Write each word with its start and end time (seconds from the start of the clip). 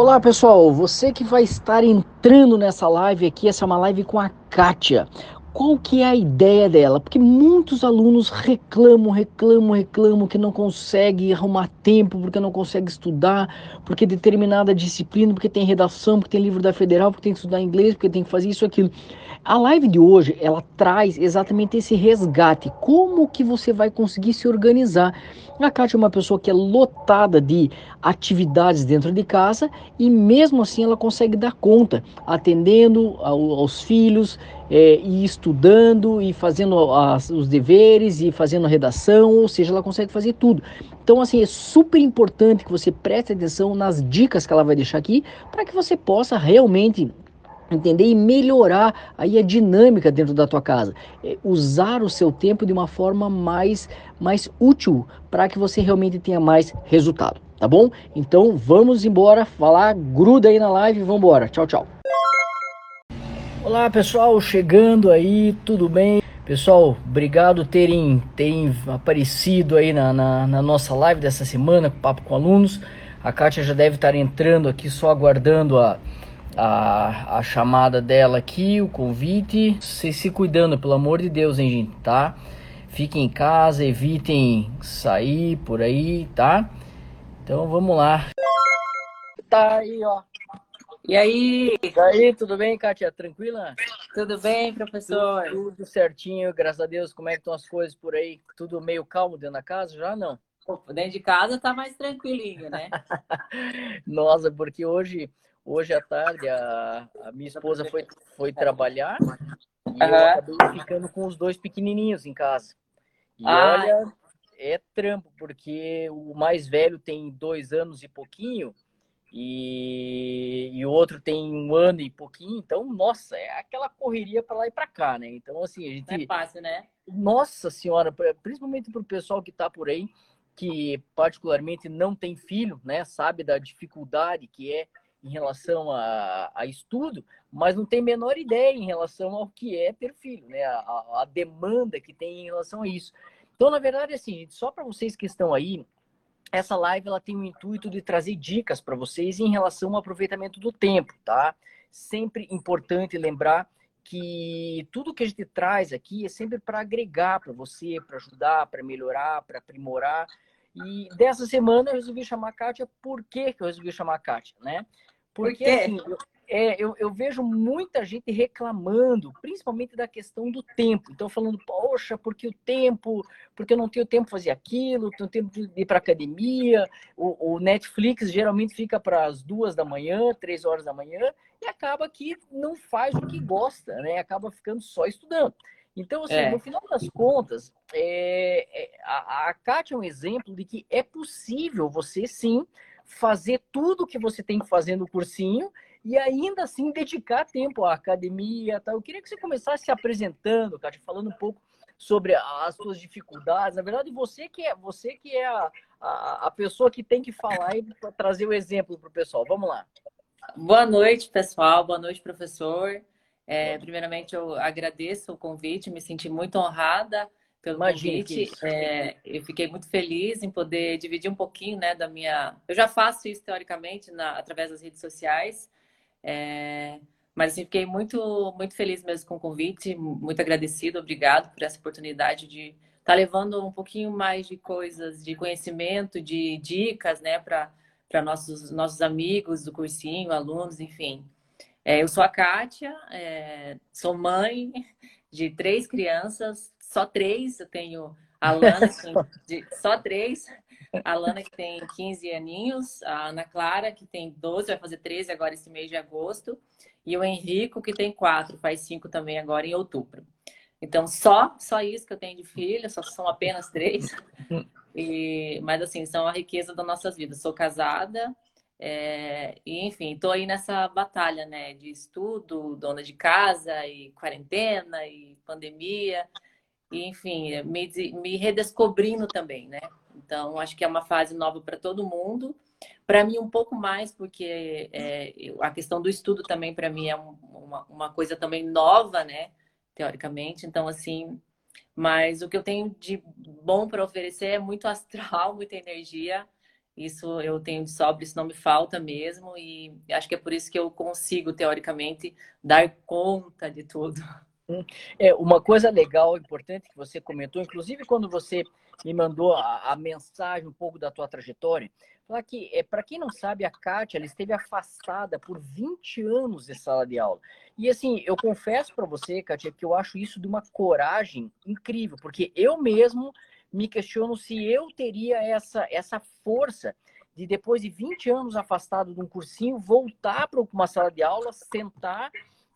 Olá 0.00 0.18
pessoal, 0.18 0.72
você 0.72 1.12
que 1.12 1.22
vai 1.22 1.42
estar 1.42 1.84
entrando 1.84 2.56
nessa 2.56 2.88
live 2.88 3.26
aqui, 3.26 3.46
essa 3.46 3.62
é 3.62 3.66
uma 3.66 3.76
live 3.76 4.02
com 4.02 4.18
a 4.18 4.30
Kátia. 4.48 5.06
Qual 5.52 5.76
que 5.76 6.00
é 6.00 6.06
a 6.06 6.14
ideia 6.14 6.68
dela? 6.68 7.00
Porque 7.00 7.18
muitos 7.18 7.82
alunos 7.82 8.30
reclamam, 8.30 9.10
reclamam, 9.10 9.72
reclamam 9.72 10.28
que 10.28 10.38
não 10.38 10.52
consegue 10.52 11.32
arrumar 11.32 11.68
tempo, 11.82 12.20
porque 12.20 12.38
não 12.38 12.52
consegue 12.52 12.88
estudar, 12.88 13.52
porque 13.84 14.06
determinada 14.06 14.72
disciplina, 14.72 15.34
porque 15.34 15.48
tem 15.48 15.64
redação, 15.64 16.20
porque 16.20 16.36
tem 16.36 16.42
livro 16.42 16.62
da 16.62 16.72
federal, 16.72 17.10
porque 17.10 17.24
tem 17.24 17.32
que 17.32 17.38
estudar 17.38 17.60
inglês, 17.60 17.94
porque 17.94 18.08
tem 18.08 18.22
que 18.22 18.30
fazer 18.30 18.48
isso 18.48 18.64
aquilo. 18.64 18.92
A 19.44 19.58
live 19.58 19.88
de 19.88 19.98
hoje, 19.98 20.36
ela 20.40 20.62
traz 20.76 21.18
exatamente 21.18 21.78
esse 21.78 21.96
resgate, 21.96 22.70
como 22.80 23.26
que 23.26 23.42
você 23.42 23.72
vai 23.72 23.90
conseguir 23.90 24.34
se 24.34 24.46
organizar. 24.46 25.14
A 25.58 25.70
Kátia 25.70 25.96
é 25.96 25.98
uma 25.98 26.08
pessoa 26.10 26.40
que 26.40 26.48
é 26.48 26.54
lotada 26.54 27.40
de 27.40 27.70
atividades 28.00 28.84
dentro 28.84 29.12
de 29.12 29.22
casa 29.22 29.70
e 29.98 30.08
mesmo 30.08 30.62
assim 30.62 30.84
ela 30.84 30.96
consegue 30.96 31.36
dar 31.36 31.52
conta, 31.52 32.02
atendendo 32.26 33.16
ao, 33.20 33.52
aos 33.52 33.82
filhos, 33.82 34.38
é, 34.70 35.00
e 35.02 35.24
estudando 35.24 36.22
e 36.22 36.32
fazendo 36.32 36.92
as, 36.92 37.28
os 37.28 37.48
deveres 37.48 38.20
e 38.20 38.30
fazendo 38.30 38.66
a 38.66 38.68
redação, 38.68 39.30
ou 39.30 39.48
seja, 39.48 39.72
ela 39.72 39.82
consegue 39.82 40.12
fazer 40.12 40.34
tudo. 40.34 40.62
Então, 41.02 41.20
assim, 41.20 41.42
é 41.42 41.46
super 41.46 41.98
importante 41.98 42.64
que 42.64 42.70
você 42.70 42.92
preste 42.92 43.32
atenção 43.32 43.74
nas 43.74 44.02
dicas 44.08 44.46
que 44.46 44.52
ela 44.52 44.62
vai 44.62 44.76
deixar 44.76 44.98
aqui 44.98 45.24
para 45.50 45.64
que 45.64 45.74
você 45.74 45.96
possa 45.96 46.38
realmente 46.38 47.12
entender 47.70 48.04
e 48.04 48.14
melhorar 48.14 49.12
aí 49.16 49.38
a 49.38 49.42
dinâmica 49.42 50.10
dentro 50.10 50.34
da 50.34 50.46
tua 50.46 50.60
casa, 50.60 50.94
é 51.22 51.36
usar 51.44 52.02
o 52.02 52.10
seu 52.10 52.32
tempo 52.32 52.66
de 52.66 52.72
uma 52.72 52.86
forma 52.86 53.30
mais 53.30 53.88
mais 54.18 54.48
útil 54.58 55.06
para 55.30 55.48
que 55.48 55.58
você 55.58 55.80
realmente 55.80 56.18
tenha 56.18 56.40
mais 56.40 56.74
resultado, 56.84 57.40
tá 57.58 57.68
bom? 57.68 57.90
Então 58.14 58.56
vamos 58.56 59.04
embora 59.04 59.44
falar, 59.44 59.94
gruda 59.94 60.48
aí 60.48 60.58
na 60.58 60.68
live, 60.68 61.00
vamos 61.00 61.18
embora. 61.18 61.48
Tchau, 61.48 61.66
tchau. 61.66 61.86
Olá 63.62 63.90
pessoal, 63.90 64.40
chegando 64.40 65.10
aí, 65.10 65.52
tudo 65.66 65.86
bem? 65.86 66.22
Pessoal, 66.46 66.96
obrigado 67.06 67.62
terem, 67.66 68.22
terem 68.34 68.74
aparecido 68.86 69.76
aí 69.76 69.92
na, 69.92 70.14
na, 70.14 70.46
na 70.46 70.62
nossa 70.62 70.94
live 70.94 71.20
dessa 71.20 71.44
semana, 71.44 71.90
Papo 71.90 72.22
com 72.22 72.34
Alunos. 72.34 72.80
A 73.22 73.30
Kátia 73.30 73.62
já 73.62 73.74
deve 73.74 73.96
estar 73.96 74.14
entrando 74.14 74.66
aqui, 74.66 74.88
só 74.88 75.10
aguardando 75.10 75.78
a, 75.78 75.98
a, 76.56 77.36
a 77.36 77.42
chamada 77.42 78.00
dela 78.00 78.38
aqui, 78.38 78.80
o 78.80 78.88
convite. 78.88 79.76
Vocês 79.78 80.16
se 80.16 80.30
cuidando, 80.30 80.78
pelo 80.78 80.94
amor 80.94 81.20
de 81.20 81.28
Deus, 81.28 81.58
hein, 81.58 81.70
gente, 81.70 81.96
tá? 82.02 82.34
Fiquem 82.88 83.24
em 83.24 83.28
casa, 83.28 83.84
evitem 83.84 84.70
sair 84.80 85.56
por 85.58 85.82
aí, 85.82 86.26
tá? 86.34 86.70
Então 87.44 87.68
vamos 87.68 87.94
lá. 87.94 88.24
Tá 89.50 89.76
aí, 89.76 90.00
ó. 90.02 90.29
E 91.06 91.16
aí? 91.16 91.76
E 91.82 92.00
aí, 92.00 92.34
tudo 92.34 92.56
bem, 92.56 92.76
Kátia? 92.78 93.10
Tranquila? 93.10 93.74
Tudo 94.14 94.38
bem, 94.38 94.74
professor? 94.74 95.44
Tudo, 95.44 95.70
tudo, 95.72 95.86
certinho, 95.86 96.52
graças 96.54 96.80
a 96.80 96.86
Deus. 96.86 97.12
Como 97.12 97.28
é 97.28 97.32
que 97.32 97.38
estão 97.38 97.54
as 97.54 97.68
coisas 97.68 97.94
por 97.94 98.14
aí? 98.14 98.40
Tudo 98.56 98.80
meio 98.80 99.04
calmo 99.04 99.36
dentro 99.36 99.54
da 99.54 99.62
casa? 99.62 99.96
Já 99.96 100.14
não? 100.14 100.38
Dentro 100.92 101.12
de 101.12 101.20
casa 101.20 101.58
tá 101.58 101.74
mais 101.74 101.96
tranquilinho, 101.96 102.70
né? 102.70 102.90
Nossa, 104.06 104.50
porque 104.52 104.86
hoje 104.86 105.30
Hoje 105.64 105.92
à 105.92 106.00
tarde 106.00 106.48
a, 106.48 107.08
a 107.22 107.32
minha 107.32 107.48
esposa 107.48 107.84
foi, 107.84 108.06
foi 108.36 108.52
trabalhar 108.52 109.18
e 109.20 109.90
uhum. 109.90 110.08
eu 110.08 110.14
acabei 110.16 110.80
ficando 110.80 111.08
com 111.08 111.26
os 111.26 111.36
dois 111.36 111.56
pequenininhos 111.56 112.24
em 112.24 112.32
casa. 112.32 112.74
E 113.38 113.46
ah. 113.46 113.78
olha, 113.78 114.12
é 114.58 114.80
trampo, 114.94 115.30
porque 115.38 116.08
o 116.10 116.34
mais 116.34 116.66
velho 116.66 116.98
tem 116.98 117.30
dois 117.30 117.72
anos 117.72 118.02
e 118.02 118.08
pouquinho 118.08 118.74
e, 119.32 120.70
e 120.74 120.84
o 120.84 120.90
outro 120.90 121.20
tem 121.20 121.52
um 121.52 121.74
ano 121.74 122.00
e 122.00 122.10
pouquinho. 122.10 122.58
Então, 122.58 122.84
nossa, 122.92 123.36
é 123.36 123.58
aquela 123.58 123.88
correria 123.88 124.42
para 124.42 124.56
lá 124.56 124.66
e 124.66 124.70
para 124.70 124.86
cá, 124.86 125.18
né? 125.18 125.28
Então, 125.28 125.62
assim, 125.62 125.88
a 125.88 125.92
gente. 125.92 126.10
Não 126.10 126.16
é 126.16 126.26
fácil, 126.26 126.60
né? 126.60 126.86
Nossa 127.06 127.70
Senhora, 127.70 128.12
principalmente 128.42 128.90
para 128.90 129.00
o 129.00 129.04
pessoal 129.04 129.42
que 129.42 129.50
está 129.50 129.70
por 129.70 129.88
aí, 129.88 130.08
que 130.56 131.02
particularmente 131.14 131.88
não 131.88 132.14
tem 132.14 132.36
filho, 132.36 132.80
né? 132.84 133.04
Sabe 133.04 133.44
da 133.44 133.58
dificuldade 133.58 134.46
que 134.46 134.72
é 134.72 134.88
em 135.22 135.30
relação 135.30 135.90
a, 135.90 136.50
a, 136.54 136.66
estudo, 136.66 137.24
mas 137.52 137.76
não 137.76 137.84
tem 137.84 138.00
menor 138.00 138.38
ideia 138.38 138.74
em 138.74 138.86
relação 138.86 139.34
ao 139.34 139.48
que 139.48 139.76
é 139.76 139.92
ter 139.92 140.14
filho, 140.14 140.48
né? 140.48 140.64
A, 140.64 141.20
a 141.22 141.24
demanda 141.24 142.00
que 142.00 142.12
tem 142.12 142.40
em 142.40 142.44
relação 142.44 142.82
a 142.82 142.88
isso. 142.88 143.12
Então, 143.54 143.70
na 143.70 143.78
verdade, 143.78 144.14
assim, 144.14 144.46
só 144.48 144.70
para 144.70 144.82
vocês 144.82 145.14
que 145.14 145.26
estão 145.26 145.52
aí, 145.52 145.84
essa 146.52 146.76
live 146.76 147.08
ela 147.08 147.20
tem 147.20 147.36
o 147.36 147.44
intuito 147.44 147.88
de 147.88 148.02
trazer 148.02 148.34
dicas 148.36 148.80
para 148.80 148.96
vocês 148.96 149.38
em 149.38 149.50
relação 149.50 149.90
ao 149.90 150.00
aproveitamento 150.00 150.58
do 150.58 150.72
tempo, 150.72 151.14
tá? 151.24 151.54
Sempre 151.90 152.46
importante 152.50 153.18
lembrar 153.18 153.68
que 154.02 154.88
tudo 154.90 155.14
que 155.14 155.22
a 155.22 155.26
gente 155.26 155.44
traz 155.44 155.92
aqui 155.92 156.24
é 156.24 156.28
sempre 156.28 156.58
para 156.58 156.80
agregar 156.80 157.40
para 157.40 157.52
você, 157.52 157.96
para 158.06 158.16
ajudar, 158.16 158.66
para 158.66 158.82
melhorar, 158.82 159.42
para 159.42 159.58
aprimorar. 159.58 160.26
E 160.74 161.08
dessa 161.16 161.46
semana 161.46 161.90
eu 161.90 161.94
resolvi 161.94 162.24
chamar 162.24 162.48
a 162.48 162.52
Kátia. 162.52 162.88
Por 163.02 163.22
que, 163.24 163.52
que 163.52 163.62
eu 163.62 163.66
resolvi 163.66 163.92
chamar 163.92 164.14
a 164.14 164.18
Kátia, 164.18 164.56
né? 164.60 164.86
Porque 165.32 165.64
Por 165.64 165.72
assim, 165.72 165.98
eu, 165.98 166.18
é, 166.50 166.82
eu, 166.82 166.96
eu, 166.98 167.12
vejo 167.12 167.44
muita 167.44 168.04
gente 168.04 168.32
reclamando, 168.32 169.32
principalmente 169.40 169.94
da 169.94 170.08
questão 170.08 170.50
do 170.50 170.64
tempo. 170.64 171.12
Então, 171.12 171.28
falando, 171.28 171.56
poxa, 171.64 172.18
porque 172.18 172.48
o 172.48 172.52
tempo, 172.52 173.24
porque 173.54 173.72
eu 173.72 173.78
não 173.78 173.88
tenho 173.88 174.04
tempo 174.04 174.24
de 174.24 174.30
fazer 174.32 174.50
aquilo, 174.50 175.04
não 175.04 175.10
tenho 175.10 175.28
tempo 175.28 175.50
de 175.50 175.70
ir 175.80 175.86
para 175.86 175.98
academia. 175.98 176.90
O, 177.16 177.54
o, 177.54 177.60
Netflix 177.60 178.32
geralmente 178.32 178.74
fica 178.74 178.98
para 178.98 179.26
as 179.26 179.44
duas 179.44 179.76
da 179.76 179.84
manhã, 179.84 180.34
três 180.40 180.64
horas 180.64 180.84
da 180.84 180.92
manhã, 180.92 181.32
e 181.62 181.66
acaba 181.66 182.08
que 182.08 182.36
não 182.50 182.74
faz 182.74 183.14
o 183.14 183.26
que 183.28 183.38
gosta, 183.38 183.94
né? 184.02 184.18
Acaba 184.18 184.50
ficando 184.50 184.80
só 184.80 185.06
estudando. 185.06 185.54
Então, 185.96 186.24
assim, 186.24 186.34
é. 186.34 186.50
no 186.50 186.58
final 186.58 186.82
das 186.90 187.08
contas, 187.10 187.72
é, 187.94 188.66
é, 188.72 188.90
a, 189.04 189.50
a 189.50 189.54
Kátia 189.54 189.94
é 189.94 189.98
um 189.98 190.02
exemplo 190.02 190.54
de 190.56 190.64
que 190.64 190.84
é 190.90 191.02
possível 191.02 191.88
você 191.88 192.26
sim 192.26 192.66
fazer 193.04 193.60
tudo 193.70 194.06
que 194.06 194.18
você 194.18 194.42
tem 194.42 194.58
que 194.58 194.68
fazer 194.68 194.96
no 194.96 195.08
cursinho 195.08 195.70
e 196.04 196.16
ainda 196.16 196.64
assim 196.64 196.90
dedicar 196.92 197.44
tempo 197.44 197.84
à 197.84 197.94
academia. 197.94 198.80
Tá? 198.80 198.92
Eu 198.92 199.02
queria 199.02 199.22
que 199.22 199.28
você 199.28 199.36
começasse 199.36 199.84
se 199.84 199.90
apresentando, 199.90 200.78
Kátia, 200.78 201.00
falando 201.04 201.28
um 201.28 201.36
pouco 201.36 201.60
sobre 201.96 202.34
as 202.34 202.74
suas 202.76 202.98
dificuldades. 202.98 203.76
Na 203.76 203.82
verdade, 203.82 204.10
você 204.10 204.48
que 204.48 204.62
é, 204.62 204.74
você 204.74 205.16
que 205.16 205.36
é 205.36 205.46
a, 205.46 205.70
a, 206.00 206.46
a 206.46 206.50
pessoa 206.50 206.90
que 206.90 207.02
tem 207.02 207.20
que 207.20 207.30
falar 207.30 207.76
e 207.76 207.86
trazer 208.16 208.46
o 208.46 208.52
exemplo 208.52 208.98
para 208.98 209.08
o 209.08 209.12
pessoal. 209.12 209.44
Vamos 209.46 209.68
lá. 209.68 209.86
Boa 210.56 210.86
noite, 210.86 211.28
pessoal. 211.28 211.84
Boa 211.84 211.98
noite, 211.98 212.22
professor. 212.22 213.02
É, 213.46 213.76
primeiramente, 213.78 214.34
eu 214.34 214.54
agradeço 214.54 215.32
o 215.32 215.36
convite, 215.36 215.90
me 215.90 216.00
senti 216.00 216.28
muito 216.28 216.56
honrada 216.56 217.28
pelo 217.60 217.76
Imagina 217.76 218.22
convite. 218.22 218.50
É, 218.64 219.16
eu 219.24 219.42
fiquei 219.42 219.68
muito 219.68 219.88
feliz 219.88 220.42
em 220.42 220.50
poder 220.50 220.96
dividir 220.98 221.30
um 221.30 221.34
pouquinho 221.34 221.78
né, 221.78 221.94
da 221.94 222.08
minha. 222.08 222.56
Eu 222.66 222.74
já 222.74 222.88
faço 222.88 223.28
isso 223.28 223.42
teoricamente 223.44 224.10
na, 224.10 224.38
através 224.38 224.70
das 224.70 224.80
redes 224.80 225.00
sociais, 225.00 225.70
é, 226.22 227.00
mas 227.34 227.52
assim, 227.52 227.64
fiquei 227.64 227.86
muito, 227.86 228.52
muito 228.56 228.74
feliz 228.74 229.02
mesmo 229.02 229.28
com 229.28 229.36
o 229.36 229.40
convite, 229.40 229.94
muito 229.94 230.40
agradecido, 230.40 230.98
obrigado 230.98 231.52
por 231.52 231.62
essa 231.62 231.78
oportunidade 231.78 232.46
de 232.46 232.68
estar 232.68 233.12
tá 233.12 233.14
levando 233.14 233.66
um 233.66 233.72
pouquinho 233.72 234.10
mais 234.10 234.46
de 234.46 234.56
coisas, 234.56 235.24
de 235.24 235.34
conhecimento, 235.34 236.20
de 236.20 236.58
dicas 236.58 237.20
né, 237.20 237.38
para 237.38 238.22
nossos, 238.22 238.70
nossos 238.70 239.00
amigos 239.00 239.64
do 239.64 239.72
cursinho, 239.72 240.32
alunos, 240.32 240.80
enfim. 240.80 241.24
É, 241.84 242.02
eu 242.02 242.08
sou 242.08 242.22
a 242.22 242.28
Kátia, 242.28 242.94
é, 243.10 243.78
sou 243.92 244.14
mãe 244.14 244.70
de 245.30 245.50
três 245.50 245.86
crianças, 245.86 246.72
só 246.78 247.06
três. 247.06 247.58
Eu 247.60 247.66
tenho 247.66 248.16
a 248.40 248.52
Lana, 248.52 248.90
de, 249.46 249.64
só 249.80 249.98
três. 249.98 250.46
A 251.04 251.14
Lana, 251.14 251.42
que 251.42 251.50
tem 251.50 251.80
15 251.96 252.30
aninhos. 252.32 253.02
A 253.02 253.28
Ana 253.28 253.44
Clara, 253.44 253.92
que 253.92 254.06
tem 254.06 254.34
12, 254.36 254.68
vai 254.68 254.78
fazer 254.78 254.98
13 254.98 255.30
agora 255.30 255.54
esse 255.54 255.70
mês 255.70 255.88
de 255.88 255.96
agosto. 255.96 256.58
E 257.06 257.16
o 257.16 257.24
Henrico, 257.24 257.80
que 257.80 257.92
tem 257.92 258.12
quatro, 258.12 258.58
faz 258.58 258.80
cinco 258.80 259.08
também 259.08 259.38
agora 259.38 259.66
em 259.66 259.74
outubro. 259.74 260.26
Então, 260.82 261.06
só 261.06 261.56
só 261.58 261.80
isso 261.80 262.06
que 262.06 262.12
eu 262.12 262.18
tenho 262.18 262.36
de 262.36 262.44
filha, 262.44 262.88
só 262.88 263.02
são 263.02 263.28
apenas 263.28 263.70
três. 263.70 264.06
E, 264.92 265.60
mas, 265.62 265.80
assim, 265.80 266.04
são 266.04 266.26
a 266.26 266.32
riqueza 266.32 266.74
das 266.74 266.84
nossas 266.84 267.16
vidas. 267.16 267.40
Sou 267.40 267.52
casada, 267.52 268.34
é, 268.76 269.56
e, 269.64 269.86
enfim, 269.86 270.14
estou 270.14 270.32
aí 270.32 270.46
nessa 270.46 270.88
batalha, 270.88 271.46
né, 271.46 271.74
de 271.74 271.90
estudo, 271.90 272.74
dona 272.74 273.00
de 273.00 273.12
casa, 273.12 273.86
e 273.86 274.10
quarentena, 274.10 275.06
e 275.06 275.38
pandemia 275.46 276.28
e, 276.90 277.04
enfim, 277.06 277.62
me, 277.62 277.88
me 278.14 278.36
redescobrindo 278.36 279.26
também, 279.28 279.68
né? 279.68 279.80
Então, 280.24 280.58
acho 280.58 280.76
que 280.76 280.84
é 280.84 280.88
uma 280.88 281.02
fase 281.02 281.34
nova 281.34 281.60
para 281.60 281.78
todo 281.78 282.08
mundo. 282.08 282.54
Para 283.06 283.24
mim, 283.24 283.38
um 283.38 283.50
pouco 283.50 283.74
mais, 283.74 284.12
porque 284.12 284.88
é, 284.92 285.32
a 285.60 285.70
questão 285.70 286.00
do 286.00 286.08
estudo 286.08 286.42
também, 286.42 286.74
para 286.74 286.90
mim, 286.90 287.08
é 287.08 287.16
uma, 287.16 287.84
uma 287.88 288.12
coisa 288.12 288.36
também 288.36 288.64
nova, 288.64 289.24
né? 289.24 289.50
Teoricamente. 289.94 290.66
Então, 290.66 290.86
assim, 290.88 291.40
mas 291.94 292.42
o 292.42 292.48
que 292.48 292.56
eu 292.56 292.62
tenho 292.62 292.94
de 292.98 293.22
bom 293.62 293.88
para 293.88 294.04
oferecer 294.04 294.46
é 294.46 294.58
muito 294.58 294.86
astral, 294.88 295.54
muita 295.54 295.76
energia. 295.76 296.46
Isso 296.96 297.40
eu 297.40 297.58
tenho 297.60 297.84
de 297.84 297.90
sobra, 297.90 298.24
isso 298.24 298.36
não 298.36 298.44
me 298.44 298.54
falta 298.54 299.00
mesmo, 299.00 299.56
e 299.56 299.94
acho 300.10 300.28
que 300.28 300.34
é 300.34 300.38
por 300.38 300.52
isso 300.52 300.70
que 300.70 300.78
eu 300.78 300.90
consigo, 300.90 301.52
teoricamente, 301.52 302.34
dar 302.62 302.94
conta 303.06 303.70
de 303.70 303.84
tudo. 303.84 304.20
É, 305.18 305.34
uma 305.34 305.60
coisa 305.60 305.90
legal, 305.90 306.36
importante 306.36 306.88
que 306.88 306.96
você 306.96 307.20
comentou, 307.20 307.62
inclusive 307.62 308.04
quando 308.04 308.28
você 308.28 308.62
me 309.04 309.14
mandou 309.14 309.54
a, 309.54 309.92
a 309.92 309.96
mensagem 309.96 310.68
um 310.68 310.72
pouco 310.72 310.98
da 310.98 311.10
tua 311.10 311.28
trajetória, 311.28 311.90
falar 312.30 312.42
que, 312.44 312.70
é, 312.72 312.82
para 312.82 313.02
quem 313.02 313.18
não 313.18 313.28
sabe, 313.28 313.64
a 313.64 313.70
Kátia 313.70 314.16
ela 314.16 314.26
esteve 314.26 314.52
afastada 314.52 315.38
por 315.38 315.58
20 315.58 316.22
anos 316.22 316.66
de 316.66 316.74
sala 316.74 317.04
de 317.06 317.18
aula. 317.18 317.40
E 317.76 317.90
assim, 317.90 318.22
eu 318.24 318.36
confesso 318.36 318.94
para 318.94 319.06
você, 319.06 319.42
Kátia, 319.42 319.72
que 319.72 319.84
eu 319.84 319.94
acho 319.94 320.16
isso 320.16 320.40
de 320.40 320.46
uma 320.46 320.62
coragem 320.72 321.52
incrível, 321.66 322.16
porque 322.22 322.52
eu 322.54 322.80
mesmo 322.80 323.32
me 323.72 323.88
questiono 323.88 324.36
se 324.36 324.64
eu 324.64 324.88
teria 324.94 325.42
essa, 325.42 325.86
essa 325.90 326.20
força 326.44 326.94
de 327.34 327.46
depois 327.46 327.82
de 327.82 327.88
20 327.88 328.30
anos 328.30 328.56
afastado 328.56 329.14
de 329.14 329.20
um 329.20 329.26
cursinho, 329.26 329.78
voltar 329.78 330.48
para 330.48 330.60
uma 330.60 330.86
sala 330.86 331.10
de 331.10 331.22
aula, 331.22 331.52
sentar 331.52 332.30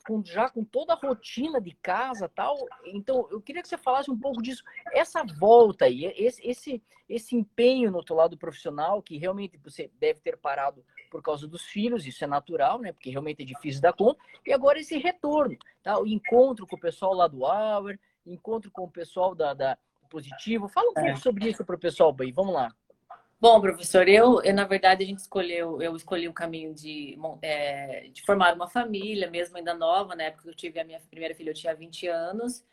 com, 0.07 0.23
já 0.25 0.49
com 0.49 0.65
toda 0.65 0.93
a 0.93 0.97
rotina 0.97 1.61
de 1.61 1.73
casa 1.83 2.29
tal. 2.29 2.57
Então, 2.85 3.27
eu 3.31 3.41
queria 3.41 3.63
que 3.63 3.69
você 3.69 3.79
falasse 3.79 4.11
um 4.11 4.19
pouco 4.19 4.43
disso. 4.43 4.63
Essa 4.93 5.25
volta 5.39 5.87
aí, 5.87 6.05
esse, 6.17 6.47
esse, 6.47 6.83
esse 7.09 7.37
empenho 7.37 7.91
no 7.91 8.05
teu 8.05 8.17
lado 8.17 8.37
profissional, 8.37 9.03
que 9.03 9.17
realmente 9.17 9.59
você 9.59 9.91
deve 9.99 10.21
ter 10.21 10.37
parado 10.37 10.85
por 11.11 11.23
causa 11.23 11.47
dos 11.47 11.63
filhos, 11.63 12.07
isso 12.07 12.25
é 12.25 12.27
natural, 12.27 12.79
né? 12.79 12.93
Porque 12.93 13.11
realmente 13.11 13.43
é 13.43 13.47
difícil 13.47 13.81
dar 13.81 13.93
conta. 13.93 14.21
E 14.47 14.53
agora 14.53 14.79
esse 14.79 14.99
retorno, 14.99 15.57
tá? 15.83 15.99
O 15.99 16.07
encontro 16.07 16.67
com 16.67 16.77
o 16.77 16.81
pessoal 16.81 17.15
lá 17.15 17.27
do 17.27 17.45
Hour, 17.45 17.99
encontro 18.27 18.71
com 18.71 18.85
o 18.85 18.91
pessoal 18.91 19.35
da, 19.35 19.55
da 19.55 19.79
Positivo. 20.11 20.69
Fala 20.69 20.91
um 20.91 20.95
pouco 20.95 21.09
é. 21.09 21.17
sobre 21.17 21.49
isso 21.49 21.65
para 21.65 21.75
o 21.75 21.79
pessoal, 21.79 22.13
bem. 22.13 22.33
Vamos 22.33 22.55
lá. 22.55 22.73
Bom, 23.45 23.61
professor, 23.61 24.09
eu, 24.09 24.41
eu, 24.41 24.55
na 24.55 24.65
verdade 24.65 25.05
a 25.05 25.07
gente 25.07 25.19
escolheu, 25.19 25.83
eu 25.83 25.95
escolhi 25.95 26.27
o 26.27 26.33
caminho 26.33 26.73
de, 26.73 27.15
é, 27.43 28.09
de 28.11 28.23
formar 28.23 28.55
uma 28.55 28.67
família, 28.67 29.31
mesmo 29.31 29.59
ainda 29.59 29.75
nova, 29.75 30.17
na 30.17 30.23
época 30.23 30.45
que 30.45 30.49
eu 30.49 30.55
tive 30.55 30.81
a 30.81 30.85
minha 30.85 30.99
primeira 31.11 31.35
filha, 31.35 31.51
eu 31.51 31.55
tinha 31.55 31.75
20 31.75 32.07
anos, 32.07 32.65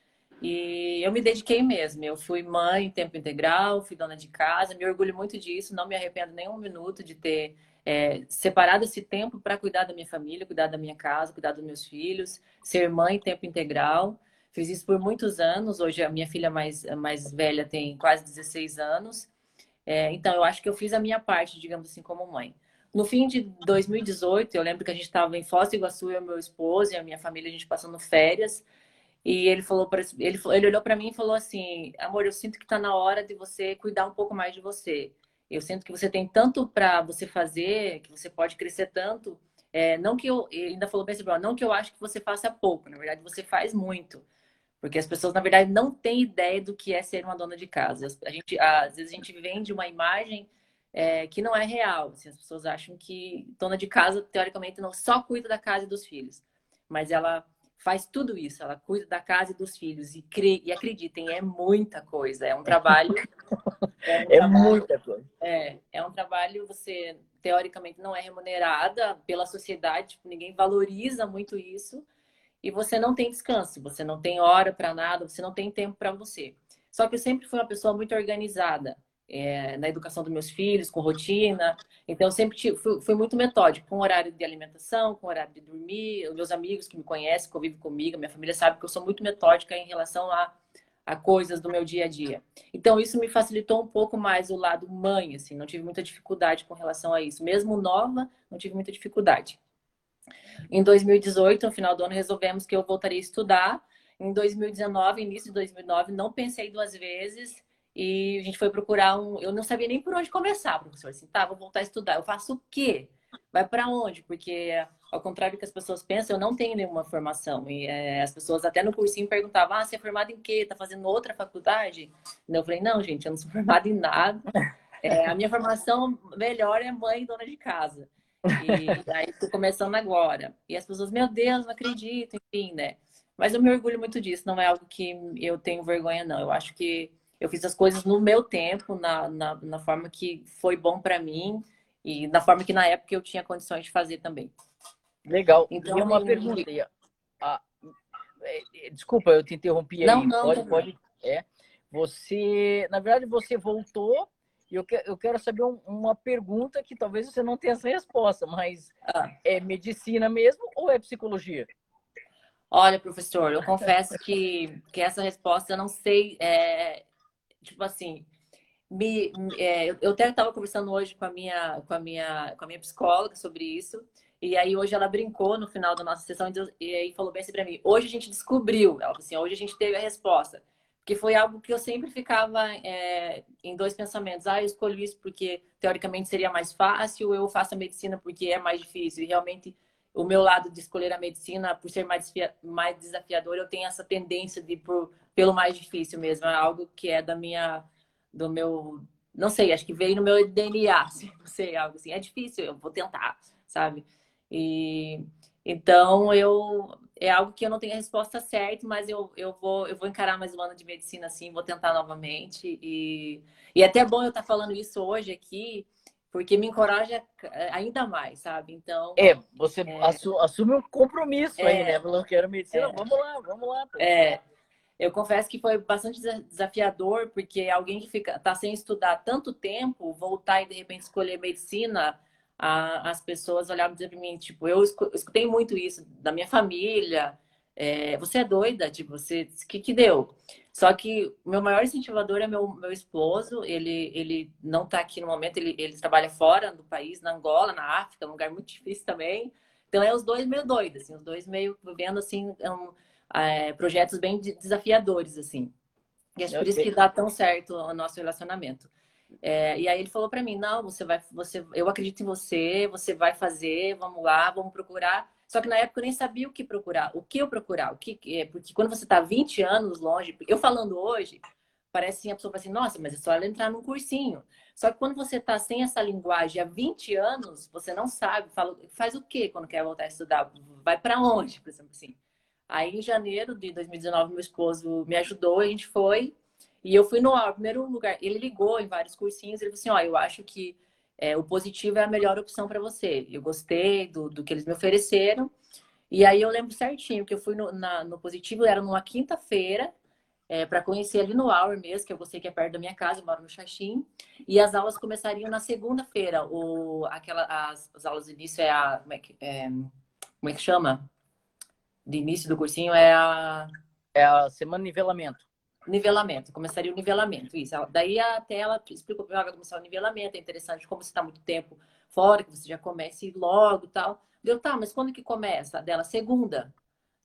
e 0.41 1.01
eu 1.03 1.11
me 1.11 1.19
dediquei 1.19 1.61
mesmo. 1.61 2.05
Eu 2.05 2.15
fui 2.15 2.41
mãe 2.41 2.85
em 2.85 2.89
tempo 2.89 3.17
integral, 3.17 3.81
fui 3.81 3.97
dona 3.97 4.15
de 4.15 4.29
casa, 4.29 4.73
me 4.73 4.85
orgulho 4.85 5.13
muito 5.13 5.37
disso, 5.37 5.75
não 5.75 5.85
me 5.89 5.93
arrependo 5.93 6.31
nem 6.31 6.47
um 6.47 6.57
minuto 6.57 7.03
de 7.03 7.15
ter 7.15 7.53
é, 7.85 8.23
separado 8.29 8.85
esse 8.85 9.01
tempo 9.01 9.41
para 9.41 9.57
cuidar 9.57 9.83
da 9.83 9.93
minha 9.93 10.07
família, 10.07 10.45
cuidar 10.45 10.67
da 10.67 10.77
minha 10.77 10.95
casa, 10.95 11.33
cuidar 11.33 11.51
dos 11.51 11.65
meus 11.65 11.85
filhos, 11.85 12.39
ser 12.63 12.89
mãe 12.89 13.17
em 13.17 13.19
tempo 13.19 13.45
integral. 13.45 14.17
Fiz 14.53 14.69
isso 14.69 14.85
por 14.85 14.97
muitos 14.97 15.37
anos. 15.37 15.81
Hoje 15.81 16.01
a 16.01 16.09
minha 16.09 16.27
filha 16.27 16.49
mais, 16.49 16.85
mais 16.95 17.29
velha 17.29 17.65
tem 17.65 17.97
quase 17.97 18.23
16 18.23 18.79
anos. 18.79 19.29
É, 19.85 20.11
então, 20.13 20.35
eu 20.35 20.43
acho 20.43 20.61
que 20.61 20.69
eu 20.69 20.73
fiz 20.73 20.93
a 20.93 20.99
minha 20.99 21.19
parte, 21.19 21.59
digamos 21.59 21.89
assim, 21.89 22.01
como 22.01 22.25
mãe. 22.31 22.55
No 22.93 23.05
fim 23.05 23.27
de 23.27 23.41
2018, 23.65 24.55
eu 24.55 24.63
lembro 24.63 24.83
que 24.85 24.91
a 24.91 24.93
gente 24.93 25.03
estava 25.03 25.37
em 25.37 25.43
Foz 25.43 25.69
do 25.69 25.75
Iguaçu, 25.75 26.11
eu, 26.11 26.21
meu 26.21 26.37
esposo 26.37 26.93
e 26.93 26.97
a 26.97 27.03
minha 27.03 27.17
família, 27.17 27.49
a 27.49 27.51
gente 27.51 27.67
passando 27.67 27.97
férias. 27.99 28.63
E 29.23 29.47
ele 29.47 29.61
falou 29.61 29.87
para 29.87 30.01
ele, 30.19 30.39
ele 30.51 30.67
olhou 30.67 30.81
para 30.81 30.95
mim 30.95 31.09
e 31.09 31.13
falou 31.13 31.35
assim: 31.35 31.93
"Amor, 31.99 32.25
eu 32.25 32.31
sinto 32.31 32.57
que 32.59 32.65
está 32.65 32.79
na 32.79 32.95
hora 32.95 33.23
de 33.23 33.35
você 33.35 33.75
cuidar 33.75 34.07
um 34.07 34.13
pouco 34.13 34.33
mais 34.35 34.53
de 34.53 34.61
você. 34.61 35.11
Eu 35.49 35.61
sinto 35.61 35.85
que 35.85 35.91
você 35.91 36.09
tem 36.09 36.27
tanto 36.27 36.67
para 36.67 37.01
você 37.01 37.27
fazer, 37.27 37.99
que 38.01 38.11
você 38.11 38.29
pode 38.29 38.55
crescer 38.55 38.87
tanto. 38.87 39.39
É, 39.73 39.97
não 39.97 40.17
que 40.17 40.27
eu, 40.27 40.47
ainda 40.51 40.87
falou 40.87 41.05
bem 41.05 41.13
assim, 41.15 41.23
não 41.41 41.55
que 41.55 41.63
eu 41.63 41.71
acho 41.71 41.93
que 41.93 41.99
você 41.99 42.19
faça 42.19 42.51
pouco, 42.51 42.89
na 42.89 42.97
verdade 42.97 43.21
você 43.21 43.43
faz 43.43 43.73
muito. 43.73 44.21
Porque 44.81 44.97
as 44.97 45.05
pessoas, 45.05 45.31
na 45.31 45.39
verdade, 45.39 45.71
não 45.71 45.91
têm 45.91 46.23
ideia 46.23 46.59
do 46.59 46.75
que 46.75 46.91
é 46.91 47.03
ser 47.03 47.23
uma 47.23 47.35
dona 47.35 47.55
de 47.55 47.67
casa. 47.67 48.07
A 48.25 48.31
gente, 48.31 48.59
às 48.59 48.95
vezes 48.95 49.13
a 49.13 49.15
gente 49.15 49.31
vende 49.39 49.71
uma 49.71 49.87
imagem 49.87 50.49
é, 50.91 51.27
que 51.27 51.39
não 51.39 51.55
é 51.55 51.63
real. 51.63 52.09
Assim, 52.09 52.29
as 52.29 52.35
pessoas 52.35 52.65
acham 52.65 52.97
que 52.97 53.47
dona 53.59 53.77
de 53.77 53.85
casa, 53.85 54.23
teoricamente, 54.23 54.81
não 54.81 54.91
só 54.91 55.21
cuida 55.21 55.47
da 55.47 55.59
casa 55.59 55.85
e 55.85 55.87
dos 55.87 56.03
filhos. 56.07 56.43
Mas 56.89 57.11
ela 57.11 57.45
faz 57.77 58.07
tudo 58.07 58.35
isso. 58.35 58.63
Ela 58.63 58.75
cuida 58.75 59.05
da 59.05 59.19
casa 59.19 59.51
e 59.51 59.55
dos 59.55 59.77
filhos. 59.77 60.15
E, 60.15 60.23
cre... 60.23 60.63
e 60.65 60.71
acreditem, 60.71 61.29
é 61.29 61.41
muita 61.41 62.01
coisa. 62.01 62.47
É 62.47 62.55
um 62.55 62.63
trabalho... 62.63 63.13
É, 64.03 64.17
um 64.17 64.21
é 64.21 64.25
trabalho, 64.37 64.63
muita 64.63 64.97
coisa. 64.97 65.25
É, 65.39 65.77
é 65.93 66.03
um 66.03 66.11
trabalho, 66.11 66.65
você, 66.65 67.19
teoricamente, 67.39 68.01
não 68.01 68.15
é 68.15 68.19
remunerada 68.19 69.15
pela 69.27 69.45
sociedade. 69.45 70.15
Tipo, 70.15 70.27
ninguém 70.27 70.55
valoriza 70.55 71.27
muito 71.27 71.55
isso 71.55 72.03
e 72.63 72.69
você 72.69 72.99
não 72.99 73.15
tem 73.15 73.29
descanso, 73.29 73.81
você 73.81 74.03
não 74.03 74.21
tem 74.21 74.39
hora 74.39 74.71
para 74.71 74.93
nada, 74.93 75.27
você 75.27 75.41
não 75.41 75.53
tem 75.53 75.71
tempo 75.71 75.95
para 75.97 76.11
você. 76.11 76.53
Só 76.91 77.07
que 77.07 77.15
eu 77.15 77.19
sempre 77.19 77.47
fui 77.47 77.59
uma 77.59 77.67
pessoa 77.67 77.93
muito 77.93 78.13
organizada 78.13 78.97
é, 79.31 79.77
na 79.77 79.87
educação 79.87 80.23
dos 80.23 80.31
meus 80.31 80.49
filhos, 80.49 80.91
com 80.91 80.99
rotina. 80.99 81.77
Então, 82.07 82.27
eu 82.27 82.31
sempre 82.31 82.57
fui, 82.75 83.01
fui, 83.01 83.15
muito 83.15 83.35
metódico, 83.35 83.87
com 83.87 83.99
horário 83.99 84.31
de 84.31 84.43
alimentação, 84.43 85.15
com 85.15 85.27
horário 85.27 85.53
de 85.53 85.61
dormir. 85.61 86.27
Os 86.27 86.35
meus 86.35 86.51
amigos 86.51 86.87
que 86.87 86.97
me 86.97 87.03
conhecem, 87.03 87.47
que 87.47 87.53
convivem 87.53 87.77
comigo, 87.77 88.17
minha 88.17 88.29
família 88.29 88.53
sabe 88.53 88.77
que 88.77 88.83
eu 88.83 88.89
sou 88.89 89.03
muito 89.03 89.23
metódica 89.23 89.75
em 89.75 89.87
relação 89.87 90.29
a, 90.29 90.53
a 91.05 91.15
coisas 91.15 91.61
do 91.61 91.69
meu 91.69 91.85
dia 91.85 92.05
a 92.05 92.07
dia. 92.09 92.43
Então, 92.73 92.99
isso 92.99 93.17
me 93.19 93.29
facilitou 93.29 93.81
um 93.81 93.87
pouco 93.87 94.17
mais 94.17 94.49
o 94.49 94.57
lado 94.57 94.87
mãe, 94.89 95.35
assim, 95.35 95.55
não 95.55 95.65
tive 95.65 95.83
muita 95.83 96.03
dificuldade 96.03 96.65
com 96.65 96.73
relação 96.73 97.13
a 97.13 97.21
isso. 97.21 97.41
Mesmo 97.43 97.81
nova, 97.81 98.29
não 98.49 98.57
tive 98.57 98.75
muita 98.75 98.91
dificuldade. 98.91 99.57
Em 100.69 100.83
2018, 100.83 101.65
no 101.65 101.71
final 101.71 101.95
do 101.95 102.03
ano, 102.03 102.13
resolvemos 102.13 102.65
que 102.65 102.75
eu 102.75 102.83
voltaria 102.83 103.17
a 103.17 103.21
estudar. 103.21 103.83
Em 104.19 104.31
2019, 104.33 105.21
início 105.21 105.47
de 105.47 105.53
2009, 105.53 106.11
não 106.11 106.31
pensei 106.31 106.69
duas 106.69 106.93
vezes 106.93 107.55
e 107.95 108.39
a 108.39 108.43
gente 108.43 108.57
foi 108.57 108.69
procurar 108.69 109.19
um. 109.19 109.39
Eu 109.39 109.51
não 109.51 109.63
sabia 109.63 109.87
nem 109.87 110.01
por 110.01 110.13
onde 110.13 110.29
começar, 110.29 110.79
professor. 110.79 111.09
Assim, 111.09 111.27
tá, 111.27 111.45
vou 111.45 111.57
voltar 111.57 111.79
a 111.79 111.83
estudar. 111.83 112.15
Eu 112.15 112.23
faço 112.23 112.53
o 112.53 112.61
quê? 112.69 113.09
Vai 113.51 113.67
para 113.67 113.87
onde? 113.87 114.23
Porque, 114.23 114.71
ao 115.11 115.21
contrário 115.21 115.55
do 115.55 115.59
que 115.59 115.65
as 115.65 115.71
pessoas 115.71 116.03
pensam, 116.03 116.35
eu 116.35 116.39
não 116.39 116.55
tenho 116.55 116.75
nenhuma 116.75 117.03
formação. 117.03 117.69
E 117.69 117.85
é, 117.87 118.21
as 118.21 118.33
pessoas 118.33 118.63
até 118.63 118.81
no 118.81 118.93
cursinho 118.93 119.27
perguntavam: 119.27 119.75
ah, 119.75 119.85
você 119.85 119.95
é 119.95 119.99
formado 119.99 120.31
em 120.31 120.37
quê? 120.37 120.65
Tá 120.65 120.75
fazendo 120.75 121.05
outra 121.05 121.33
faculdade? 121.33 122.11
Eu 122.47 122.63
falei: 122.63 122.81
não, 122.81 123.01
gente, 123.03 123.25
eu 123.25 123.31
não 123.31 123.37
sou 123.37 123.51
formada 123.51 123.87
em 123.87 123.93
nada. 123.93 124.41
É, 125.03 125.25
a 125.25 125.35
minha 125.35 125.49
formação 125.49 126.17
melhor 126.37 126.81
é 126.81 126.91
mãe 126.91 127.23
e 127.23 127.25
dona 127.25 127.45
de 127.45 127.57
casa. 127.57 128.07
E 128.43 129.11
aí 129.11 129.31
tô 129.33 129.49
começando 129.49 129.95
agora. 129.95 130.55
E 130.67 130.75
as 130.75 130.85
pessoas, 130.85 131.11
meu 131.11 131.27
Deus, 131.27 131.65
não 131.65 131.71
acredito, 131.71 132.35
enfim, 132.35 132.73
né? 132.73 132.97
Mas 133.37 133.53
eu 133.53 133.61
me 133.61 133.71
orgulho 133.71 133.99
muito 133.99 134.19
disso, 134.19 134.43
não 134.45 134.59
é 134.59 134.67
algo 134.67 134.85
que 134.85 135.15
eu 135.37 135.57
tenho 135.57 135.83
vergonha, 135.83 136.23
não. 136.23 136.39
Eu 136.39 136.51
acho 136.51 136.73
que 136.73 137.11
eu 137.39 137.49
fiz 137.49 137.63
as 137.65 137.73
coisas 137.73 138.03
no 138.03 138.19
meu 138.21 138.43
tempo, 138.43 138.95
na, 138.95 139.27
na, 139.27 139.55
na 139.55 139.79
forma 139.79 140.09
que 140.09 140.43
foi 140.59 140.77
bom 140.77 140.99
para 140.99 141.19
mim 141.19 141.63
e 142.03 142.27
na 142.27 142.41
forma 142.41 142.63
que 142.63 142.73
na 142.73 142.85
época 142.85 143.15
eu 143.15 143.21
tinha 143.21 143.43
condições 143.43 143.85
de 143.85 143.91
fazer 143.91 144.19
também. 144.19 144.51
Legal. 145.25 145.67
Então, 145.71 145.97
e 145.97 146.01
uma 146.01 146.19
eu... 146.19 146.25
pergunta. 146.25 146.89
Ah, 147.39 147.61
desculpa, 148.91 149.31
eu 149.31 149.43
te 149.43 149.55
interrompi 149.55 150.05
não, 150.05 150.21
aí. 150.21 150.27
Não, 150.27 150.43
pode, 150.43 150.65
pode. 150.65 150.99
É. 151.23 151.43
Você, 151.91 152.87
na 152.89 152.99
verdade, 152.99 153.25
você 153.25 153.57
voltou 153.57 154.29
e 154.71 154.75
eu, 154.75 154.85
que, 154.85 155.03
eu 155.05 155.17
quero 155.17 155.37
saber 155.37 155.63
um, 155.63 155.81
uma 155.85 156.15
pergunta 156.15 156.81
que 156.81 156.95
talvez 156.95 157.27
você 157.27 157.43
não 157.43 157.57
tenha 157.57 157.73
essa 157.73 157.89
resposta, 157.89 158.47
mas 158.47 158.89
ah. 159.03 159.29
é 159.43 159.59
medicina 159.59 160.29
mesmo 160.29 160.63
ou 160.77 160.89
é 160.89 160.97
psicologia? 160.97 161.67
Olha, 162.69 162.97
professor, 162.97 163.51
eu 163.51 163.61
confesso 163.65 164.17
que, 164.19 164.81
que 164.93 165.01
essa 165.01 165.21
resposta 165.21 165.73
eu 165.73 165.77
não 165.77 165.89
sei. 165.89 166.37
É, 166.39 167.03
tipo 167.61 167.83
assim, 167.83 168.25
me, 168.89 169.33
é, 169.57 169.89
eu 170.01 170.11
até 170.11 170.29
estava 170.29 170.53
conversando 170.53 170.89
hoje 170.89 171.15
com 171.15 171.25
a, 171.25 171.31
minha, 171.31 171.81
com, 171.85 171.93
a 171.93 171.99
minha, 171.99 172.55
com 172.57 172.63
a 172.63 172.67
minha 172.67 172.79
psicóloga 172.79 173.35
sobre 173.35 173.65
isso. 173.65 174.01
E 174.41 174.55
aí 174.55 174.75
hoje 174.77 174.95
ela 174.95 175.07
brincou 175.09 175.59
no 175.59 175.67
final 175.67 175.95
da 175.95 176.03
nossa 176.03 176.25
sessão 176.25 176.51
e 176.79 176.95
aí 176.95 177.13
falou 177.13 177.31
bem 177.31 177.41
assim 177.41 177.51
para 177.51 177.65
mim: 177.65 177.79
hoje 177.83 178.07
a 178.07 178.09
gente 178.09 178.29
descobriu, 178.29 178.93
ela 178.93 179.11
falou 179.11 179.19
assim, 179.19 179.35
hoje 179.35 179.53
a 179.53 179.57
gente 179.57 179.77
teve 179.77 179.97
a 179.97 179.99
resposta 179.99 180.63
que 181.05 181.15
foi 181.15 181.35
algo 181.35 181.59
que 181.59 181.73
eu 181.73 181.79
sempre 181.79 182.09
ficava 182.09 182.73
é, 182.75 183.43
em 183.63 183.75
dois 183.75 183.93
pensamentos. 183.93 184.47
Ah, 184.47 184.61
eu 184.61 184.65
escolho 184.65 184.99
isso 184.99 185.17
porque 185.19 185.63
teoricamente 185.79 186.29
seria 186.29 186.51
mais 186.51 186.71
fácil, 186.71 187.33
eu 187.33 187.47
faço 187.47 187.73
a 187.73 187.77
medicina 187.77 188.17
porque 188.17 188.47
é 188.47 188.59
mais 188.59 188.79
difícil. 188.81 189.23
E 189.23 189.27
realmente 189.27 189.75
o 190.13 190.23
meu 190.23 190.41
lado 190.41 190.69
de 190.69 190.79
escolher 190.79 191.11
a 191.13 191.17
medicina, 191.17 191.73
por 191.75 191.89
ser 191.89 192.05
mais, 192.05 192.33
mais 192.63 192.97
desafiador, 192.99 193.55
eu 193.55 193.67
tenho 193.67 193.87
essa 193.87 194.03
tendência 194.03 194.61
de 194.61 194.77
por, 194.77 195.11
pelo 195.33 195.53
mais 195.53 195.77
difícil 195.77 196.19
mesmo. 196.19 196.45
É 196.45 196.53
algo 196.53 196.89
que 196.95 197.09
é 197.09 197.21
da 197.21 197.35
minha, 197.35 197.83
do 198.33 198.49
meu, 198.49 199.01
não 199.33 199.49
sei, 199.49 199.73
acho 199.73 199.85
que 199.85 199.93
veio 199.93 200.15
no 200.15 200.21
meu 200.21 200.47
DNA, 200.47 201.05
não 201.39 201.45
sei, 201.47 201.75
algo 201.75 201.95
assim. 201.95 202.11
É 202.11 202.19
difícil, 202.19 202.65
eu 202.65 202.77
vou 202.77 202.91
tentar, 202.91 203.39
sabe? 203.67 204.05
E 204.49 205.23
então 205.65 206.33
eu 206.33 206.97
é 207.21 207.29
algo 207.29 207.53
que 207.53 207.63
eu 207.63 207.69
não 207.69 207.77
tenho 207.77 207.93
a 207.93 207.97
resposta 207.97 208.39
certa, 208.39 208.87
mas 208.87 209.07
eu, 209.07 209.31
eu, 209.37 209.55
vou, 209.61 209.87
eu 209.87 209.95
vou 209.95 210.09
encarar 210.09 210.39
mais 210.39 210.55
um 210.55 210.61
ano 210.61 210.75
de 210.75 210.83
medicina 210.83 211.27
assim, 211.27 211.51
vou 211.51 211.61
tentar 211.61 211.93
novamente. 211.93 212.79
E, 212.81 213.43
e 213.75 213.83
é 213.83 213.85
até 213.85 214.03
bom 214.03 214.23
eu 214.23 214.29
estar 214.29 214.41
falando 214.41 214.73
isso 214.73 214.99
hoje 214.99 215.31
aqui, 215.31 215.85
porque 216.31 216.57
me 216.57 216.65
encoraja 216.65 217.21
ainda 217.69 218.07
mais, 218.07 218.39
sabe? 218.39 218.73
Então. 218.73 219.13
É, 219.19 219.35
você 219.53 219.81
é... 219.81 219.99
assume 220.41 220.73
um 220.73 220.81
compromisso 220.81 221.61
é... 221.61 221.67
aí, 221.67 221.83
né? 221.83 221.99
Falando 221.99 222.25
que 222.25 222.35
era 222.35 222.47
medicina, 222.47 222.89
é... 222.89 222.91
vamos 222.91 223.11
lá, 223.11 223.39
vamos 223.45 223.69
lá. 223.69 223.87
É. 223.99 224.39
Eu 224.97 225.11
confesso 225.11 225.47
que 225.47 225.59
foi 225.59 225.77
bastante 225.77 226.19
desafiador, 226.19 227.29
porque 227.29 227.69
alguém 227.69 227.99
que 227.99 228.09
fica 228.09 228.39
tá 228.39 228.55
sem 228.55 228.73
estudar 228.73 229.17
tanto 229.17 229.53
tempo, 229.53 230.11
voltar 230.13 230.63
e 230.63 230.67
de 230.67 230.73
repente 230.73 231.01
escolher 231.01 231.37
medicina, 231.37 232.19
a, 232.61 233.09
as 233.09 233.19
pessoas 233.19 233.71
olhavam 233.71 233.97
para 233.97 234.19
mim, 234.19 234.37
tipo, 234.37 234.67
eu 234.67 234.83
escutei 234.83 235.47
muito 235.47 235.75
isso 235.75 236.05
da 236.19 236.31
minha 236.31 236.47
família. 236.47 237.35
É, 237.75 238.15
você 238.17 238.39
é 238.39 238.43
doida, 238.43 238.91
tipo, 238.91 239.17
você, 239.17 239.49
que 239.67 239.79
que 239.79 239.93
deu? 239.95 240.35
Só 240.71 240.93
que 240.93 241.35
meu 241.43 241.59
maior 241.59 241.83
incentivador 241.83 242.37
é 242.39 242.45
meu, 242.45 242.67
meu 242.67 242.91
esposo, 242.91 243.65
ele, 243.65 244.11
ele 244.13 244.53
não 244.61 244.83
está 244.83 244.99
aqui 244.99 245.19
no 245.19 245.25
momento, 245.25 245.57
ele, 245.57 245.75
ele 245.75 245.97
trabalha 245.97 246.29
fora 246.29 246.71
do 246.71 246.83
país, 246.83 247.19
na 247.19 247.33
Angola, 247.33 247.73
na 247.73 247.99
África, 247.99 248.27
um 248.27 248.31
lugar 248.31 248.51
muito 248.51 248.67
difícil 248.67 249.05
também. 249.05 249.51
Então 249.89 250.03
é 250.03 250.13
os 250.13 250.21
dois 250.21 250.45
meio 250.45 250.63
doidos, 250.65 251.01
assim, 251.01 251.15
os 251.15 251.23
dois 251.23 251.47
meio 251.47 251.75
vivendo 251.83 252.19
assim, 252.19 252.55
um, 252.61 252.93
é, 253.33 253.73
projetos 253.73 254.19
bem 254.19 254.39
desafiadores, 254.39 255.35
assim. 255.35 255.73
E 256.37 256.43
acho 256.43 256.53
okay. 256.53 256.63
por 256.63 256.69
isso 256.69 256.83
que 256.83 256.95
dá 256.95 257.09
tão 257.09 257.27
certo 257.27 257.73
o 257.73 257.93
nosso 257.93 258.17
relacionamento. 258.17 258.87
É, 259.41 259.79
e 259.79 259.87
aí 259.87 259.99
ele 259.99 260.09
falou 260.09 260.29
para 260.29 260.43
mim, 260.43 260.57
não, 260.57 260.83
você 260.83 261.03
vai, 261.05 261.21
você, 261.31 261.65
eu 261.73 261.87
acredito 261.89 262.21
em 262.21 262.25
você, 262.25 262.87
você 262.87 263.13
vai 263.13 263.33
fazer, 263.33 263.95
vamos 263.95 264.23
lá, 264.23 264.51
vamos 264.51 264.73
procurar. 264.73 265.31
Só 265.47 265.61
que 265.61 265.67
na 265.67 265.77
época 265.77 265.99
eu 265.99 266.03
nem 266.03 266.13
sabia 266.13 266.47
o 266.47 266.51
que 266.51 266.63
procurar, 266.63 267.11
o 267.13 267.21
que 267.21 267.39
eu 267.39 267.47
procurar, 267.47 267.93
o 267.93 267.97
que 267.97 268.19
é, 268.39 268.45
porque 268.45 268.73
quando 268.73 268.89
você 268.89 269.03
está 269.03 269.19
20 269.19 269.61
anos 269.61 269.99
longe, 269.99 270.37
eu 270.47 270.57
falando 270.57 270.97
hoje, 270.97 271.41
parece 271.91 272.19
assim, 272.19 272.31
a 272.31 272.35
pessoa 272.35 272.51
fala 272.51 272.61
assim, 272.61 272.71
nossa, 272.71 272.99
mas 272.99 273.13
é 273.13 273.17
só 273.17 273.33
ela 273.33 273.45
entrar 273.45 273.69
num 273.69 273.81
cursinho. 273.81 274.43
Só 274.73 274.91
que 274.91 274.97
quando 274.97 275.15
você 275.15 275.37
está 275.37 275.59
sem 275.59 275.83
essa 275.83 276.01
linguagem 276.01 276.61
há 276.61 276.65
20 276.65 277.15
anos, 277.15 277.67
você 277.67 277.93
não 277.93 278.07
sabe, 278.07 278.49
fala, 278.49 278.77
faz 278.91 279.13
o 279.15 279.21
que 279.21 279.49
quando 279.49 279.67
quer 279.67 279.83
voltar 279.83 280.05
a 280.05 280.07
estudar? 280.07 280.51
Vai 280.83 280.97
para 280.99 281.19
onde, 281.19 281.59
por 281.61 281.69
exemplo 281.69 281.91
assim. 281.91 282.15
Aí, 282.67 282.97
em 282.97 283.01
janeiro 283.01 283.53
de 283.53 283.73
2019, 283.73 284.31
meu 284.31 284.39
esposo 284.39 285.05
me 285.05 285.17
ajudou, 285.17 285.59
a 285.59 285.67
gente 285.67 285.85
foi. 285.87 286.33
E 286.83 286.95
eu 286.95 287.03
fui 287.03 287.21
no 287.21 287.31
primeiro 287.53 287.85
lugar. 287.89 288.17
Ele 288.21 288.39
ligou 288.39 288.79
em 288.79 288.87
vários 288.87 289.15
cursinhos. 289.15 289.61
Ele 289.61 289.71
falou 289.71 289.79
assim: 289.79 289.89
Ó, 289.89 289.99
eu 289.99 290.17
acho 290.17 290.43
que 290.43 290.77
é, 291.17 291.37
o 291.37 291.43
positivo 291.43 291.97
é 291.99 292.03
a 292.03 292.07
melhor 292.07 292.39
opção 292.39 292.67
para 292.67 292.79
você. 292.79 293.27
Eu 293.29 293.41
gostei 293.41 294.07
do, 294.07 294.29
do 294.29 294.43
que 294.43 294.53
eles 294.53 294.65
me 294.65 294.73
ofereceram. 294.73 295.49
E 296.09 296.25
aí 296.25 296.41
eu 296.41 296.49
lembro 296.49 296.73
certinho 296.73 297.25
que 297.25 297.33
eu 297.33 297.37
fui 297.37 297.55
no, 297.55 297.71
na, 297.71 298.03
no 298.03 298.19
positivo, 298.19 298.65
era 298.65 298.81
numa 298.81 299.01
quinta-feira, 299.01 299.93
é, 300.49 300.65
para 300.65 300.81
conhecer 300.81 301.21
ali 301.21 301.33
no 301.33 301.45
Hour 301.49 301.79
mesmo, 301.79 302.05
que 302.05 302.11
eu 302.11 302.17
gostei 302.17 302.41
que 302.41 302.47
é 302.47 302.51
perto 302.51 302.73
da 302.73 302.79
minha 302.79 302.93
casa, 302.93 303.21
eu 303.21 303.25
moro 303.25 303.41
no 303.41 303.47
Xaxim. 303.49 304.05
E 304.47 304.59
as 304.59 304.75
aulas 304.75 304.97
começariam 304.97 305.49
na 305.49 305.59
segunda-feira. 305.59 306.41
Aquela, 307.09 307.45
as, 307.45 307.89
as 307.93 308.05
aulas 308.05 308.25
de 308.25 308.33
início 308.33 308.61
é 308.61 308.69
a. 308.69 308.97
Como 308.99 309.13
é 309.13 309.19
que, 309.19 309.35
é, 309.39 309.69
como 309.69 310.49
é 310.49 310.53
que 310.53 310.61
chama? 310.61 311.09
de 312.05 312.17
início 312.17 312.49
do 312.49 312.57
cursinho 312.57 312.93
é 312.93 313.13
a. 313.13 313.67
É 314.13 314.25
a 314.25 314.49
semana 314.49 314.83
de 314.83 314.89
nivelamento. 314.89 315.39
Nivelamento, 315.87 316.51
começaria 316.51 316.91
o 316.91 316.95
nivelamento, 316.95 317.57
isso. 317.57 317.75
Daí 317.89 318.19
até 318.19 318.55
ela 318.55 318.81
explicou 318.89 319.25
para 319.25 319.43
vai 319.43 319.51
começar 319.51 319.79
o 319.79 319.81
nivelamento, 319.81 320.37
é 320.37 320.39
interessante 320.39 320.87
como 320.87 321.01
você 321.01 321.09
está 321.09 321.23
muito 321.23 321.41
tempo 321.41 321.77
fora, 322.09 322.43
que 322.43 322.51
você 322.51 322.67
já 322.67 322.77
comece 322.77 323.33
logo 323.35 323.87
tal. 323.87 324.21
Deu, 324.43 324.59
tá, 324.59 324.77
mas 324.77 324.93
quando 324.93 325.13
que 325.13 325.23
começa? 325.23 325.81
Dela, 325.81 326.03
segunda. 326.03 326.73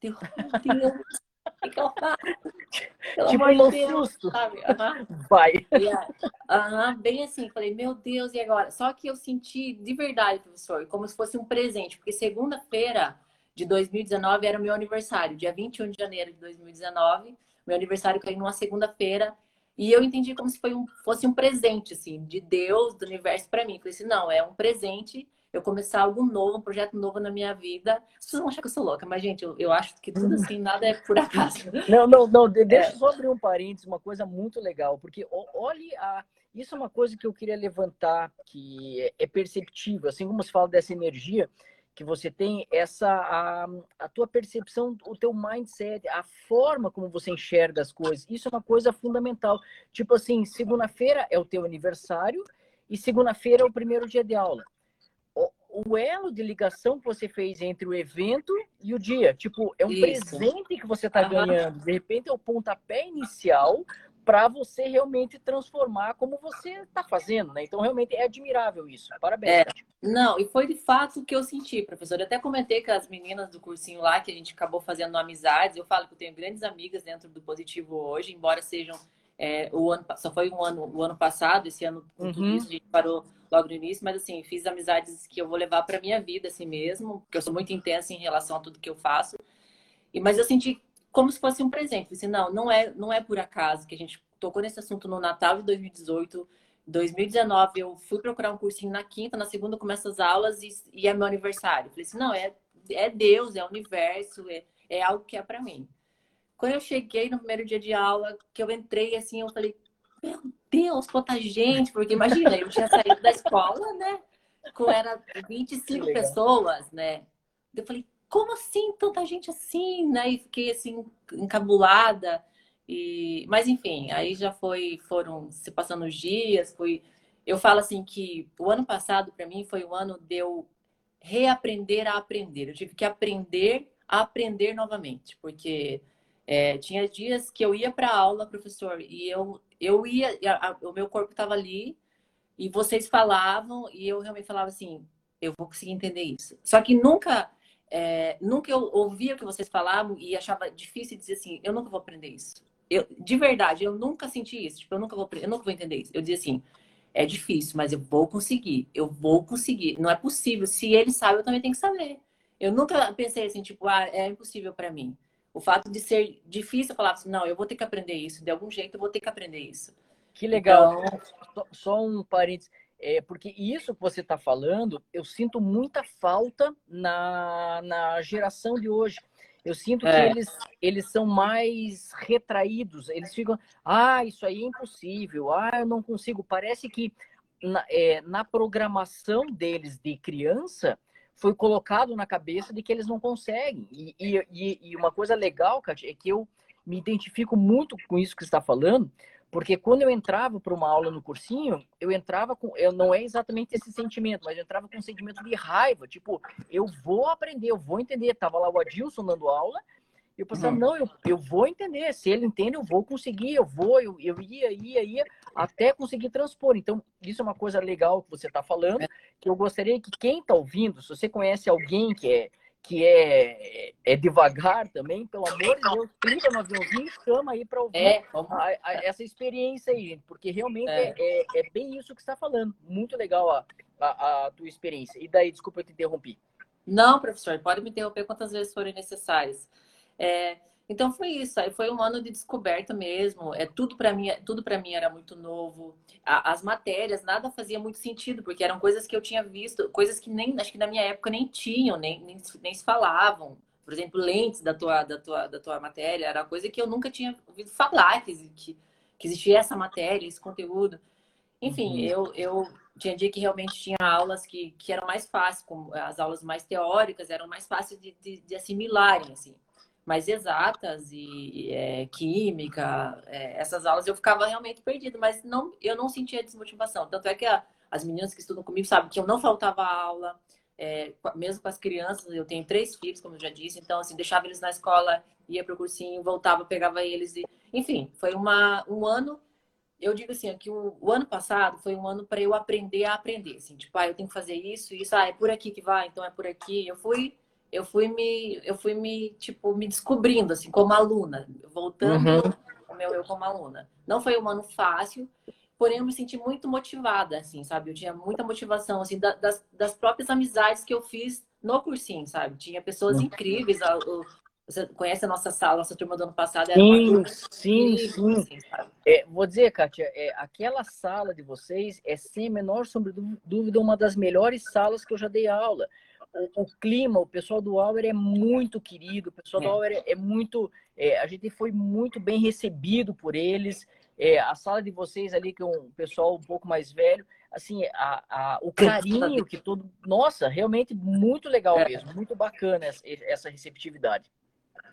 Deu, 0.00 0.16
meu 0.36 0.80
Deus, 0.80 1.00
o 1.64 1.70
que 1.70 1.80
eu 1.80 1.92
faço? 1.98 3.28
tipo, 3.28 3.70
susto. 3.90 4.30
Sabe? 4.30 4.58
Uhum. 4.58 5.06
Vai. 5.28 5.52
uhum, 5.72 6.96
bem 7.00 7.24
assim, 7.24 7.48
falei, 7.50 7.74
meu 7.74 7.94
Deus, 7.94 8.32
e 8.32 8.40
agora? 8.40 8.70
Só 8.70 8.92
que 8.92 9.06
eu 9.06 9.16
senti 9.16 9.74
de 9.74 9.94
verdade, 9.94 10.40
professor, 10.40 10.86
como 10.86 11.06
se 11.06 11.16
fosse 11.16 11.36
um 11.38 11.44
presente, 11.44 11.96
porque 11.96 12.12
segunda-feira 12.12 13.18
de 13.54 13.64
2019 13.64 14.46
era 14.46 14.58
o 14.58 14.62
meu 14.62 14.74
aniversário, 14.74 15.36
dia 15.36 15.52
21 15.52 15.90
de 15.90 15.98
janeiro 15.98 16.32
de 16.32 16.38
2019. 16.38 17.36
Meu 17.66 17.76
aniversário 17.76 18.20
caiu 18.20 18.38
numa 18.38 18.52
segunda-feira 18.52 19.34
e 19.76 19.92
eu 19.92 20.02
entendi 20.02 20.34
como 20.34 20.48
se 20.48 20.58
um, 20.66 20.86
fosse 21.04 21.26
um 21.26 21.34
presente, 21.34 21.92
assim, 21.94 22.24
de 22.24 22.40
Deus, 22.40 22.94
do 22.94 23.04
universo 23.04 23.48
para 23.48 23.64
mim. 23.64 23.78
Falei 23.78 23.92
assim, 23.92 24.06
não, 24.06 24.30
é 24.30 24.42
um 24.42 24.54
presente 24.54 25.28
eu 25.56 25.62
começar 25.62 26.02
algo 26.02 26.24
novo, 26.24 26.58
um 26.58 26.60
projeto 26.60 26.96
novo 26.96 27.18
na 27.18 27.30
minha 27.30 27.54
vida. 27.54 28.02
Vocês 28.20 28.38
vão 28.38 28.48
achar 28.48 28.60
que 28.60 28.66
eu 28.66 28.72
sou 28.72 28.84
louca, 28.84 29.06
mas, 29.06 29.22
gente, 29.22 29.42
eu, 29.42 29.56
eu 29.58 29.72
acho 29.72 29.94
que 30.00 30.12
tudo 30.12 30.34
assim, 30.34 30.58
nada 30.60 30.86
é 30.86 30.94
por 30.94 31.18
acaso. 31.18 31.70
Não, 31.88 32.06
não, 32.06 32.26
não. 32.26 32.48
Deixa 32.48 32.90
é. 32.90 32.92
eu 32.92 32.98
só 32.98 33.08
abrir 33.08 33.28
um 33.28 33.38
parênteses, 33.38 33.86
uma 33.86 33.98
coisa 33.98 34.26
muito 34.26 34.60
legal, 34.60 34.98
porque 34.98 35.26
olhe 35.54 35.94
a. 35.96 36.24
Isso 36.54 36.74
é 36.74 36.78
uma 36.78 36.88
coisa 36.88 37.16
que 37.16 37.26
eu 37.26 37.32
queria 37.32 37.56
levantar, 37.56 38.32
que 38.46 39.00
é, 39.00 39.12
é 39.20 39.26
perceptível, 39.26 40.08
assim 40.08 40.26
como 40.26 40.42
se 40.42 40.50
fala 40.50 40.68
dessa 40.68 40.92
energia, 40.92 41.50
que 41.96 42.04
você 42.04 42.30
tem 42.30 42.68
essa 42.70 43.08
a, 43.08 43.66
a 43.98 44.06
tua 44.06 44.26
percepção, 44.26 44.94
o 45.06 45.16
teu 45.16 45.32
mindset, 45.32 46.06
a 46.08 46.22
forma 46.46 46.90
como 46.90 47.08
você 47.08 47.30
enxerga 47.30 47.80
as 47.80 47.90
coisas. 47.90 48.26
Isso 48.28 48.48
é 48.48 48.50
uma 48.54 48.62
coisa 48.62 48.92
fundamental. 48.92 49.58
Tipo 49.94 50.14
assim, 50.14 50.44
segunda-feira 50.44 51.26
é 51.30 51.38
o 51.38 51.44
teu 51.44 51.64
aniversário 51.64 52.44
e 52.88 52.98
segunda-feira 52.98 53.62
é 53.62 53.66
o 53.66 53.72
primeiro 53.72 54.06
dia 54.06 54.22
de 54.22 54.34
aula. 54.34 54.62
O, 55.34 55.50
o, 55.86 55.96
elo 55.96 56.30
de 56.30 56.42
ligação 56.42 56.98
que 56.98 57.04
você 57.06 57.30
fez 57.30 57.62
entre 57.62 57.88
o 57.88 57.94
evento 57.94 58.52
e 58.78 58.94
o 58.94 58.98
dia, 58.98 59.32
tipo, 59.32 59.74
é 59.78 59.86
um 59.86 59.90
Isso. 59.90 60.00
presente 60.02 60.76
que 60.76 60.86
você 60.86 61.06
está 61.06 61.26
ganhando. 61.26 61.80
De 61.80 61.92
repente 61.92 62.28
é 62.28 62.32
o 62.32 62.38
pontapé 62.38 63.08
inicial 63.08 63.82
para 64.26 64.48
você 64.48 64.88
realmente 64.88 65.38
transformar 65.38 66.14
como 66.14 66.36
você 66.42 66.70
está 66.80 67.04
fazendo, 67.04 67.54
né? 67.54 67.62
Então, 67.62 67.80
realmente 67.80 68.16
é 68.16 68.24
admirável 68.24 68.88
isso. 68.88 69.08
Parabéns. 69.20 69.52
É, 69.52 69.64
não, 70.02 70.36
e 70.36 70.44
foi 70.44 70.66
de 70.66 70.74
fato 70.74 71.20
o 71.20 71.24
que 71.24 71.34
eu 71.34 71.44
senti, 71.44 71.80
professor. 71.80 72.18
Eu 72.18 72.26
até 72.26 72.36
comentei 72.36 72.82
com 72.82 72.90
as 72.90 73.08
meninas 73.08 73.48
do 73.48 73.60
cursinho 73.60 74.00
lá, 74.00 74.20
que 74.20 74.32
a 74.32 74.34
gente 74.34 74.52
acabou 74.52 74.80
fazendo 74.80 75.16
amizades. 75.16 75.76
Eu 75.76 75.86
falo 75.86 76.08
que 76.08 76.14
eu 76.14 76.18
tenho 76.18 76.34
grandes 76.34 76.64
amigas 76.64 77.04
dentro 77.04 77.28
do 77.28 77.40
Positivo 77.40 77.94
hoje, 77.94 78.34
embora 78.34 78.60
sejam. 78.60 78.98
É, 79.38 79.70
o 79.72 79.92
ano, 79.92 80.04
só 80.16 80.32
foi 80.32 80.50
um 80.50 80.64
ano, 80.64 80.90
o 80.92 81.02
ano 81.02 81.16
passado, 81.16 81.68
esse 81.68 81.84
ano 81.84 82.04
com 82.16 82.32
tudo 82.32 82.46
uhum. 82.46 82.56
isso, 82.56 82.68
a 82.68 82.72
gente 82.72 82.86
parou 82.90 83.24
logo 83.52 83.68
no 83.68 83.74
início, 83.74 84.02
mas 84.02 84.16
assim, 84.16 84.42
fiz 84.42 84.66
amizades 84.66 85.26
que 85.26 85.40
eu 85.40 85.46
vou 85.46 85.58
levar 85.58 85.82
para 85.82 86.00
minha 86.00 86.20
vida 86.20 86.48
assim 86.48 86.64
mesmo, 86.66 87.20
porque 87.20 87.36
eu 87.36 87.42
sou 87.42 87.52
muito 87.52 87.70
intensa 87.70 88.14
em 88.14 88.16
relação 88.16 88.56
a 88.56 88.60
tudo 88.60 88.80
que 88.80 88.88
eu 88.88 88.96
faço. 88.96 89.36
E, 90.12 90.18
mas 90.18 90.38
eu 90.38 90.44
senti 90.44 90.82
como 91.16 91.32
se 91.32 91.40
fosse 91.40 91.62
um 91.62 91.70
presente. 91.70 92.10
Disse, 92.10 92.28
não, 92.28 92.52
não 92.52 92.70
é, 92.70 92.92
não 92.94 93.10
é 93.10 93.22
por 93.22 93.38
acaso 93.38 93.86
que 93.86 93.94
a 93.94 93.98
gente 93.98 94.22
tocou 94.38 94.60
nesse 94.60 94.78
assunto 94.78 95.08
no 95.08 95.18
Natal 95.18 95.56
de 95.56 95.62
2018. 95.62 96.46
2019 96.86 97.80
eu 97.80 97.96
fui 97.96 98.18
procurar 98.18 98.52
um 98.52 98.58
cursinho 98.58 98.92
na 98.92 99.02
quinta, 99.02 99.34
na 99.34 99.46
segunda 99.46 99.78
começa 99.78 100.10
as 100.10 100.20
aulas 100.20 100.62
e, 100.62 100.68
e 100.92 101.08
é 101.08 101.14
meu 101.14 101.26
aniversário. 101.26 101.88
falei 101.88 102.04
assim, 102.04 102.18
não, 102.18 102.34
é, 102.34 102.54
é 102.90 103.08
Deus, 103.08 103.56
é 103.56 103.64
o 103.64 103.68
universo, 103.68 104.44
é, 104.50 104.62
é 104.90 105.02
algo 105.02 105.24
que 105.24 105.38
é 105.38 105.42
para 105.42 105.58
mim. 105.58 105.88
Quando 106.54 106.72
eu 106.72 106.80
cheguei 106.80 107.30
no 107.30 107.38
primeiro 107.38 107.64
dia 107.64 107.80
de 107.80 107.94
aula, 107.94 108.36
que 108.52 108.62
eu 108.62 108.70
entrei 108.70 109.16
assim, 109.16 109.40
eu 109.40 109.48
falei, 109.48 109.74
meu 110.22 110.38
Deus, 110.70 111.06
quanta 111.06 111.40
gente, 111.40 111.92
porque 111.92 112.12
imagina, 112.12 112.54
eu 112.58 112.68
tinha 112.68 112.88
saído 112.88 113.22
da 113.22 113.30
escola, 113.30 113.94
né? 113.94 114.20
Com 114.74 114.90
era 114.90 115.18
25 115.48 116.12
pessoas, 116.12 116.90
né? 116.90 117.22
Eu 117.74 117.86
falei, 117.86 118.04
como 118.28 118.52
assim 118.52 118.92
tanta 118.98 119.24
gente 119.24 119.50
assim, 119.50 120.08
né? 120.08 120.28
E 120.28 120.38
fiquei 120.38 120.70
assim 120.70 121.04
encabulada. 121.32 122.44
E, 122.88 123.46
mas 123.48 123.68
enfim, 123.68 124.10
aí 124.12 124.34
já 124.34 124.52
foi, 124.52 124.98
foram 125.08 125.50
se 125.50 125.70
passando 125.70 126.04
os 126.04 126.14
dias, 126.14 126.72
foi. 126.74 127.02
Eu 127.46 127.58
falo 127.58 127.80
assim 127.80 128.04
que 128.04 128.48
o 128.58 128.70
ano 128.70 128.84
passado 128.84 129.32
para 129.32 129.46
mim 129.46 129.64
foi 129.64 129.84
o 129.84 129.94
ano 129.94 130.18
de 130.20 130.36
eu 130.36 130.68
reaprender 131.20 132.06
a 132.08 132.16
aprender. 132.16 132.68
Eu 132.68 132.74
tive 132.74 132.94
que 132.94 133.04
aprender 133.04 133.90
a 134.08 134.20
aprender 134.20 134.74
novamente, 134.74 135.36
porque 135.38 136.02
é, 136.46 136.78
tinha 136.78 137.08
dias 137.08 137.50
que 137.50 137.64
eu 137.64 137.74
ia 137.74 137.90
para 137.90 138.14
aula, 138.14 138.46
professor, 138.46 139.00
e 139.00 139.28
eu 139.28 139.60
eu 139.80 140.06
ia, 140.06 140.38
a, 140.46 140.70
a, 140.70 140.76
o 140.82 140.92
meu 140.92 141.08
corpo 141.08 141.32
estava 141.32 141.54
ali 141.54 141.98
e 142.58 142.68
vocês 142.68 143.08
falavam 143.08 143.88
e 143.92 144.08
eu 144.08 144.20
realmente 144.20 144.46
falava 144.46 144.68
assim, 144.68 145.06
eu 145.40 145.52
vou 145.56 145.66
conseguir 145.66 145.92
entender 145.92 146.22
isso. 146.22 146.58
Só 146.62 146.80
que 146.80 146.94
nunca 146.94 147.50
é, 147.90 148.36
nunca 148.40 148.70
eu 148.70 148.90
ouvia 148.92 149.34
o 149.34 149.38
que 149.38 149.44
vocês 149.44 149.68
falavam 149.68 150.16
e 150.18 150.36
achava 150.36 150.70
difícil 150.70 151.16
dizer 151.16 151.34
assim, 151.34 151.60
eu 151.62 151.72
nunca 151.72 151.90
vou 151.90 152.00
aprender 152.00 152.28
isso. 152.28 152.64
Eu, 152.88 153.06
de 153.18 153.36
verdade, 153.36 153.84
eu 153.84 153.94
nunca 153.94 154.28
senti 154.28 154.64
isso. 154.64 154.80
Tipo, 154.80 154.94
eu 154.94 154.98
nunca 155.00 155.16
vou, 155.16 155.28
eu 155.32 155.48
nunca 155.48 155.64
vou 155.64 155.72
entender 155.72 155.96
isso. 155.96 156.10
Eu 156.14 156.20
dizia 156.20 156.36
assim, 156.36 156.62
é 157.12 157.26
difícil, 157.26 157.76
mas 157.76 157.92
eu 157.92 157.98
vou 157.98 158.28
conseguir. 158.28 158.88
Eu 158.94 159.08
vou 159.08 159.44
conseguir. 159.44 159.98
Não 159.98 160.10
é 160.10 160.14
possível. 160.14 160.66
Se 160.66 160.92
ele 160.92 161.10
sabe, 161.10 161.40
eu 161.40 161.44
também 161.44 161.60
tenho 161.60 161.74
que 161.74 161.80
saber. 161.80 162.18
Eu 162.58 162.72
nunca 162.72 163.12
pensei 163.12 163.46
assim, 163.46 163.62
tipo, 163.62 163.88
ah, 163.88 164.08
é 164.08 164.26
impossível 164.26 164.72
para 164.72 164.90
mim. 164.90 165.16
O 165.52 165.60
fato 165.60 165.90
de 165.90 165.98
ser 166.00 166.40
difícil, 166.46 166.92
eu 166.92 166.96
falava 166.96 167.14
assim, 167.14 167.30
não, 167.30 167.46
eu 167.46 167.56
vou 167.56 167.66
ter 167.66 167.74
que 167.74 167.84
aprender 167.84 168.14
isso. 168.14 168.44
De 168.44 168.50
algum 168.50 168.70
jeito, 168.70 168.94
eu 168.94 169.00
vou 169.00 169.08
ter 169.08 169.20
que 169.20 169.28
aprender 169.28 169.58
isso. 169.58 169.94
Que 170.34 170.46
legal. 170.46 171.02
Então... 171.02 171.66
Só 171.72 172.04
um 172.04 172.22
parênteses. 172.22 172.70
É, 173.00 173.20
porque 173.20 173.54
isso 173.56 173.94
que 173.94 174.00
você 174.00 174.20
está 174.20 174.38
falando, 174.38 175.02
eu 175.12 175.24
sinto 175.24 175.60
muita 175.60 176.02
falta 176.02 176.74
na, 176.88 177.80
na 177.82 178.22
geração 178.22 178.74
de 178.74 178.88
hoje. 178.88 179.18
Eu 179.64 179.74
sinto 179.74 180.06
é. 180.06 180.12
que 180.12 180.30
eles, 180.30 180.58
eles 180.80 181.10
são 181.10 181.26
mais 181.26 182.12
retraídos, 182.12 183.08
eles 183.08 183.34
ficam, 183.34 183.58
ah, 183.84 184.24
isso 184.24 184.46
aí 184.46 184.62
é 184.62 184.66
impossível, 184.66 185.52
ah, 185.52 185.80
eu 185.80 185.86
não 185.86 186.02
consigo. 186.02 186.44
Parece 186.44 186.88
que 186.88 187.12
na, 187.62 187.84
é, 187.90 188.20
na 188.22 188.44
programação 188.44 189.44
deles 189.46 189.98
de 189.98 190.16
criança 190.16 190.98
foi 191.34 191.54
colocado 191.54 192.16
na 192.16 192.24
cabeça 192.24 192.72
de 192.72 192.82
que 192.82 192.92
eles 192.92 193.06
não 193.06 193.20
conseguem. 193.20 193.88
E, 193.90 194.14
e, 194.18 194.78
e 194.80 194.96
uma 194.96 195.10
coisa 195.10 195.34
legal, 195.34 195.82
Kátia, 195.82 196.10
é 196.10 196.14
que 196.14 196.28
eu, 196.28 196.48
me 196.86 196.96
identifico 196.96 197.56
muito 197.56 197.96
com 198.08 198.16
isso 198.16 198.36
que 198.36 198.44
você 198.44 198.46
está 198.46 198.60
falando, 198.60 199.10
porque 199.56 199.74
quando 199.74 200.02
eu 200.02 200.10
entrava 200.10 200.60
para 200.60 200.74
uma 200.74 200.86
aula 200.86 201.10
no 201.10 201.22
cursinho, 201.22 201.82
eu 201.98 202.12
entrava 202.12 202.54
com. 202.54 202.76
Eu, 202.76 202.92
não 202.92 203.14
é 203.14 203.24
exatamente 203.24 203.74
esse 203.74 203.90
sentimento, 203.90 204.42
mas 204.44 204.54
eu 204.54 204.64
entrava 204.64 204.86
com 204.86 204.98
um 204.98 205.00
sentimento 205.00 205.42
de 205.42 205.54
raiva. 205.54 206.06
Tipo, 206.06 206.42
eu 206.68 206.84
vou 207.02 207.26
aprender, 207.30 207.68
eu 207.68 207.78
vou 207.78 207.98
entender. 207.98 208.34
Tava 208.34 208.58
lá 208.58 208.68
o 208.68 208.78
Adilson 208.78 209.24
dando 209.24 209.48
aula, 209.48 209.80
e 210.36 210.42
eu 210.42 210.46
pensava, 210.46 210.74
uhum. 210.74 210.78
não, 210.78 210.96
eu, 210.98 211.08
eu 211.24 211.38
vou 211.38 211.66
entender. 211.66 212.12
Se 212.12 212.28
ele 212.28 212.44
entende, 212.44 212.76
eu 212.76 212.82
vou 212.82 213.02
conseguir, 213.02 213.54
eu 213.54 213.64
vou, 213.64 213.98
eu, 213.98 214.18
eu 214.20 214.38
ia, 214.42 214.70
ia, 214.70 215.02
ia, 215.02 215.24
até 215.54 215.90
conseguir 215.90 216.28
transpor. 216.28 216.76
Então, 216.76 217.02
isso 217.22 217.40
é 217.40 217.42
uma 217.42 217.54
coisa 217.54 217.80
legal 217.80 218.22
que 218.24 218.28
você 218.28 218.48
está 218.48 218.62
falando, 218.62 219.04
é. 219.04 219.08
que 219.40 219.48
eu 219.48 219.56
gostaria 219.56 219.98
que 219.98 220.10
quem 220.10 220.40
está 220.40 220.52
ouvindo, 220.52 221.00
se 221.00 221.08
você 221.08 221.30
conhece 221.30 221.70
alguém 221.70 222.14
que 222.14 222.30
é 222.30 222.50
que 222.86 223.04
é, 223.04 223.92
é 224.04 224.16
devagar 224.16 224.88
também, 224.88 225.26
pelo 225.26 225.46
amor 225.48 225.74
de 225.76 225.80
Deus, 225.82 226.10
clica 226.20 226.48
no 226.50 226.60
aviãozinho 226.60 227.10
chama 227.24 227.52
aí 227.52 227.64
para 227.64 227.82
ouvir 227.82 227.98
é, 227.98 228.24
a, 228.32 228.64
a, 228.82 228.92
essa 229.04 229.24
experiência 229.24 229.92
aí, 229.92 230.20
porque 230.26 230.50
realmente 230.50 230.90
é, 230.90 231.14
é, 231.18 231.44
é 231.56 231.70
bem 231.70 231.96
isso 231.98 232.14
que 232.14 232.22
você 232.22 232.30
está 232.30 232.36
falando. 232.36 232.74
Muito 232.82 233.16
legal 233.16 233.50
a, 233.50 233.64
a, 234.00 234.46
a, 234.46 234.50
tua 234.52 234.68
experiência. 234.68 235.22
E 235.22 235.26
daí, 235.26 235.50
desculpa, 235.50 235.80
eu 235.80 235.84
te 235.84 235.92
interrompi. 235.92 236.38
Não, 236.86 237.20
professor, 237.20 237.58
pode 237.58 237.80
me 237.80 237.90
interromper 237.90 238.24
quantas 238.24 238.52
vezes 238.52 238.72
forem 238.72 238.94
necessárias. 238.94 239.68
É, 240.16 240.58
então 240.88 241.12
foi 241.12 241.30
isso, 241.30 241.58
aí 241.58 241.70
foi 241.70 241.90
um 241.90 242.00
ano 242.00 242.22
de 242.22 242.30
descoberta 242.30 242.94
mesmo. 242.94 243.52
É 243.54 243.66
tudo 243.66 243.96
para 243.96 244.12
mim, 244.12 244.30
tudo 244.44 244.62
para 244.62 244.78
mim 244.78 244.94
era 244.94 245.10
muito 245.10 245.34
novo. 245.34 245.96
A, 246.24 246.52
as 246.52 246.62
matérias 246.62 247.24
nada 247.24 247.50
fazia 247.50 247.78
muito 247.78 247.98
sentido 247.98 248.42
porque 248.42 248.62
eram 248.62 248.78
coisas 248.78 249.06
que 249.06 249.16
eu 249.16 249.20
tinha 249.20 249.42
visto, 249.42 249.88
coisas 249.90 250.20
que 250.20 250.30
nem 250.30 250.54
acho 250.60 250.70
que 250.70 250.78
na 250.78 250.86
minha 250.86 251.02
época 251.02 251.30
nem 251.30 251.46
tinham, 251.48 251.96
nem, 251.96 252.20
nem, 252.22 252.40
nem 252.62 252.74
se 252.74 252.84
falavam. 252.84 253.58
Por 253.84 253.92
exemplo, 253.92 254.20
lentes 254.20 254.60
da 254.60 254.74
tua 254.74 255.02
da 255.04 255.18
tua 255.18 255.46
da 255.48 255.60
tua 255.60 255.80
matéria 255.80 256.26
era 256.26 256.44
coisa 256.44 256.68
que 256.68 256.80
eu 256.80 256.86
nunca 256.86 257.10
tinha 257.10 257.36
ouvido 257.46 257.70
falar 257.70 258.24
que, 258.24 258.34
que, 258.54 258.76
que 259.18 259.26
existia 259.26 259.58
essa 259.58 259.76
matéria, 259.76 260.26
esse 260.26 260.40
conteúdo. 260.40 261.00
Enfim, 261.60 261.94
uhum. 261.94 261.98
eu, 261.98 262.34
eu 262.34 262.68
tinha 262.98 263.16
dia 263.16 263.30
que 263.30 263.40
realmente 263.40 263.74
tinha 263.74 263.96
aulas 264.00 264.46
que, 264.46 264.72
que 264.78 264.92
eram 264.92 265.06
mais 265.06 265.26
fáceis, 265.26 265.64
como 265.66 265.92
as 265.94 266.20
aulas 266.20 266.42
mais 266.42 266.64
teóricas 266.64 267.30
eram 267.30 267.48
mais 267.48 267.66
fáceis 267.66 268.00
de, 268.00 268.16
de, 268.20 268.40
de 268.42 268.54
assimilarem, 268.54 269.32
assim 269.32 269.56
mais 270.06 270.28
exatas 270.28 271.10
e 271.10 271.68
é, 271.72 272.06
química, 272.06 273.20
é, 273.26 273.60
essas 273.60 273.84
aulas 273.84 274.06
eu 274.06 274.14
ficava 274.14 274.46
realmente 274.46 274.80
perdido, 274.80 275.18
mas 275.18 275.42
não, 275.42 275.72
eu 275.82 275.96
não 275.96 276.08
sentia 276.08 276.44
desmotivação. 276.44 277.08
Tanto 277.08 277.26
é 277.26 277.34
que 277.34 277.44
a, 277.44 277.64
as 277.90 278.04
meninas 278.04 278.32
que 278.32 278.40
estudam 278.40 278.62
comigo 278.62 278.86
sabem 278.86 279.10
que 279.10 279.18
eu 279.18 279.26
não 279.26 279.40
faltava 279.40 279.84
aula, 279.84 280.38
é, 280.78 281.12
mesmo 281.34 281.60
com 281.60 281.68
as 281.68 281.76
crianças, 281.76 282.32
eu 282.32 282.44
tenho 282.44 282.64
três 282.64 282.94
filhos, 282.94 283.20
como 283.20 283.34
eu 283.34 283.40
já 283.40 283.50
disse, 283.50 283.80
então 283.80 283.98
assim, 283.98 284.14
deixava 284.14 284.46
eles 284.46 284.60
na 284.60 284.70
escola, 284.70 285.24
ia 285.48 285.64
para 285.64 285.74
o 285.74 285.76
cursinho, 285.76 286.22
voltava, 286.22 286.64
pegava 286.64 287.02
eles, 287.02 287.34
e, 287.34 287.44
enfim, 287.72 288.08
foi 288.14 288.32
uma, 288.32 288.84
um 288.88 289.04
ano. 289.04 289.40
Eu 290.00 290.14
digo 290.14 290.30
assim, 290.30 290.56
que 290.56 290.70
o, 290.70 290.96
o 291.00 291.10
ano 291.10 291.26
passado 291.26 291.78
foi 291.78 291.96
um 291.96 292.06
ano 292.06 292.24
para 292.24 292.40
eu 292.40 292.54
aprender 292.54 293.04
a 293.06 293.14
aprender, 293.14 293.56
assim, 293.56 293.76
tipo, 293.76 293.98
ah, 293.98 294.06
eu 294.06 294.14
tenho 294.14 294.28
que 294.28 294.34
fazer 294.34 294.54
isso, 294.54 294.94
isso, 294.94 295.16
ah, 295.16 295.26
é 295.26 295.32
por 295.32 295.50
aqui 295.50 295.72
que 295.72 295.82
vai, 295.82 296.06
então 296.06 296.24
é 296.24 296.30
por 296.30 296.46
aqui. 296.46 296.86
Eu 296.86 296.96
fui 296.96 297.34
eu 297.70 297.84
fui 297.84 298.08
me, 298.08 298.60
eu 298.64 298.76
fui 298.76 298.94
me, 298.94 299.30
tipo, 299.38 299.74
me 299.74 299.88
descobrindo, 299.88 300.52
assim, 300.52 300.70
como 300.70 300.92
aluna, 300.92 301.48
voltando 301.72 302.28
uhum. 302.28 302.52
ao 302.88 302.96
meu 302.96 303.10
eu 303.10 303.24
como 303.24 303.44
aluna. 303.44 303.88
Não 304.06 304.20
foi 304.20 304.38
um 304.40 304.48
ano 304.48 304.62
fácil, 304.62 305.28
porém 305.78 305.98
eu 305.98 306.04
me 306.04 306.12
senti 306.12 306.36
muito 306.36 306.68
motivada, 306.68 307.38
assim, 307.38 307.64
sabe? 307.64 307.90
Eu 307.90 307.94
tinha 307.94 308.14
muita 308.14 308.44
motivação, 308.44 309.00
assim, 309.00 309.18
das, 309.18 309.64
das 309.72 309.94
próprias 309.94 310.30
amizades 310.30 310.84
que 310.84 310.94
eu 310.94 311.02
fiz 311.02 311.46
no 311.62 311.80
cursinho, 311.82 312.26
sabe? 312.26 312.56
Tinha 312.56 312.80
pessoas 312.80 313.16
uhum. 313.16 313.24
incríveis, 313.24 313.80
você 314.66 314.84
conhece 314.86 315.24
a 315.24 315.28
nossa 315.28 315.52
sala, 315.52 315.78
nossa 315.78 315.94
turma 315.94 316.16
do 316.16 316.24
ano 316.24 316.32
passado? 316.32 316.72
Sim, 316.72 317.24
sim, 317.50 317.96
sim. 317.96 318.32
Assim, 318.32 318.58
é, 319.06 319.24
vou 319.26 319.46
dizer, 319.46 319.70
Kátia, 319.70 320.10
é, 320.14 320.32
aquela 320.36 320.82
sala 320.82 321.32
de 321.32 321.42
vocês 321.42 322.00
é, 322.04 322.16
sem 322.16 322.48
a 322.48 322.50
menor 322.50 322.84
sombra 322.84 323.12
de 323.12 323.20
dúvida, 323.44 323.78
uma 323.78 323.96
das 323.96 324.16
melhores 324.16 324.64
salas 324.64 325.04
que 325.04 325.14
eu 325.14 325.18
já 325.18 325.28
dei 325.28 325.46
aula 325.46 325.86
o, 326.36 326.62
o, 326.62 326.66
clima, 326.80 327.20
o 327.20 327.26
pessoal 327.26 327.60
do 327.60 327.78
Auer 327.80 328.04
é 328.04 328.12
muito 328.12 328.80
querido, 328.80 329.30
o 329.30 329.32
pessoal 329.32 329.62
é. 329.62 329.66
do 329.66 329.72
Auer 329.72 329.92
é, 329.92 330.12
é 330.12 330.14
muito. 330.14 330.70
É, 330.96 331.18
a 331.18 331.26
gente 331.26 331.50
foi 331.50 331.72
muito 331.72 332.20
bem 332.20 332.40
recebido 332.40 333.14
por 333.14 333.34
eles. 333.34 333.86
É, 334.18 334.38
a 334.38 334.54
sala 334.54 334.82
de 334.82 334.90
vocês 334.90 335.34
ali, 335.34 335.52
que 335.52 335.62
é 335.62 335.66
um 335.66 335.90
pessoal 335.90 336.36
um 336.36 336.40
pouco 336.40 336.66
mais 336.66 336.90
velho, 336.90 337.26
assim, 337.52 337.84
a, 337.94 338.24
a, 338.30 338.58
o 338.62 338.72
carinho 338.72 339.44
que 339.44 339.58
todo. 339.58 339.90
Nossa, 340.06 340.48
realmente 340.48 340.94
muito 340.94 341.48
legal 341.48 341.78
é. 341.78 341.88
mesmo, 341.88 342.14
muito 342.14 342.34
bacana 342.34 342.86
essa, 342.86 343.02
essa 343.04 343.50
receptividade. 343.50 344.30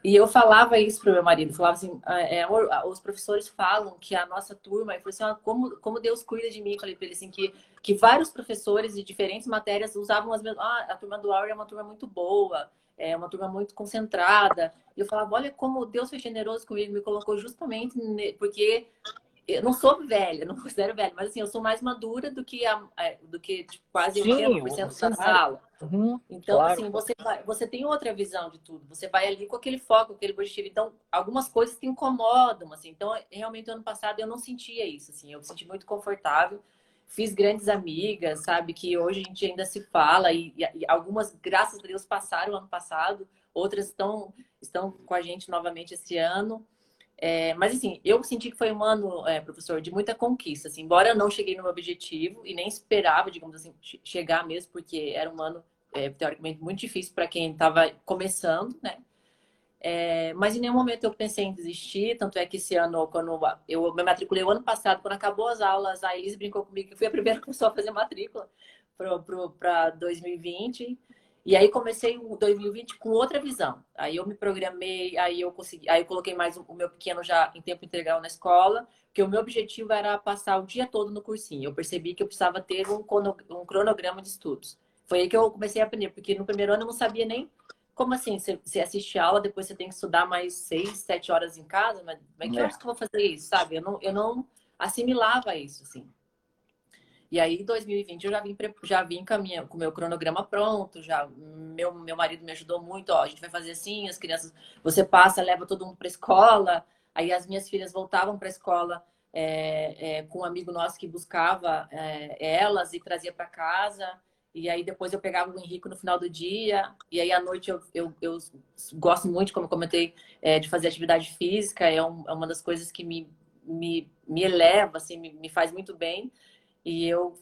E 0.04 0.14
eu 0.14 0.28
falava 0.28 0.78
isso 0.78 1.00
para 1.02 1.12
o 1.12 1.14
meu 1.14 1.24
marido, 1.24 1.54
falava 1.54 1.76
assim, 1.76 2.02
ah, 2.04 2.20
é, 2.20 2.46
os 2.86 3.00
professores 3.00 3.48
falam 3.48 3.96
que 4.02 4.14
a 4.14 4.26
nossa 4.26 4.54
turma, 4.54 4.94
eu 4.94 5.00
falei 5.00 5.14
assim, 5.14 5.24
ah, 5.24 5.38
como, 5.42 5.78
como 5.78 6.00
Deus 6.00 6.22
cuida 6.22 6.50
de 6.50 6.62
mim, 6.62 6.74
eu 6.74 6.80
falei 6.80 6.94
para 6.94 7.06
ele 7.06 7.14
assim, 7.14 7.32
que, 7.32 7.54
que 7.82 7.94
vários 7.94 8.30
professores 8.30 8.96
de 8.96 9.04
diferentes 9.04 9.48
matérias 9.48 9.96
usavam 9.96 10.34
as 10.34 10.42
mesmas, 10.42 10.62
ah, 10.62 10.88
a 10.90 10.96
turma 10.98 11.18
do 11.18 11.32
Aura 11.32 11.52
é 11.52 11.54
uma 11.54 11.66
turma 11.66 11.86
muito 11.86 12.06
boa, 12.06 12.70
é 12.98 13.16
uma 13.16 13.30
turma 13.30 13.48
muito 13.48 13.74
concentrada. 13.74 14.74
E 14.96 15.00
eu 15.00 15.06
falava, 15.06 15.36
olha 15.36 15.52
como 15.52 15.86
Deus 15.86 16.10
foi 16.10 16.20
generoso 16.20 16.68
comigo, 16.68 16.92
me 16.94 17.02
colocou 17.02 17.38
justamente 17.38 17.98
porque 18.38 18.88
eu 19.48 19.62
não 19.62 19.74
sou 19.74 20.06
velha, 20.06 20.46
não 20.46 20.56
considero 20.56 20.96
velha, 20.96 21.14
mas 21.16 21.30
assim, 21.30 21.42
eu 21.42 21.48
sou 21.48 21.62
mais 21.62 21.82
madura 21.82 22.32
do 22.32 22.46
que, 22.46 22.66
a, 22.66 22.82
é, 22.98 23.18
do 23.24 23.40
que 23.40 23.66
tipo, 23.66 23.84
quase 23.92 24.22
80% 24.22 25.10
da 25.10 25.16
sala. 25.16 25.62
Uhum, 25.82 26.20
então, 26.30 26.56
claro. 26.56 26.74
assim, 26.74 26.90
você, 26.90 27.14
vai, 27.22 27.44
você 27.44 27.68
tem 27.68 27.86
outra 27.86 28.14
visão 28.14 28.50
de 28.50 28.58
tudo. 28.60 28.86
Você 28.88 29.10
vai 29.10 29.28
ali 29.28 29.46
com 29.46 29.58
aquele 29.58 29.78
foco, 29.78 30.14
aquele 30.14 30.32
objetivo. 30.32 30.68
Então, 30.68 30.94
algumas 31.12 31.50
coisas 31.50 31.78
te 31.78 31.86
incomodam, 31.86 32.72
assim. 32.72 32.90
Então, 32.90 33.14
realmente, 33.30 33.70
ano 33.70 33.84
passado 33.84 34.20
eu 34.20 34.28
não 34.28 34.38
sentia 34.38 34.86
isso, 34.86 35.12
assim. 35.12 35.34
Eu 35.34 35.40
me 35.40 35.46
senti 35.46 35.68
muito 35.68 35.86
confortável. 35.86 36.64
Fiz 37.06 37.34
grandes 37.34 37.68
amigas, 37.68 38.44
sabe? 38.44 38.74
Que 38.74 38.98
hoje 38.98 39.20
a 39.20 39.24
gente 39.24 39.46
ainda 39.46 39.66
se 39.66 39.82
fala. 39.88 40.32
E, 40.32 40.54
e 40.58 40.86
algumas, 40.88 41.36
graças 41.36 41.80
a 41.80 41.82
Deus, 41.84 42.06
passaram 42.06 42.56
ano 42.56 42.70
passado. 42.70 43.28
Outras 43.54 43.88
estão, 43.88 44.34
estão 44.62 44.92
com 44.92 45.14
a 45.14 45.22
gente 45.22 45.50
novamente 45.50 45.94
esse 45.94 46.18
ano. 46.18 46.66
É, 47.26 47.54
mas 47.54 47.74
assim, 47.74 48.02
eu 48.04 48.22
senti 48.22 48.52
que 48.52 48.58
foi 48.58 48.70
um 48.74 48.84
ano, 48.84 49.26
é, 49.26 49.40
professor, 49.40 49.80
de 49.80 49.90
muita 49.90 50.14
conquista. 50.14 50.68
Assim, 50.68 50.82
embora 50.82 51.08
eu 51.08 51.16
não 51.16 51.30
cheguei 51.32 51.56
no 51.56 51.64
meu 51.64 51.72
objetivo 51.72 52.46
e 52.46 52.54
nem 52.54 52.68
esperava, 52.68 53.32
digamos 53.32 53.56
assim, 53.56 53.74
chegar 54.04 54.46
mesmo, 54.46 54.74
porque 54.74 55.14
era 55.16 55.34
um 55.34 55.42
ano 55.42 55.64
é, 55.94 56.10
teoricamente 56.10 56.62
muito 56.62 56.80
difícil 56.80 57.14
para 57.16 57.26
quem 57.26 57.50
estava 57.54 57.90
começando, 58.04 58.78
né? 58.84 58.98
É, 59.80 60.34
mas 60.34 60.58
em 60.58 60.60
nenhum 60.60 60.74
momento 60.74 61.06
eu 61.06 61.14
pensei 61.14 61.46
em 61.46 61.54
desistir, 61.54 62.18
tanto 62.18 62.38
é 62.38 62.46
que 62.46 62.58
esse 62.58 62.76
ano, 62.76 63.08
quando 63.08 63.40
eu 63.70 63.94
me 63.96 64.04
matriculei 64.04 64.44
o 64.44 64.50
ano 64.50 64.62
passado, 64.62 65.02
quando 65.02 65.14
acabou 65.14 65.48
as 65.48 65.62
aulas, 65.62 66.04
a 66.04 66.18
Elise 66.18 66.36
brincou 66.36 66.66
comigo 66.66 66.90
que 66.90 66.98
fui 66.98 67.08
a 67.08 67.12
primeira 67.12 67.40
pessoa 67.46 67.72
a 67.72 67.74
fazer 67.74 67.92
matrícula 67.92 68.50
para 69.60 69.92
2020. 69.92 71.00
E 71.46 71.58
aí 71.58 71.70
comecei 71.70 72.18
o 72.18 72.38
2020 72.38 72.98
com 72.98 73.10
outra 73.10 73.40
visão. 73.40 73.84
Aí 73.96 74.16
eu 74.16 74.26
me 74.26 74.34
programei, 74.34 75.18
aí 75.18 75.42
eu 75.42 75.52
consegui, 75.52 75.90
aí 75.90 76.02
eu 76.02 76.06
coloquei 76.06 76.34
mais 76.34 76.56
o 76.56 76.74
meu 76.74 76.90
pequeno 76.90 77.22
já 77.22 77.52
em 77.54 77.62
tempo 77.62 77.84
integral 77.84 78.22
na 78.22 78.28
escola, 78.28 78.88
porque 79.08 79.22
o 79.22 79.28
meu 79.28 79.42
objetivo 79.42 79.92
era 79.92 80.18
passar 80.18 80.58
o 80.58 80.66
dia 80.66 80.88
todo 80.88 81.12
no 81.12 81.22
cursinho. 81.22 81.70
Eu 81.70 81.74
percebi 81.74 82.14
que 82.14 82.24
eu 82.24 82.28
precisava 82.28 82.62
ter 82.62 82.88
um, 82.90 83.04
cronograma 83.66 84.22
de 84.22 84.30
estudos. 84.30 84.80
Foi 85.06 85.20
aí 85.20 85.30
que 85.30 85.36
eu 85.36 85.52
comecei 85.52 85.82
a 85.82 85.86
aprender, 85.86 86.10
porque 86.12 86.34
no 86.34 86.46
primeiro 86.46 86.74
ano 86.74 86.84
eu 86.84 86.88
não 86.88 86.94
sabia 86.94 87.26
nem 87.26 87.52
como 87.94 88.14
assim, 88.14 88.40
você, 88.40 88.60
você 88.64 88.80
assiste 88.80 89.20
aula, 89.20 89.40
depois 89.40 89.68
você 89.68 89.76
tem 89.76 89.88
que 89.88 89.94
estudar 89.94 90.26
mais 90.26 90.54
seis, 90.54 90.98
sete 91.00 91.32
horas 91.32 91.58
em 91.58 91.64
casa, 91.64 92.02
mas, 92.04 92.20
mas 92.40 92.50
que 92.50 92.58
é. 92.58 92.62
horas 92.62 92.78
que 92.78 92.84
eu 92.84 92.88
vou 92.88 92.96
fazer 92.96 93.22
isso, 93.22 93.48
sabe? 93.50 93.76
Eu 93.76 93.82
não, 93.82 94.00
eu 94.02 94.14
não 94.14 94.48
assimilava 94.80 95.56
isso, 95.56 95.84
assim. 95.84 96.10
E 97.34 97.40
aí, 97.40 97.56
em 97.56 97.66
2020, 97.66 98.26
eu 98.26 98.30
já 98.30 98.40
vim, 98.42 98.56
já 98.84 99.02
vim 99.02 99.26
com, 99.26 99.76
o 99.76 99.80
meu 99.80 99.92
cronograma 99.92 100.44
pronto, 100.44 101.02
já 101.02 101.28
meu, 101.36 101.92
meu 101.92 102.16
marido 102.16 102.46
me 102.46 102.52
ajudou 102.52 102.80
muito, 102.80 103.10
ó, 103.10 103.24
a 103.24 103.28
gente 103.28 103.42
vai 103.42 103.50
fazer 103.50 103.72
assim, 103.72 104.08
as 104.08 104.20
crianças, 104.20 104.54
você 104.84 105.04
passa, 105.04 105.42
leva 105.42 105.66
todo 105.66 105.84
mundo 105.84 105.98
para 105.98 106.08
escola, 106.08 106.86
aí 107.12 107.34
as 107.34 107.48
minhas 107.48 107.68
filhas 107.68 107.92
voltavam 107.92 108.38
para 108.38 108.48
a 108.48 108.52
escola 108.52 109.04
é, 109.34 110.18
é, 110.20 110.24
com 110.26 110.42
um 110.42 110.46
amigo 110.46 110.72
nosso 110.72 111.00
que 111.00 111.08
buscava 111.08 111.90
é, 111.90 112.38
elas 112.40 112.94
e 112.94 113.00
trazia 113.00 113.34
para 113.34 113.48
casa, 113.48 114.08
e 114.54 114.70
aí 114.70 114.84
depois 114.84 115.12
eu 115.12 115.20
pegava 115.20 115.52
o 115.52 115.60
Henrique 115.60 115.90
no 115.90 115.98
final 115.98 116.20
do 116.20 116.30
dia, 116.30 116.94
e 117.12 117.20
aí 117.20 117.32
à 117.32 117.40
noite 117.40 117.72
eu, 117.72 117.82
eu, 117.96 118.14
eu 118.22 118.38
gosto 118.94 119.28
muito, 119.28 119.54
como 119.54 119.66
eu 119.66 119.70
comentei, 119.70 120.14
é, 120.40 120.60
de 120.60 120.70
fazer 120.70 120.88
atividade 120.88 121.36
física, 121.36 121.90
é, 121.90 122.00
um, 122.00 122.30
é, 122.30 122.32
uma 122.34 122.46
das 122.46 122.62
coisas 122.62 122.92
que 122.92 123.04
me, 123.04 123.28
me, 123.64 124.08
me 124.28 124.44
eleva, 124.44 124.98
assim, 124.98 125.18
me, 125.18 125.34
me 125.34 125.50
faz 125.50 125.72
muito 125.72 125.96
bem. 125.98 126.32
E 126.86 127.08
eu 127.08 127.34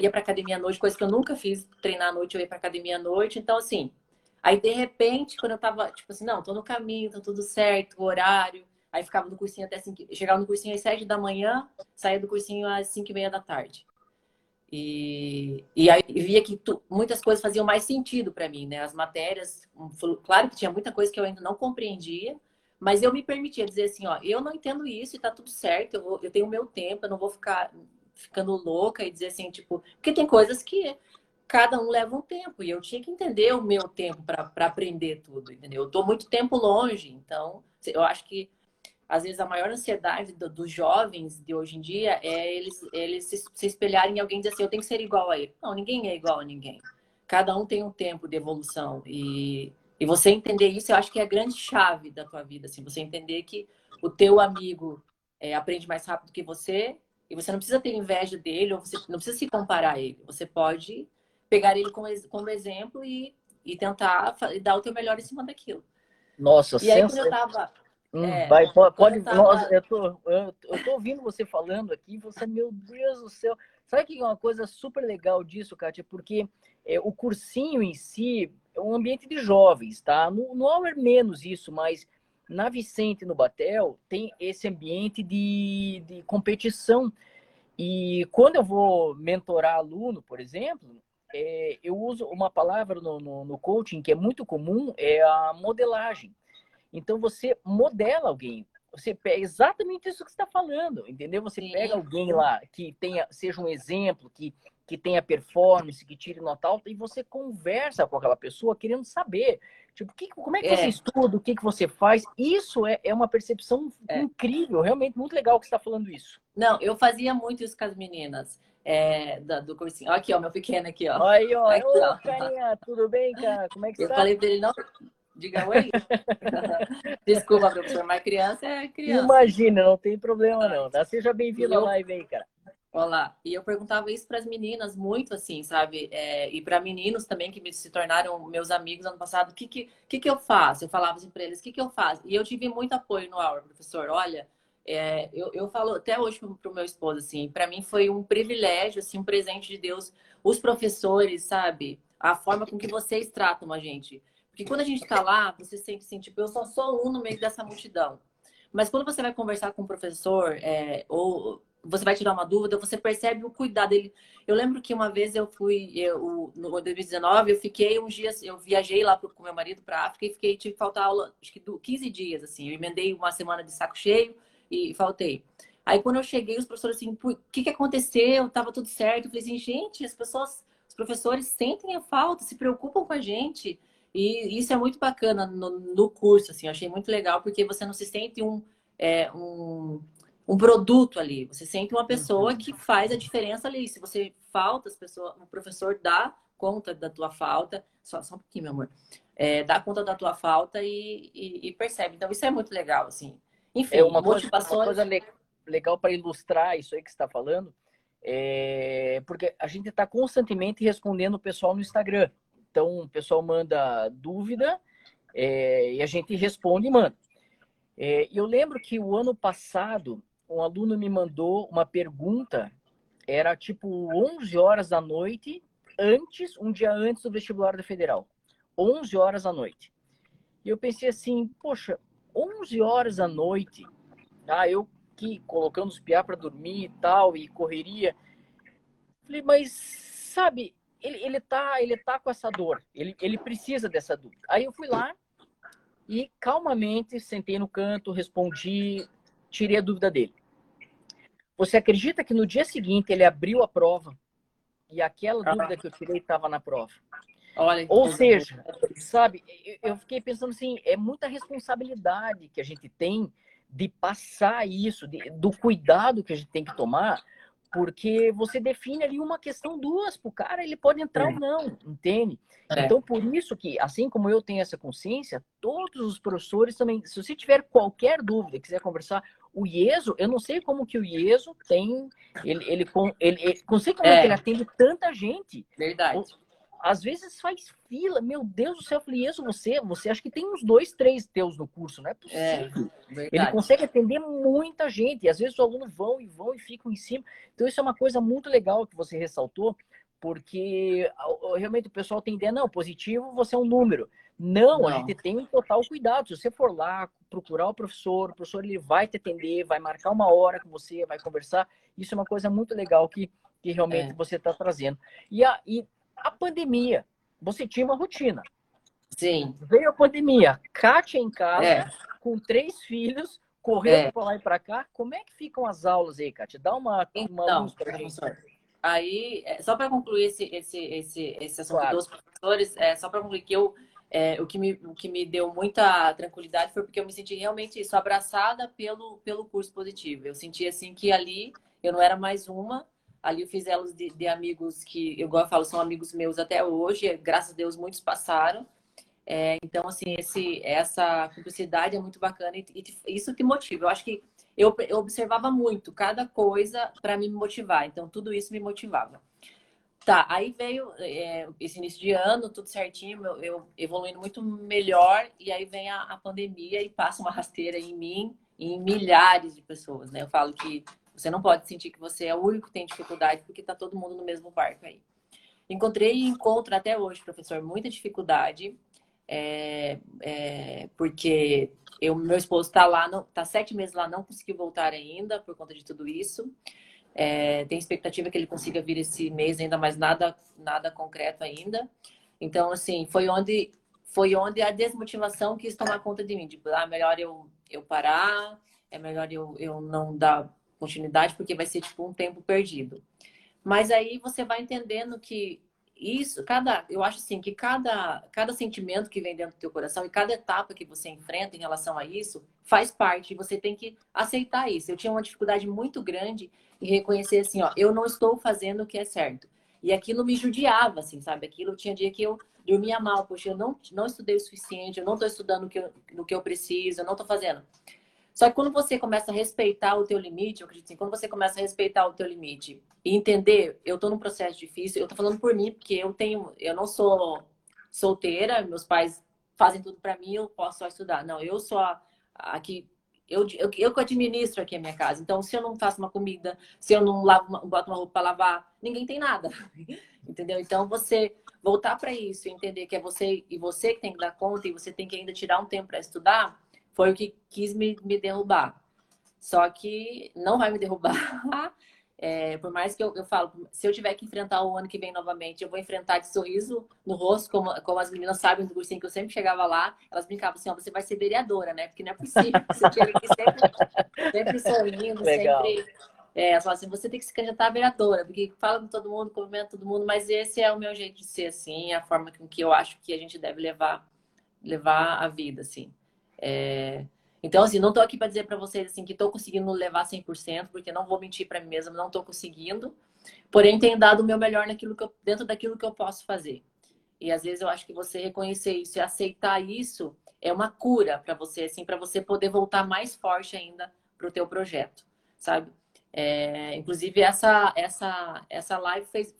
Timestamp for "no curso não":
291.56-292.10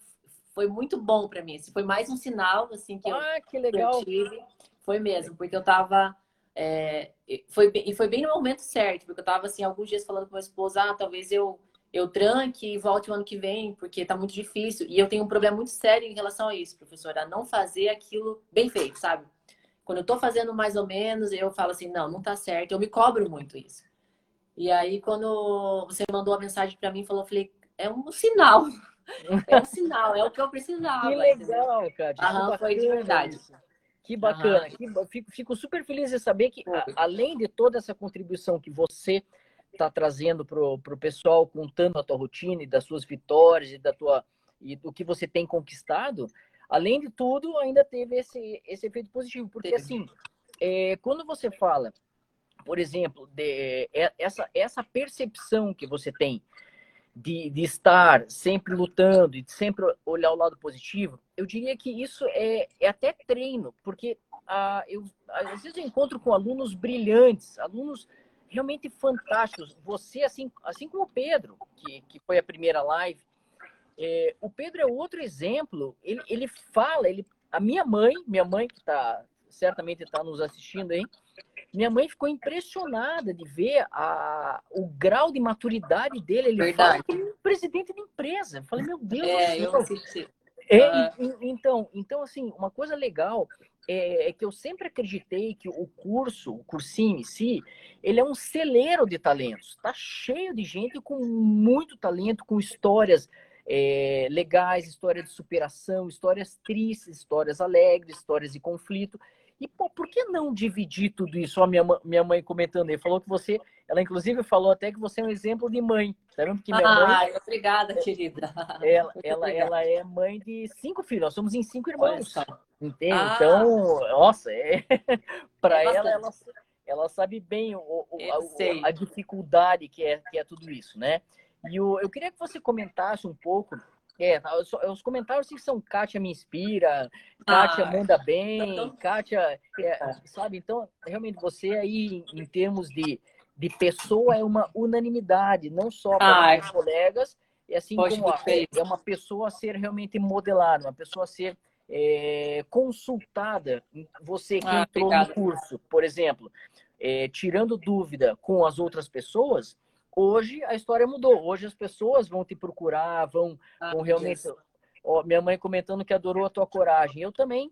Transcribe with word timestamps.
foi 0.54 0.66
muito 0.66 1.00
bom 1.00 1.28
para 1.28 1.42
mim. 1.42 1.56
Assim, 1.56 1.72
foi 1.72 1.82
mais 1.82 2.09
um 2.11 2.16
sinal 2.16 2.68
assim 2.72 2.98
que 2.98 3.11
ah, 3.11 3.37
eu, 3.37 3.42
que 3.44 3.59
legal. 3.59 3.94
Eu 3.94 4.04
tive. 4.04 4.42
Foi 4.82 4.98
mesmo, 4.98 5.35
porque 5.37 5.56
eu 5.56 5.61
estava 5.61 6.16
é, 6.59 7.12
foi, 7.49 7.71
e 7.75 7.95
foi 7.95 8.09
bem 8.09 8.23
no 8.23 8.31
momento 8.31 8.61
certo, 8.61 9.05
porque 9.05 9.21
eu 9.21 9.23
estava 9.23 9.47
assim, 9.47 9.62
alguns 9.62 9.90
dias 9.90 10.07
falando 10.07 10.27
com 10.27 10.33
meu 10.33 10.40
esposo, 10.40 10.79
ah, 10.81 10.95
talvez 10.95 11.31
eu, 11.31 11.61
eu 11.92 12.09
tranque 12.09 12.73
e 12.73 12.79
volte 12.79 13.11
o 13.11 13.14
ano 13.14 13.25
que 13.25 13.37
vem, 13.37 13.75
porque 13.75 14.01
está 14.01 14.16
muito 14.16 14.33
difícil. 14.33 14.87
E 14.88 14.99
eu 14.99 15.07
tenho 15.07 15.23
um 15.23 15.29
problema 15.29 15.55
muito 15.57 15.71
sério 15.71 16.09
em 16.09 16.14
relação 16.14 16.49
a 16.49 16.55
isso, 16.55 16.79
professora, 16.79 17.23
a 17.23 17.27
não 17.27 17.45
fazer 17.45 17.90
aquilo 17.90 18.42
bem 18.51 18.71
feito, 18.71 18.99
sabe? 18.99 19.27
Quando 19.85 19.99
eu 19.99 20.03
estou 20.03 20.19
fazendo 20.19 20.55
mais 20.55 20.77
ou 20.77 20.87
menos, 20.87 21.31
eu 21.31 21.51
falo 21.51 21.73
assim, 21.73 21.88
não, 21.88 22.11
não 22.11 22.21
está 22.21 22.35
certo, 22.35 22.73
eu 22.73 22.79
me 22.79 22.87
cobro 22.87 23.29
muito 23.31 23.59
isso. 23.59 23.85
E 24.57 24.71
aí, 24.71 24.99
quando 25.03 25.85
você 25.87 26.05
mandou 26.11 26.33
a 26.33 26.40
mensagem 26.40 26.79
para 26.81 26.90
mim, 26.90 27.05
falou, 27.05 27.23
eu 27.23 27.29
falei, 27.29 27.53
é 27.77 27.90
um 27.90 28.11
sinal. 28.11 28.64
É 29.47 29.61
um 29.61 29.64
sinal, 29.64 30.16
é 30.16 30.25
o 30.25 30.33
que 30.33 30.40
eu 30.40 30.51
precisava. 30.51 31.09
Que 31.09 31.14
legal, 31.14 31.88
cara. 31.97 32.16
Aham, 32.19 32.59
foi 32.59 32.75
de 32.75 32.88
verdade. 32.88 33.37
Isso. 33.37 33.55
Que 34.07 34.16
bacana. 34.16 34.71
Que, 34.71 34.77
fico, 35.09 35.31
fico, 35.33 35.57
super 35.57 35.85
feliz 35.85 36.11
de 36.11 36.21
saber 36.21 36.51
que, 36.51 36.62
a, 36.69 37.03
além 37.03 37.37
de 37.37 37.49
toda 37.49 37.79
essa 37.79 37.92
contribuição 37.92 38.61
que 38.61 38.71
você 38.71 39.23
está 39.73 39.90
trazendo 39.90 40.45
para 40.45 40.62
o 40.62 40.97
pessoal, 40.97 41.47
contando 41.47 41.99
a 41.99 42.05
tua 42.05 42.16
rotina 42.16 42.62
e 42.62 42.66
das 42.66 42.85
suas 42.85 43.05
vitórias 43.05 43.73
e 43.73 43.79
da 43.79 43.92
tua 43.92 44.25
e 44.61 44.77
do 44.77 44.92
que 44.92 45.05
você 45.05 45.27
tem 45.27 45.45
conquistado, 45.45 46.29
além 46.69 47.01
de 47.01 47.11
tudo, 47.11 47.59
ainda 47.59 47.85
teve 47.85 48.16
esse, 48.16 48.62
esse 48.64 48.87
efeito 48.87 49.11
positivo. 49.11 49.49
Porque, 49.49 49.75
assim, 49.75 50.07
é, 50.61 50.97
quando 50.97 51.27
você 51.27 51.51
fala, 51.51 51.92
por 52.64 52.79
exemplo, 52.79 53.29
de, 53.35 53.90
é, 53.92 54.12
essa, 54.16 54.49
essa 54.55 54.83
percepção 54.85 55.75
que 55.75 55.87
você 55.87 56.12
tem 56.12 56.40
de, 57.14 57.51
de 57.51 57.62
estar 57.62 58.25
sempre 58.31 58.75
lutando 58.75 59.37
e 59.37 59.42
de 59.42 59.53
sempre 59.53 59.85
olhar 60.07 60.33
o 60.33 60.37
lado 60.37 60.57
positivo, 60.57 61.21
eu 61.37 61.44
diria 61.44 61.77
que 61.77 61.90
isso 61.90 62.25
é, 62.31 62.68
é 62.81 62.88
até 62.88 63.12
treino, 63.12 63.75
porque 63.83 64.18
ah, 64.46 64.85
eu, 64.88 65.05
às 65.29 65.62
vezes 65.62 65.77
eu 65.77 65.85
encontro 65.85 66.18
com 66.18 66.33
alunos 66.33 66.75
brilhantes, 66.75 67.59
alunos 67.59 68.09
realmente 68.49 68.88
fantásticos. 68.88 69.77
Você, 69.85 70.22
assim, 70.22 70.51
assim 70.64 70.88
como 70.88 71.05
o 71.05 71.09
Pedro, 71.09 71.59
que, 71.77 72.01
que 72.03 72.20
foi 72.20 72.38
a 72.38 72.42
primeira 72.42 72.83
live, 72.83 73.20
é, 73.99 74.35
o 74.40 74.49
Pedro 74.49 74.81
é 74.81 74.87
outro 74.87 75.20
exemplo. 75.20 75.96
Ele, 76.03 76.22
ele 76.29 76.49
fala, 76.72 77.09
ele, 77.09 77.27
a 77.51 77.61
minha 77.61 77.85
mãe, 77.85 78.14
minha 78.27 78.44
mãe 78.44 78.68
que 78.68 78.81
tá, 78.83 79.25
certamente 79.49 80.03
está 80.03 80.22
nos 80.22 80.40
assistindo 80.40 80.92
aí, 80.92 81.05
minha 81.72 81.90
mãe 81.90 82.09
ficou 82.09 82.29
impressionada 82.29 83.35
de 83.35 83.44
ver 83.44 83.87
a, 83.90 84.62
o 84.70 84.87
grau 84.87 85.33
de 85.33 85.40
maturidade 85.40 86.20
dele. 86.22 86.49
Ele 86.49 86.57
Verdade. 86.57 86.90
fala 86.90 87.03
que 87.03 87.12
ele 87.12 87.22
é 87.22 87.33
um 87.33 87.37
presidente 87.42 87.92
de 87.92 88.01
empresa. 88.01 88.59
Eu 88.59 88.64
falei, 88.64 88.87
meu 88.87 88.99
Deus 88.99 89.27
é, 89.27 89.61
eu 89.61 89.77
assisti. 89.77 90.29
É, 90.68 90.83
ah. 90.83 91.14
então, 91.40 91.88
então, 91.94 92.22
assim, 92.22 92.52
uma 92.57 92.70
coisa 92.70 92.96
legal 92.96 93.48
é, 93.88 94.29
é, 94.29 94.33
que 94.33 94.44
eu 94.44 94.50
sempre 94.50 94.88
acreditei 94.88 95.55
que 95.55 95.68
o 95.68 95.87
curso, 95.87 96.52
o 96.52 96.64
cursinho 96.64 97.18
em 97.18 97.24
si, 97.24 97.62
ele 98.02 98.18
é 98.18 98.24
um 98.24 98.35
celeiro 98.35 99.07
de 99.07 99.18
talentos. 99.18 99.70
Está 99.70 99.92
cheio 99.94 100.55
de 100.55 100.64
gente 100.64 101.00
com 101.00 101.24
muito 101.24 101.96
talento, 101.96 102.44
com 102.44 102.59
histórias 102.59 103.29
é, 103.66 104.26
legais, 104.31 104.87
histórias 104.87 105.26
de 105.26 105.31
superação, 105.31 106.09
histórias 106.09 106.59
tristes, 106.64 107.16
histórias 107.18 107.61
alegres, 107.61 108.16
histórias 108.16 108.52
de 108.52 108.61
conflito. 108.61 109.20
E 109.61 109.66
pô, 109.66 109.88
por 109.88 110.07
que 110.09 110.25
não 110.25 110.53
dividir 110.53 111.11
tudo 111.11 111.38
isso? 111.38 111.62
A 111.62 111.66
minha, 111.66 111.83
minha 112.05 112.23
mãe 112.23 112.42
comentando 112.42 112.90
aí, 112.90 112.99
falou 112.99 113.21
que 113.21 113.29
você, 113.29 113.59
ela 113.88 114.03
inclusive 114.03 114.42
falou 114.42 114.71
até 114.71 114.92
que 114.92 114.99
você 114.99 115.23
é 115.23 115.25
um 115.25 115.31
exemplo 115.31 115.71
de 115.71 115.81
mãe. 115.81 116.14
Tá 116.37 116.45
vendo? 116.45 116.62
Que 116.62 116.73
minha 116.73 116.87
ah, 116.87 117.07
mãe, 117.07 117.35
obrigada, 117.35 117.95
querida. 117.95 118.53
Ela, 118.83 119.12
ela, 119.25 119.51
ela 119.51 119.83
é 119.83 120.05
mãe 120.05 120.38
de 120.38 120.69
cinco 120.77 121.03
filhos, 121.03 121.23
nós 121.23 121.35
somos 121.35 121.55
em 121.55 121.62
cinco 121.62 121.88
irmãos. 121.88 122.35
Entende? 122.81 123.12
Ah, 123.12 123.35
então, 123.37 124.01
nossa, 124.11 124.53
é... 124.53 124.85
para 125.61 125.83
é 125.83 125.87
ela, 125.87 126.11
ela, 126.11 126.31
ela 126.87 127.09
sabe 127.09 127.40
bem 127.40 127.75
o, 127.75 127.81
o, 127.81 128.19
a, 128.85 128.88
a, 128.88 128.90
dificuldade 128.90 129.88
que 129.88 130.05
é, 130.05 130.23
que 130.31 130.38
é 130.38 130.45
tudo 130.45 130.71
isso, 130.71 130.99
né? 130.99 131.23
E 131.71 131.81
o, 131.81 131.99
eu 131.99 132.11
queria 132.11 132.31
que 132.31 132.38
você 132.38 132.61
comentasse 132.61 133.27
um 133.27 133.35
pouco 133.35 133.81
é, 134.18 134.40
tá, 134.40 134.50
os 134.90 135.02
comentários 135.02 135.48
que 135.48 135.59
são 135.59 135.81
Kátia 135.81 136.20
me 136.20 136.31
inspira, 136.31 137.11
Kátia 137.46 137.85
ah, 137.85 137.90
manda 137.90 138.18
bem, 138.18 138.90
Kátia, 138.96 139.61
é, 139.79 140.14
sabe? 140.24 140.59
Então, 140.59 140.88
realmente 141.07 141.40
você 141.40 141.72
aí, 141.72 142.24
em 142.35 142.46
termos 142.46 142.88
de, 142.88 143.20
de 143.57 143.68
pessoa, 143.79 144.37
é 144.37 144.42
uma 144.42 144.70
unanimidade, 144.74 145.70
não 145.70 145.90
só 145.90 146.16
para 146.16 146.61
os 146.61 146.70
colegas, 146.70 147.37
e 147.68 147.74
assim 147.74 147.96
Poxa, 147.96 148.16
como 148.16 148.29
a, 148.29 148.40
é 148.46 148.83
uma 148.83 148.98
pessoa 148.98 149.48
a 149.48 149.50
ser 149.50 149.76
realmente 149.76 150.18
modelada, 150.18 150.87
uma 150.87 150.92
pessoa 150.92 151.24
a 151.24 151.26
ser 151.26 151.57
é, 151.88 152.64
consultada. 152.70 153.83
Você 154.22 154.61
que 154.61 154.66
ah, 154.66 154.83
entrou 154.83 155.07
obrigado. 155.07 155.29
no 155.29 155.35
curso, 155.35 155.79
por 155.90 156.05
exemplo, 156.05 156.50
é, 156.98 157.29
tirando 157.29 157.76
dúvida 157.76 158.37
com 158.40 158.64
as 158.64 158.79
outras 158.79 159.09
pessoas, 159.09 159.76
Hoje 160.18 160.64
a 160.64 160.74
história 160.74 161.07
mudou. 161.07 161.44
Hoje 161.44 161.66
as 161.66 161.74
pessoas 161.74 162.26
vão 162.26 162.42
te 162.42 162.57
procurar, 162.57 163.26
vão, 163.26 163.61
ah, 163.79 163.92
vão 163.92 164.00
realmente. 164.00 164.40
Minha 165.26 165.42
mãe 165.42 165.59
comentando 165.59 166.07
que 166.07 166.14
adorou 166.14 166.46
a 166.46 166.50
tua 166.50 166.66
coragem. 166.66 167.20
Eu 167.20 167.31
também. 167.31 167.70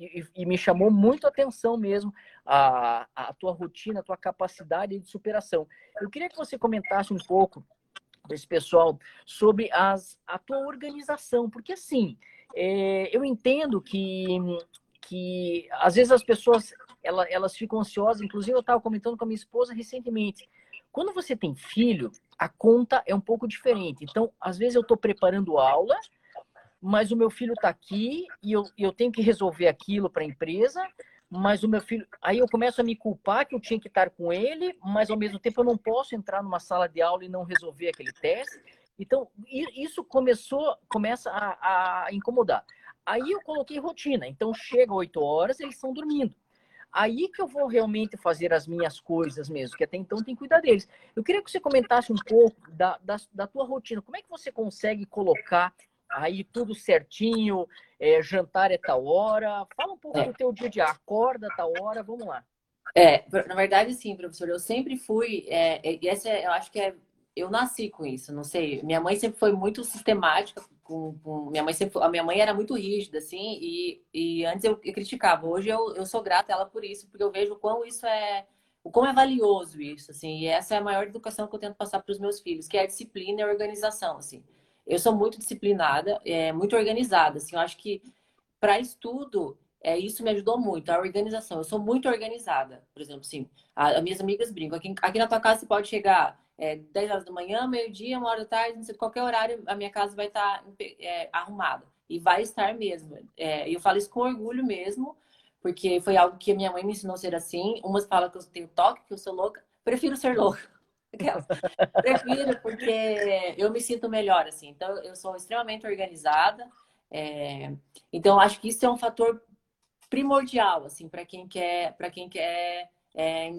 E, 0.00 0.26
e 0.34 0.46
me 0.46 0.56
chamou 0.56 0.90
muito 0.90 1.26
a 1.26 1.28
atenção 1.28 1.76
mesmo 1.76 2.12
a, 2.44 3.06
a 3.14 3.34
tua 3.34 3.52
rotina, 3.52 4.00
a 4.00 4.02
tua 4.02 4.16
capacidade 4.16 4.98
de 4.98 5.06
superação. 5.06 5.68
Eu 6.00 6.08
queria 6.08 6.28
que 6.28 6.36
você 6.36 6.58
comentasse 6.58 7.12
um 7.12 7.18
pouco 7.18 7.62
desse 8.26 8.46
pessoal 8.46 8.98
sobre 9.26 9.70
as, 9.70 10.18
a 10.26 10.38
tua 10.38 10.66
organização, 10.66 11.48
porque 11.48 11.74
assim, 11.74 12.18
é, 12.56 13.14
eu 13.14 13.24
entendo 13.24 13.80
que, 13.80 14.26
que 15.02 15.68
às 15.72 15.94
vezes 15.94 16.10
as 16.10 16.24
pessoas 16.24 16.74
elas, 17.02 17.28
elas 17.30 17.54
ficam 17.54 17.78
ansiosas, 17.78 18.22
inclusive 18.22 18.56
eu 18.56 18.60
estava 18.60 18.80
comentando 18.80 19.16
com 19.16 19.24
a 19.24 19.28
minha 19.28 19.36
esposa 19.36 19.74
recentemente, 19.74 20.48
quando 20.94 21.12
você 21.12 21.34
tem 21.34 21.56
filho, 21.56 22.12
a 22.38 22.48
conta 22.48 23.02
é 23.04 23.12
um 23.12 23.20
pouco 23.20 23.48
diferente. 23.48 24.04
Então, 24.04 24.32
às 24.40 24.56
vezes 24.56 24.76
eu 24.76 24.80
estou 24.80 24.96
preparando 24.96 25.58
aula, 25.58 25.98
mas 26.80 27.10
o 27.10 27.16
meu 27.16 27.28
filho 27.30 27.52
está 27.52 27.68
aqui 27.68 28.28
e 28.40 28.52
eu, 28.52 28.62
eu 28.78 28.92
tenho 28.92 29.10
que 29.10 29.20
resolver 29.20 29.66
aquilo 29.66 30.08
para 30.08 30.22
a 30.22 30.26
empresa, 30.26 30.86
mas 31.28 31.64
o 31.64 31.68
meu 31.68 31.80
filho. 31.80 32.06
Aí 32.22 32.38
eu 32.38 32.46
começo 32.46 32.80
a 32.80 32.84
me 32.84 32.94
culpar 32.94 33.44
que 33.44 33.56
eu 33.56 33.60
tinha 33.60 33.80
que 33.80 33.88
estar 33.88 34.08
com 34.08 34.32
ele, 34.32 34.78
mas 34.84 35.10
ao 35.10 35.18
mesmo 35.18 35.40
tempo 35.40 35.62
eu 35.62 35.64
não 35.64 35.76
posso 35.76 36.14
entrar 36.14 36.44
numa 36.44 36.60
sala 36.60 36.88
de 36.88 37.02
aula 37.02 37.24
e 37.24 37.28
não 37.28 37.42
resolver 37.42 37.88
aquele 37.88 38.12
teste. 38.12 38.62
Então, 38.96 39.26
isso 39.74 40.04
começou, 40.04 40.76
começa 40.88 41.28
a, 41.28 42.04
a 42.04 42.14
incomodar. 42.14 42.64
Aí 43.04 43.32
eu 43.32 43.42
coloquei 43.42 43.80
rotina. 43.80 44.28
Então, 44.28 44.54
chega 44.54 44.94
8 44.94 45.20
horas, 45.20 45.58
eles 45.58 45.74
estão 45.74 45.92
dormindo 45.92 46.36
aí 46.94 47.28
que 47.28 47.42
eu 47.42 47.48
vou 47.48 47.66
realmente 47.66 48.16
fazer 48.16 48.54
as 48.54 48.68
minhas 48.68 49.00
coisas 49.00 49.48
mesmo, 49.48 49.76
que 49.76 49.82
até 49.82 49.96
então 49.96 50.22
tem 50.22 50.34
que 50.34 50.38
cuidar 50.38 50.60
deles. 50.60 50.88
Eu 51.14 51.24
queria 51.24 51.42
que 51.42 51.50
você 51.50 51.58
comentasse 51.58 52.12
um 52.12 52.16
pouco 52.16 52.70
da, 52.70 52.98
da, 53.02 53.16
da 53.32 53.46
tua 53.48 53.66
rotina. 53.66 54.00
Como 54.00 54.16
é 54.16 54.22
que 54.22 54.30
você 54.30 54.52
consegue 54.52 55.04
colocar 55.04 55.74
aí 56.08 56.44
tudo 56.44 56.72
certinho, 56.72 57.66
é, 57.98 58.22
jantar 58.22 58.70
é 58.70 58.78
tal 58.78 59.04
hora? 59.04 59.66
Fala 59.76 59.92
um 59.92 59.98
pouco 59.98 60.18
é. 60.18 60.24
do 60.24 60.32
teu 60.32 60.52
dia 60.52 60.68
a 60.68 60.70
dia. 60.70 60.84
Acorda 60.84 61.48
tal 61.56 61.72
hora, 61.82 62.02
vamos 62.04 62.26
lá. 62.26 62.44
É, 62.94 63.24
na 63.48 63.56
verdade, 63.56 63.92
sim, 63.94 64.14
professor. 64.16 64.48
Eu 64.48 64.60
sempre 64.60 64.96
fui. 64.96 65.44
É, 65.48 65.80
é 65.82 66.06
essa, 66.06 66.28
é, 66.28 66.46
eu 66.46 66.52
acho 66.52 66.70
que 66.70 66.78
é. 66.78 66.94
Eu 67.34 67.50
nasci 67.50 67.90
com 67.90 68.06
isso, 68.06 68.32
não 68.32 68.44
sei. 68.44 68.80
Minha 68.84 69.00
mãe 69.00 69.16
sempre 69.16 69.40
foi 69.40 69.50
muito 69.50 69.82
sistemática 69.82 70.62
com, 70.84 71.18
com, 71.22 71.50
minha 71.50 71.62
mãe 71.64 71.72
sempre 71.72 72.00
a 72.00 72.08
minha 72.08 72.22
mãe 72.22 72.40
era 72.40 72.54
muito 72.54 72.74
rígida 72.74 73.18
assim 73.18 73.58
e, 73.60 74.04
e 74.12 74.44
antes 74.44 74.64
eu, 74.64 74.78
eu, 74.84 74.92
criticava 74.92 75.46
hoje 75.46 75.68
eu, 75.68 75.94
eu 75.96 76.06
sou 76.06 76.22
grata 76.22 76.52
a 76.52 76.56
ela 76.56 76.66
por 76.66 76.84
isso 76.84 77.08
porque 77.08 77.22
eu 77.22 77.32
vejo 77.32 77.54
o 77.54 77.58
quão 77.58 77.84
isso 77.84 78.06
é 78.06 78.46
o 78.84 78.90
quão 78.90 79.06
é 79.06 79.12
valioso 79.12 79.80
isso 79.80 80.10
assim 80.10 80.40
e 80.40 80.46
essa 80.46 80.74
é 80.74 80.78
a 80.78 80.82
maior 80.82 81.04
educação 81.04 81.48
que 81.48 81.54
eu 81.54 81.58
tento 81.58 81.74
passar 81.74 82.00
para 82.02 82.12
os 82.12 82.18
meus 82.18 82.40
filhos 82.40 82.68
que 82.68 82.76
é 82.76 82.82
a 82.82 82.86
disciplina 82.86 83.40
e 83.40 83.42
a 83.42 83.48
organização 83.48 84.18
assim 84.18 84.44
eu 84.86 84.98
sou 84.98 85.14
muito 85.14 85.38
disciplinada 85.38 86.20
é 86.24 86.52
muito 86.52 86.76
organizada 86.76 87.38
assim 87.38 87.56
eu 87.56 87.60
acho 87.60 87.78
que 87.78 88.02
para 88.60 88.78
estudo 88.78 89.58
é, 89.84 89.98
isso 89.98 90.24
me 90.24 90.30
ajudou 90.30 90.58
muito, 90.58 90.88
a 90.88 90.98
organização. 90.98 91.58
Eu 91.58 91.64
sou 91.64 91.78
muito 91.78 92.08
organizada, 92.08 92.82
por 92.94 93.02
exemplo, 93.02 93.22
sim. 93.22 93.46
As 93.76 94.02
minhas 94.02 94.18
amigas 94.18 94.50
brincam. 94.50 94.78
Aqui, 94.78 94.94
aqui 95.02 95.18
na 95.18 95.26
tua 95.26 95.38
casa 95.38 95.60
você 95.60 95.66
pode 95.66 95.88
chegar 95.88 96.42
é, 96.56 96.76
10 96.76 97.10
horas 97.10 97.24
da 97.24 97.32
manhã, 97.32 97.66
meio-dia, 97.66 98.18
uma 98.18 98.30
hora 98.30 98.40
da 98.40 98.46
tarde, 98.46 98.76
não 98.76 98.82
sei, 98.82 98.94
qualquer 98.94 99.22
horário, 99.22 99.62
a 99.66 99.74
minha 99.74 99.90
casa 99.90 100.14
vai 100.14 100.26
estar 100.26 100.62
tá, 100.62 100.64
é, 100.80 101.28
arrumada. 101.32 101.86
E 102.08 102.18
vai 102.18 102.42
estar 102.42 102.74
mesmo. 102.74 103.18
É, 103.36 103.68
eu 103.68 103.80
falo 103.80 103.98
isso 103.98 104.10
com 104.10 104.20
orgulho 104.20 104.64
mesmo, 104.64 105.16
porque 105.60 106.00
foi 106.00 106.16
algo 106.16 106.36
que 106.36 106.52
a 106.52 106.54
minha 106.54 106.70
mãe 106.70 106.84
me 106.84 106.92
ensinou 106.92 107.14
a 107.14 107.18
ser 107.18 107.34
assim. 107.34 107.80
Umas 107.82 108.06
falam 108.06 108.30
que 108.30 108.36
eu 108.36 108.42
tenho 108.44 108.68
toque, 108.68 109.04
que 109.06 109.14
eu 109.14 109.18
sou 109.18 109.34
louca. 109.34 109.64
Prefiro 109.82 110.16
ser 110.16 110.36
louca. 110.36 110.60
Prefiro, 112.02 112.60
porque 112.60 113.54
eu 113.56 113.70
me 113.70 113.80
sinto 113.80 114.08
melhor, 114.08 114.46
assim. 114.46 114.68
Então, 114.68 114.98
eu 115.02 115.16
sou 115.16 115.34
extremamente 115.34 115.86
organizada. 115.86 116.68
É... 117.10 117.72
Então, 118.12 118.38
acho 118.38 118.60
que 118.60 118.68
isso 118.68 118.84
é 118.84 118.90
um 118.90 118.98
fator 118.98 119.42
primordial, 120.10 120.84
assim, 120.84 121.08
para 121.08 121.24
quem 121.24 121.48
quer, 121.48 121.96
para 121.96 122.10
quem 122.10 122.28
quer 122.28 122.90
é, 123.14 123.54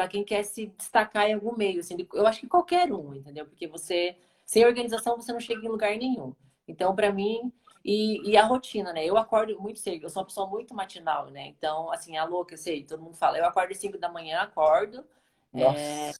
para 0.00 0.08
quem 0.08 0.24
quer 0.24 0.42
se 0.44 0.68
destacar 0.78 1.28
em 1.28 1.34
algum 1.34 1.54
meio. 1.54 1.80
Assim, 1.80 1.94
eu 2.14 2.26
acho 2.26 2.40
que 2.40 2.46
qualquer 2.46 2.90
um, 2.90 3.14
entendeu? 3.14 3.44
Porque 3.44 3.66
você, 3.66 4.16
sem 4.46 4.64
organização, 4.64 5.14
você 5.14 5.30
não 5.30 5.40
chega 5.40 5.62
em 5.62 5.68
lugar 5.68 5.94
nenhum. 5.94 6.34
Então, 6.66 6.96
para 6.96 7.12
mim, 7.12 7.52
e, 7.84 8.30
e, 8.30 8.34
a 8.34 8.46
rotina, 8.46 8.94
né? 8.94 9.04
Eu 9.04 9.18
acordo 9.18 9.60
muito 9.60 9.78
cedo, 9.78 10.04
eu 10.04 10.08
sou 10.08 10.22
uma 10.22 10.26
pessoa 10.26 10.46
muito 10.46 10.74
matinal, 10.74 11.28
né? 11.28 11.48
Então, 11.48 11.92
assim, 11.92 12.16
a 12.16 12.24
louca, 12.24 12.54
eu 12.54 12.58
sei, 12.58 12.82
todo 12.82 13.02
mundo 13.02 13.14
fala, 13.14 13.36
eu 13.36 13.44
acordo 13.44 13.72
às 13.72 13.76
5 13.78 13.98
da 13.98 14.08
manhã, 14.08 14.40
acordo. 14.40 15.04
É, 15.52 16.12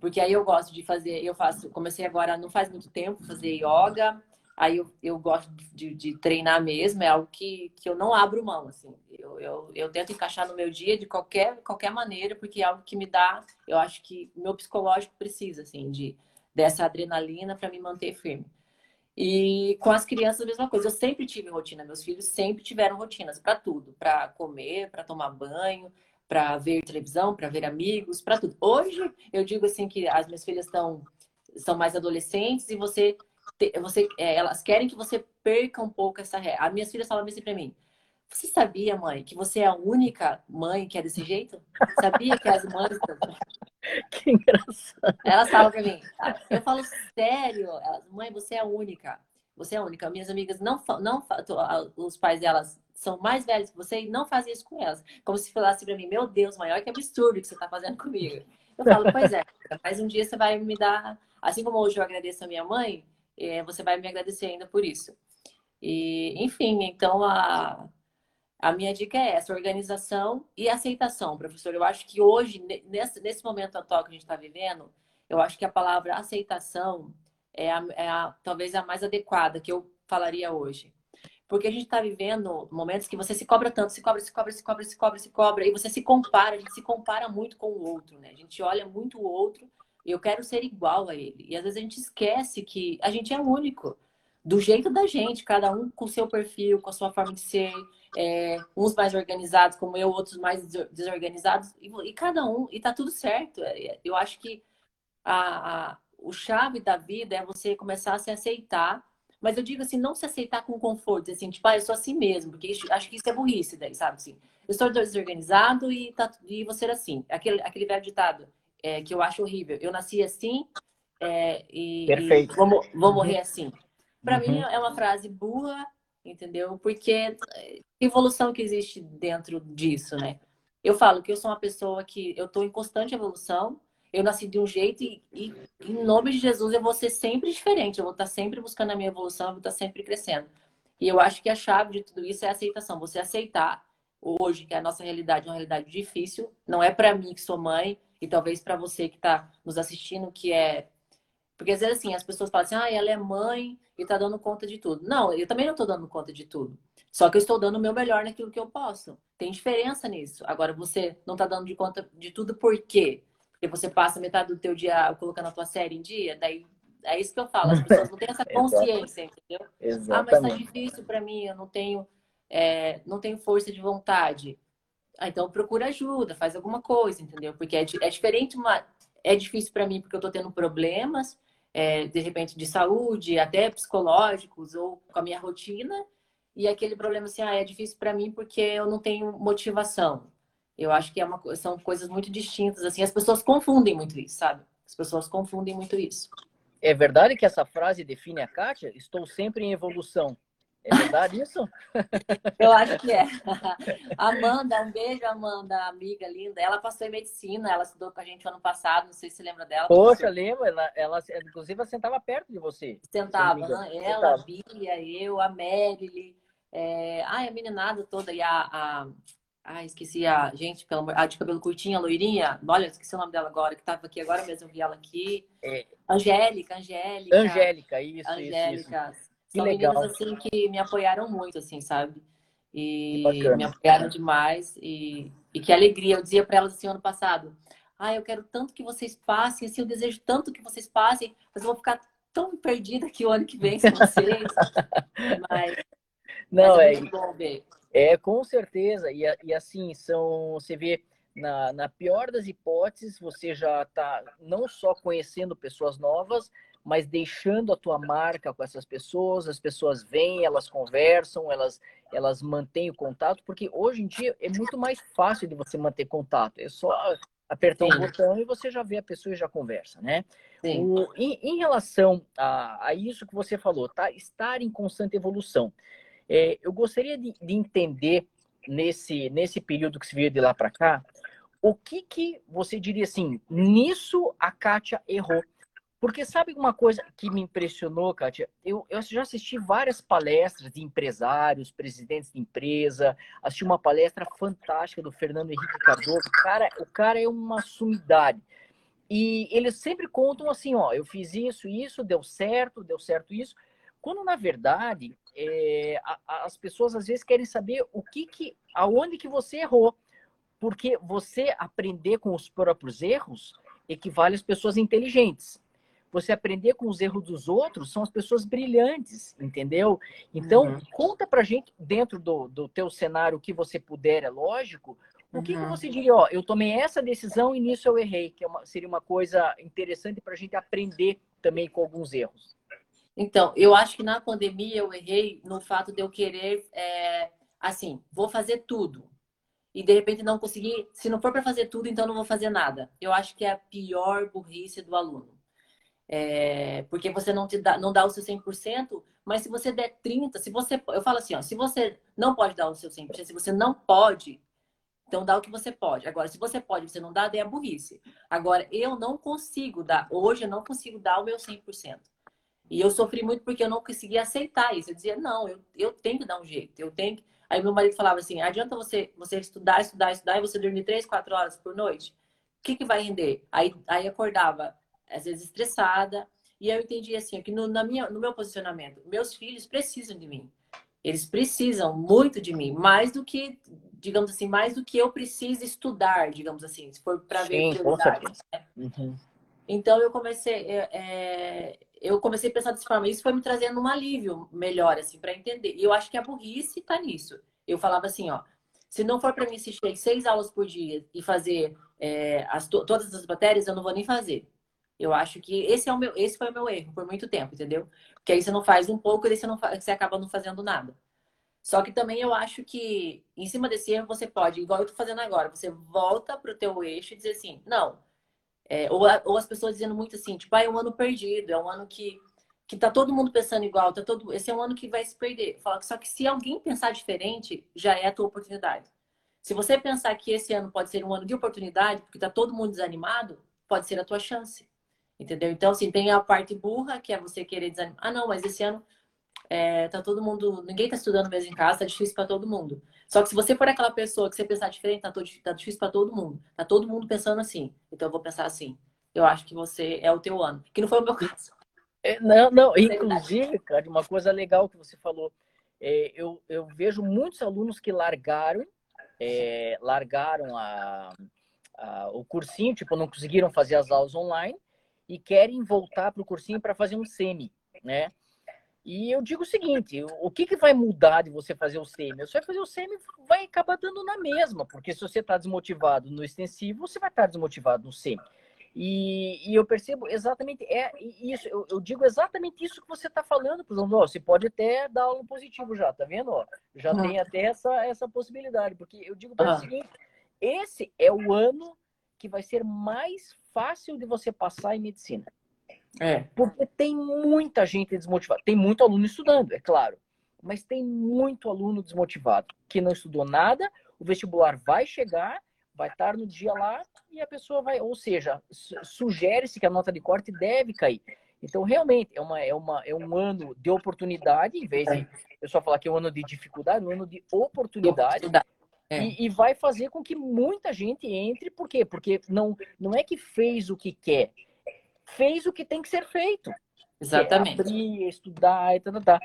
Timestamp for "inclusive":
211.46-211.80, 452.76-453.58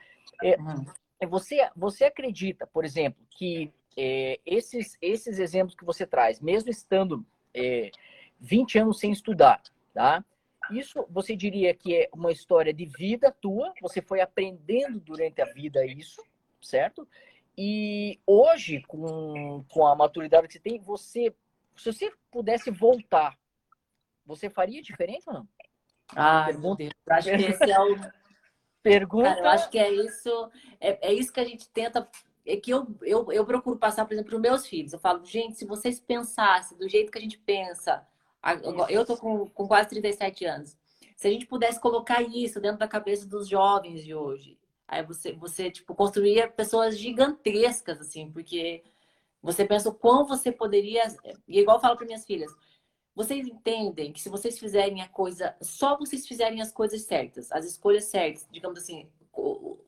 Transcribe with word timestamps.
É, 0.44 0.58
uhum. 0.58 0.86
É, 1.20 1.26
você, 1.26 1.70
você 1.76 2.06
acredita, 2.06 2.68
por 2.68 2.84
exemplo, 2.84 3.24
que 3.30 3.72
é, 3.96 4.40
esses, 4.46 4.98
esses 5.02 5.40
exemplos 5.40 5.76
que 5.76 5.86
você 5.86 6.06
traz, 6.06 6.42
mesmo 6.42 6.70
estando 6.70 7.26
é, 7.54 7.90
20 8.40 8.80
anos 8.80 9.00
sem 9.00 9.12
estudar, 9.12 9.62
tá? 9.94 10.24
Isso 10.72 11.06
você 11.10 11.36
diria 11.36 11.74
que 11.74 11.96
é 11.96 12.10
uma 12.14 12.32
história 12.32 12.74
de 12.74 12.86
vida 12.86 13.32
tua, 13.42 13.74
você 13.82 14.02
foi 14.02 14.22
aprendendo 14.22 15.00
durante 15.00 15.42
a 15.42 15.46
vida 15.46 15.86
isso, 15.86 16.22
certo? 16.62 17.08
E 17.58 18.20
hoje, 18.26 18.82
com, 18.88 19.64
com 19.70 19.86
a 19.86 19.96
maturidade 19.96 20.48
que 20.48 20.54
você 20.54 20.60
tem, 20.60 20.80
você, 20.80 21.34
se 21.76 21.92
você 21.92 22.12
pudesse 22.32 22.72
voltar, 22.72 23.38
você 24.26 24.50
faria 24.50 24.82
diferente 24.82 25.24
ou 25.28 25.34
não? 25.34 25.48
Ah, 26.16 26.46
Pergunta. 26.46 26.90
acho 27.10 27.30
que 27.30 27.44
esse 27.44 27.72
é 27.72 27.80
o. 27.80 27.96
Pergunta. 28.82 29.30
Cara, 29.30 29.40
eu 29.40 29.48
acho 29.48 29.70
que 29.70 29.78
é 29.78 29.90
isso, 29.92 30.52
é, 30.80 31.10
é 31.10 31.14
isso 31.14 31.32
que 31.32 31.40
a 31.40 31.46
gente 31.46 31.70
tenta. 31.70 32.08
É 32.46 32.58
que 32.58 32.72
eu, 32.72 32.86
eu, 33.02 33.32
eu 33.32 33.46
procuro 33.46 33.80
passar, 33.80 34.06
por 34.06 34.14
exemplo, 34.14 34.32
para 34.32 34.36
os 34.36 34.42
meus 34.42 34.68
filhos. 34.68 34.92
Eu 34.92 35.00
falo, 35.00 35.24
gente, 35.24 35.58
se 35.58 35.66
vocês 35.66 36.02
pensassem 36.02 36.78
do 36.78 36.90
jeito 36.90 37.10
que 37.10 37.18
a 37.18 37.22
gente 37.22 37.38
pensa, 37.38 38.06
eu 38.90 39.06
tô 39.06 39.16
com, 39.16 39.48
com 39.48 39.66
quase 39.66 39.88
37 39.88 40.44
anos. 40.44 40.78
Se 41.16 41.28
a 41.28 41.32
gente 41.32 41.46
pudesse 41.46 41.80
colocar 41.80 42.22
isso 42.22 42.60
dentro 42.60 42.80
da 42.80 42.88
cabeça 42.88 43.26
dos 43.26 43.48
jovens 43.48 44.04
de 44.04 44.14
hoje, 44.14 44.58
Aí 44.94 45.04
você, 45.04 45.34
você 45.34 45.72
tipo, 45.72 45.96
construía 45.96 46.48
pessoas 46.48 46.98
gigantescas, 46.98 48.00
assim, 48.00 48.30
porque 48.32 48.84
você 49.42 49.66
pensa 49.66 49.90
o 49.90 49.94
quão 49.94 50.26
você 50.26 50.52
poderia. 50.52 51.04
E 51.48 51.60
igual 51.60 51.78
eu 51.78 51.82
falo 51.82 51.98
para 51.98 52.06
minhas 52.06 52.26
filhas, 52.26 52.54
vocês 53.16 53.48
entendem 53.48 54.14
que 54.14 54.22
se 54.22 54.30
vocês 54.30 54.60
fizerem 54.60 55.02
a 55.02 55.08
coisa, 55.08 55.56
só 55.62 55.98
vocês 55.98 56.28
fizerem 56.28 56.62
as 56.62 56.72
coisas 56.72 57.02
certas, 57.02 57.52
as 57.52 57.66
escolhas 57.66 58.06
certas, 58.06 58.48
digamos 58.52 58.80
assim, 58.80 59.10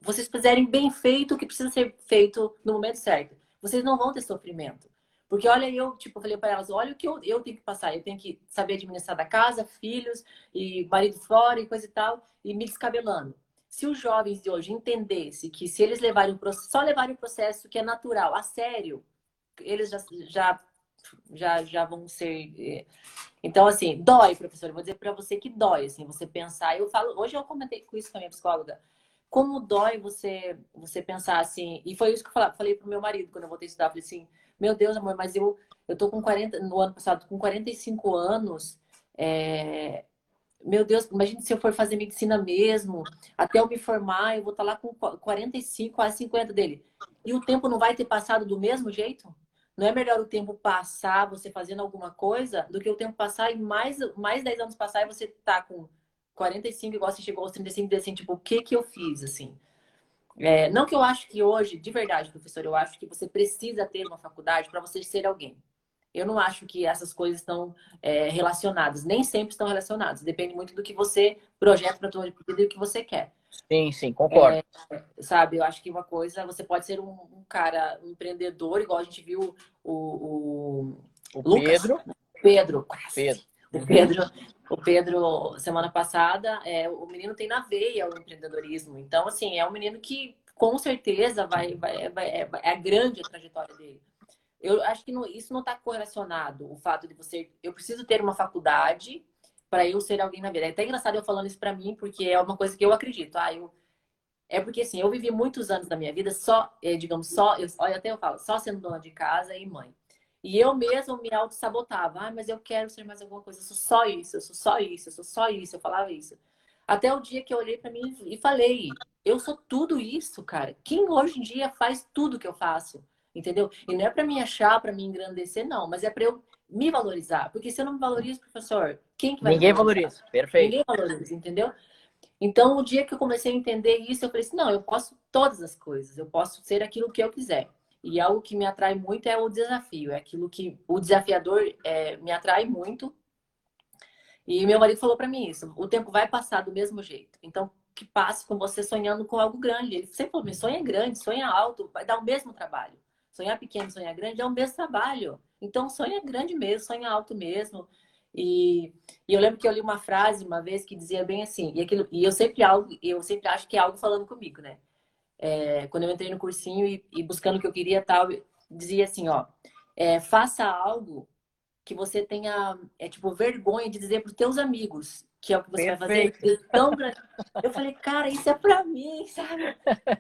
vocês 0.02 0.28
fizerem 0.28 0.66
bem 0.66 0.90
feito 0.90 1.36
o 1.36 1.38
que 1.38 1.46
precisa 1.46 1.70
ser 1.70 1.96
feito 2.08 2.56
no 2.64 2.74
momento 2.74 2.98
certo, 2.98 3.36
vocês 3.62 3.84
não 3.84 3.98
vão 3.98 4.12
ter 4.12 4.22
sofrimento. 4.22 4.90
Porque 5.30 5.48
olha, 5.48 5.70
eu, 5.70 5.98
tipo, 5.98 6.20
falei 6.22 6.38
para 6.38 6.52
elas, 6.52 6.70
olha 6.70 6.94
o 6.94 6.96
que 6.96 7.08
eu, 7.08 7.20
eu 7.24 7.42
tenho 7.42 7.58
que 7.58 7.64
passar. 7.64 7.96
Eu 7.96 8.04
tenho 8.04 8.18
que 8.18 8.40
saber 8.48 8.76
administrar 8.76 9.18
da 9.18 9.26
casa, 9.26 9.66
filhos, 9.66 10.24
e 10.54 10.86
marido 10.86 11.18
fora 11.20 11.60
e 11.60 11.66
coisa 11.66 11.86
e 11.86 11.90
tal, 11.90 12.28
e 12.44 12.54
me 12.54 12.66
descabelando 12.66 13.36
se 13.76 13.86
os 13.86 14.00
jovens 14.00 14.42
de 14.42 14.50
hoje 14.50 14.72
entendessem 14.72 15.50
que 15.50 15.68
se 15.68 15.84
eles 15.84 16.00
levarem 16.00 16.40
só 16.54 16.80
levarem 16.80 17.14
o 17.14 17.18
processo 17.18 17.68
que 17.68 17.78
é 17.78 17.84
natural, 17.84 18.34
a 18.34 18.42
sério, 18.42 19.04
eles 19.60 19.90
já, 19.90 19.98
já, 20.30 20.60
já, 21.34 21.64
já 21.66 21.84
vão 21.84 22.08
ser. 22.08 22.54
Eh, 22.58 22.86
então, 23.44 23.68
assim, 23.68 24.02
dói, 24.02 24.34
professor. 24.34 24.70
Eu 24.70 24.74
vou 24.74 24.82
dizer 24.82 24.96
para 24.96 25.12
você 25.12 25.36
que 25.36 25.50
dói, 25.50 25.88
assim, 25.88 26.06
você 26.06 26.26
pensar. 26.26 26.80
Eu 26.80 26.88
falo, 26.90 27.20
hoje 27.20 27.36
eu 27.36 27.44
comentei 27.44 27.82
com 27.82 27.98
isso 27.98 28.10
com 28.10 28.18
a 28.18 28.22
minha 28.22 28.30
psicóloga. 28.30 28.80
Como 29.30 29.60
dói 29.60 29.98
você 29.98 30.58
você 30.74 31.02
pensar 31.02 31.40
assim, 31.42 31.82
e 31.86 31.98
foi 31.98 32.14
isso 32.14 32.24
que 32.24 32.30
eu 32.30 32.34
falei, 32.34 32.52
falei 32.54 32.76
pro 32.76 32.88
meu 32.88 33.02
marido 33.02 33.30
quando 33.30 33.44
eu 33.44 33.50
voltei 33.50 33.66
a 33.66 33.70
estudar, 33.70 33.90
falei 33.90 34.04
assim, 34.06 34.26
meu 34.58 34.74
Deus, 34.74 34.96
amor, 34.96 35.18
mas 35.18 35.36
eu 35.36 35.60
eu 35.86 35.98
tô 35.98 36.10
com 36.10 36.22
40 36.22 36.60
no 36.62 36.80
ano 36.80 36.94
passado 36.94 37.28
com 37.28 37.38
45 37.38 38.16
anos, 38.16 38.80
é, 39.18 40.06
meu 40.66 40.84
Deus, 40.84 41.06
imagine 41.06 41.42
se 41.42 41.54
eu 41.54 41.58
for 41.58 41.72
fazer 41.72 41.96
medicina 41.96 42.38
mesmo, 42.38 43.04
até 43.38 43.60
eu 43.60 43.68
me 43.68 43.78
formar, 43.78 44.38
eu 44.38 44.44
vou 44.44 44.52
estar 44.52 44.64
lá 44.64 44.76
com 44.76 44.94
45, 44.94 45.96
quase 45.96 46.18
50 46.18 46.52
dele. 46.52 46.84
E 47.24 47.34
o 47.34 47.42
tempo 47.42 47.70
não 47.70 47.78
vai 47.78 47.96
ter 47.96 48.06
passado 48.06 48.46
do 48.46 48.60
mesmo 48.60 48.92
jeito? 48.92 49.34
Não 49.78 49.86
é 49.86 49.92
melhor 49.92 50.20
o 50.20 50.26
tempo 50.26 50.54
passar, 50.54 51.30
você 51.30 51.52
fazendo 51.52 51.82
alguma 51.82 52.10
coisa, 52.10 52.66
do 52.70 52.80
que 52.80 52.90
o 52.90 52.96
tempo 52.96 53.14
passar 53.14 53.52
e 53.52 53.58
mais, 53.58 53.98
mais 54.16 54.44
10 54.44 54.60
anos 54.60 54.76
passar 54.76 55.04
e 55.04 55.14
você 55.14 55.28
tá 55.44 55.62
com 55.62 55.88
45, 56.34 56.96
igual 56.96 57.12
você 57.12 57.22
chegou 57.22 57.44
aos 57.44 57.52
35 57.52 57.94
e 57.94 57.98
assim, 57.98 58.14
tipo, 58.14 58.34
o 58.34 58.38
que 58.38 58.62
que 58.62 58.76
eu 58.76 58.84
fiz, 58.84 59.24
assim? 59.24 59.58
É, 60.38 60.70
não 60.70 60.86
que 60.86 60.96
eu 60.96 61.02
acho 61.02 61.28
que 61.30 61.42
hoje, 61.42 61.78
de 61.78 61.92
verdade, 61.92 62.30
professor, 62.30 62.66
eu 62.66 62.76
acho 62.76 63.00
que 63.00 63.06
você 63.06 63.28
precisa 63.28 63.86
ter 63.86 64.06
uma 64.06 64.18
faculdade 64.18 64.70
para 64.70 64.82
você 64.82 65.02
ser 65.02 65.26
alguém. 65.26 65.58
Eu 66.16 66.26
não 66.26 66.40
acho 66.40 66.66
que 66.66 66.86
essas 66.86 67.14
coisas 67.14 67.40
estão 67.40 67.76
é, 68.02 68.30
relacionadas. 68.30 69.04
Nem 69.04 69.24
sempre 69.24 69.52
estão 69.52 69.68
relacionadas. 69.68 70.22
Depende 70.22 70.56
muito 70.56 70.74
do 70.74 70.84
que 70.84 70.94
você 70.94 71.38
projeta 71.60 71.98
para 71.98 72.08
a 72.08 72.12
tua 72.12 72.24
vida 72.24 72.36
e 72.50 72.56
do 72.56 72.68
que 72.68 72.78
você 72.78 73.04
quer. 73.04 73.32
Sim, 73.72 73.92
sim, 73.92 74.14
concordo. 74.14 74.64
É, 74.92 75.04
sabe, 75.20 75.58
eu 75.58 75.64
acho 75.64 75.82
que 75.82 75.90
uma 75.90 76.04
coisa, 76.04 76.46
você 76.46 76.64
pode 76.64 76.86
ser 76.86 77.00
um, 77.00 77.10
um 77.10 77.44
cara, 77.48 78.00
um 78.04 78.10
empreendedor, 78.10 78.82
igual 78.82 79.00
a 79.00 79.04
gente 79.04 79.22
viu 79.22 79.56
o, 79.84 79.94
o, 79.94 80.98
o 81.34 81.50
Lucas, 81.50 81.82
Pedro. 81.82 82.02
Pedro, 82.42 82.88
Pedro. 83.16 83.46
O 83.74 83.86
Pedro, 83.86 84.32
o 84.70 84.78
Pedro, 84.78 85.60
semana 85.60 85.90
passada, 85.90 86.62
é, 86.66 86.90
o 86.90 87.06
menino 87.06 87.36
tem 87.36 87.48
na 87.48 87.62
veia 87.62 88.08
o 88.08 88.18
empreendedorismo. 88.18 88.98
Então, 88.98 89.28
assim, 89.28 89.58
é 89.58 89.68
um 89.68 89.72
menino 89.72 90.00
que 90.00 90.36
com 90.54 90.78
certeza 90.78 91.46
vai, 91.46 91.76
vai, 91.76 92.10
vai 92.10 92.28
é, 92.30 92.50
é 92.64 92.70
a 92.72 92.76
grande 92.76 93.22
trajetória 93.22 93.76
dele. 93.76 94.02
Eu 94.66 94.82
acho 94.84 95.04
que 95.06 95.12
não, 95.12 95.26
isso 95.26 95.54
não 95.54 95.62
está 95.62 95.76
correlacionado, 95.76 96.72
o 96.72 96.76
fato 96.76 97.08
de 97.08 97.14
você. 97.14 97.52
Eu 97.62 97.74
preciso 97.74 98.06
ter 98.06 98.22
uma 98.22 98.36
faculdade 98.36 99.26
para 99.70 99.88
eu 99.88 100.00
ser 100.02 100.22
alguém 100.22 100.42
na 100.42 100.52
vida. 100.52 100.66
É 100.66 100.70
até 100.70 100.84
engraçado 100.84 101.16
eu 101.16 101.24
falando 101.24 101.48
isso 101.48 101.60
para 101.60 101.74
mim, 101.74 101.96
porque 101.96 102.26
é 102.26 102.40
uma 102.42 102.58
coisa 102.58 102.78
que 102.78 102.86
eu 102.86 102.94
acredito. 102.94 103.36
Ah, 103.38 103.54
eu 103.54 103.74
é 104.48 104.62
porque 104.62 104.82
assim, 104.82 105.00
eu 105.02 105.10
vivi 105.10 105.32
muitos 105.32 105.72
anos 105.72 105.88
da 105.88 105.96
minha 105.98 106.14
vida 106.14 106.32
só, 106.32 106.72
é, 106.82 106.96
digamos, 106.96 107.30
só, 107.30 107.58
eu, 107.58 107.68
olha, 107.80 107.98
até 107.98 108.12
eu 108.12 108.18
falo, 108.18 108.38
só 108.38 108.60
sendo 108.60 108.80
dona 108.80 109.00
de 109.00 109.12
casa 109.12 109.56
e 109.56 109.66
mãe. 109.66 109.94
E 110.44 110.60
eu 110.60 110.76
mesma 110.76 111.18
me 111.20 111.34
auto-sabotava. 111.34 112.20
Ah, 112.20 112.32
mas 112.32 112.48
eu 112.50 112.60
quero 112.60 112.90
ser 112.90 113.04
mais 113.04 113.22
alguma 113.22 113.42
coisa. 113.42 113.60
Eu 113.60 113.64
sou 113.64 113.76
só 113.76 114.06
isso, 114.06 114.38
eu 114.38 114.42
sou 114.42 114.56
só 114.56 114.78
isso, 114.80 115.10
eu 115.10 115.14
sou 115.14 115.24
só 115.24 115.50
isso. 115.50 115.76
Eu 115.76 115.80
falava 115.80 116.12
isso. 116.12 116.38
Até 116.88 117.12
o 117.14 117.20
dia 117.20 117.44
que 117.44 117.54
eu 117.54 117.58
olhei 117.58 117.78
para 117.78 117.90
mim 117.92 118.16
e 118.26 118.38
falei: 118.38 118.90
eu 119.26 119.40
sou 119.40 119.58
tudo 119.58 120.00
isso, 120.00 120.44
cara. 120.44 120.78
Quem 120.84 121.10
hoje 121.10 121.40
em 121.40 121.42
dia 121.42 121.72
faz 121.72 122.08
tudo 122.14 122.38
que 122.38 122.48
eu 122.48 122.54
faço? 122.54 123.04
Entendeu? 123.36 123.70
E 123.88 123.94
não 123.94 124.06
é 124.06 124.10
para 124.10 124.24
me 124.24 124.42
achar, 124.42 124.80
para 124.80 124.94
me 124.94 125.04
engrandecer, 125.04 125.68
não, 125.68 125.88
mas 125.88 126.04
é 126.04 126.10
para 126.10 126.24
eu 126.24 126.42
me 126.70 126.90
valorizar. 126.90 127.52
Porque 127.52 127.70
se 127.70 127.82
eu 127.82 127.86
não 127.86 127.94
me 127.94 128.00
valorizo, 128.00 128.40
professor, 128.40 128.98
quem 129.18 129.36
que 129.36 129.44
vai 129.44 129.54
Ninguém 129.54 129.74
valoriza. 129.74 130.24
Perfeito. 130.32 130.72
Ninguém 130.72 130.84
valoriza, 130.88 131.34
entendeu? 131.34 131.72
Então, 132.40 132.78
o 132.78 132.84
dia 132.84 133.06
que 133.06 133.14
eu 133.14 133.18
comecei 133.18 133.52
a 133.52 133.56
entender 133.56 133.98
isso, 133.98 134.24
eu 134.24 134.30
falei 134.30 134.46
assim: 134.46 134.56
não, 134.56 134.70
eu 134.70 134.82
posso 134.82 135.18
todas 135.32 135.62
as 135.62 135.76
coisas, 135.76 136.18
eu 136.18 136.26
posso 136.26 136.62
ser 136.64 136.82
aquilo 136.82 137.12
que 137.12 137.22
eu 137.22 137.30
quiser. 137.30 137.70
E 138.04 138.20
algo 138.20 138.42
que 138.42 138.56
me 138.56 138.66
atrai 138.66 138.96
muito 138.96 139.28
é 139.28 139.38
o 139.38 139.50
desafio, 139.50 140.12
é 140.12 140.16
aquilo 140.16 140.50
que 140.50 140.78
o 140.88 141.00
desafiador 141.00 141.62
é, 141.84 142.18
me 142.18 142.32
atrai 142.32 142.66
muito. 142.66 143.14
E 144.48 144.66
meu 144.66 144.80
marido 144.80 145.00
falou 145.00 145.18
para 145.18 145.28
mim 145.28 145.48
isso: 145.50 145.74
o 145.76 145.88
tempo 145.88 146.12
vai 146.12 146.28
passar 146.28 146.62
do 146.62 146.72
mesmo 146.72 147.02
jeito. 147.02 147.38
Então, 147.42 147.70
que 147.94 148.06
passe 148.06 148.46
com 148.46 148.58
você 148.58 148.84
sonhando 148.84 149.26
com 149.26 149.40
algo 149.40 149.58
grande. 149.58 149.96
Ele 149.96 150.08
sempre 150.08 150.32
falou: 150.32 150.54
sonha 150.54 150.82
grande, 150.84 151.18
sonha 151.18 151.48
alto, 151.48 151.90
vai 151.94 152.06
dar 152.06 152.18
o 152.18 152.24
mesmo 152.24 152.54
trabalho. 152.54 152.94
Sonhar 153.36 153.60
pequeno, 153.60 153.92
sonhar 153.92 154.16
grande 154.16 154.42
é 154.42 154.46
o 154.46 154.50
mesmo 154.50 154.76
trabalho. 154.76 155.40
Então, 155.62 155.90
sonha 155.90 156.22
grande 156.24 156.56
mesmo, 156.56 156.88
sonha 156.88 157.10
alto 157.10 157.36
mesmo. 157.36 157.88
E, 158.34 158.94
e, 159.28 159.34
eu 159.34 159.40
lembro 159.40 159.60
que 159.60 159.68
eu 159.68 159.72
li 159.72 159.82
uma 159.82 160.00
frase 160.00 160.46
uma 160.46 160.62
vez 160.62 160.84
que 160.86 160.96
dizia 160.96 161.24
bem 161.24 161.44
assim, 161.44 161.72
e, 161.76 161.82
aquilo, 161.82 162.08
e 162.12 162.24
eu 162.24 162.32
sempre 162.32 162.64
algo, 162.64 162.90
eu 163.02 163.22
sempre 163.22 163.48
acho 163.48 163.68
que 163.68 163.78
é 163.78 163.80
algo 163.80 163.98
falando 163.98 164.26
comigo, 164.26 164.62
né? 164.62 164.78
é, 165.40 165.88
quando 165.88 166.04
eu 166.04 166.12
entrei 166.12 166.30
no 166.30 166.40
cursinho 166.40 166.86
e, 166.86 167.04
e, 167.12 167.24
buscando 167.24 167.58
o 167.58 167.60
que 167.60 167.68
eu 167.68 167.74
queria 167.74 168.02
tal, 168.02 168.28
dizia 168.70 169.04
assim, 169.06 169.28
ó, 169.28 169.46
é, 169.96 170.20
faça 170.20 170.66
algo 170.66 171.28
que 171.84 171.94
você 171.94 172.24
tenha, 172.24 172.78
é 172.98 173.08
tipo, 173.08 173.34
vergonha 173.34 173.90
de 173.90 174.00
dizer 174.00 174.22
para 174.22 174.30
os 174.30 174.36
teus 174.36 174.58
amigos 174.58 175.26
que 175.46 175.54
é 175.54 175.60
o 175.60 175.64
que 175.64 175.70
você 175.70 175.96
Perfeito. 175.96 176.42
vai 176.42 176.58
fazer. 176.58 176.68
Tão. 176.70 176.92
Eu 177.64 177.72
falei, 177.72 177.94
cara, 177.94 178.28
isso 178.30 178.50
é 178.50 178.54
para 178.56 178.84
mim, 178.84 179.28
sabe? 179.28 179.78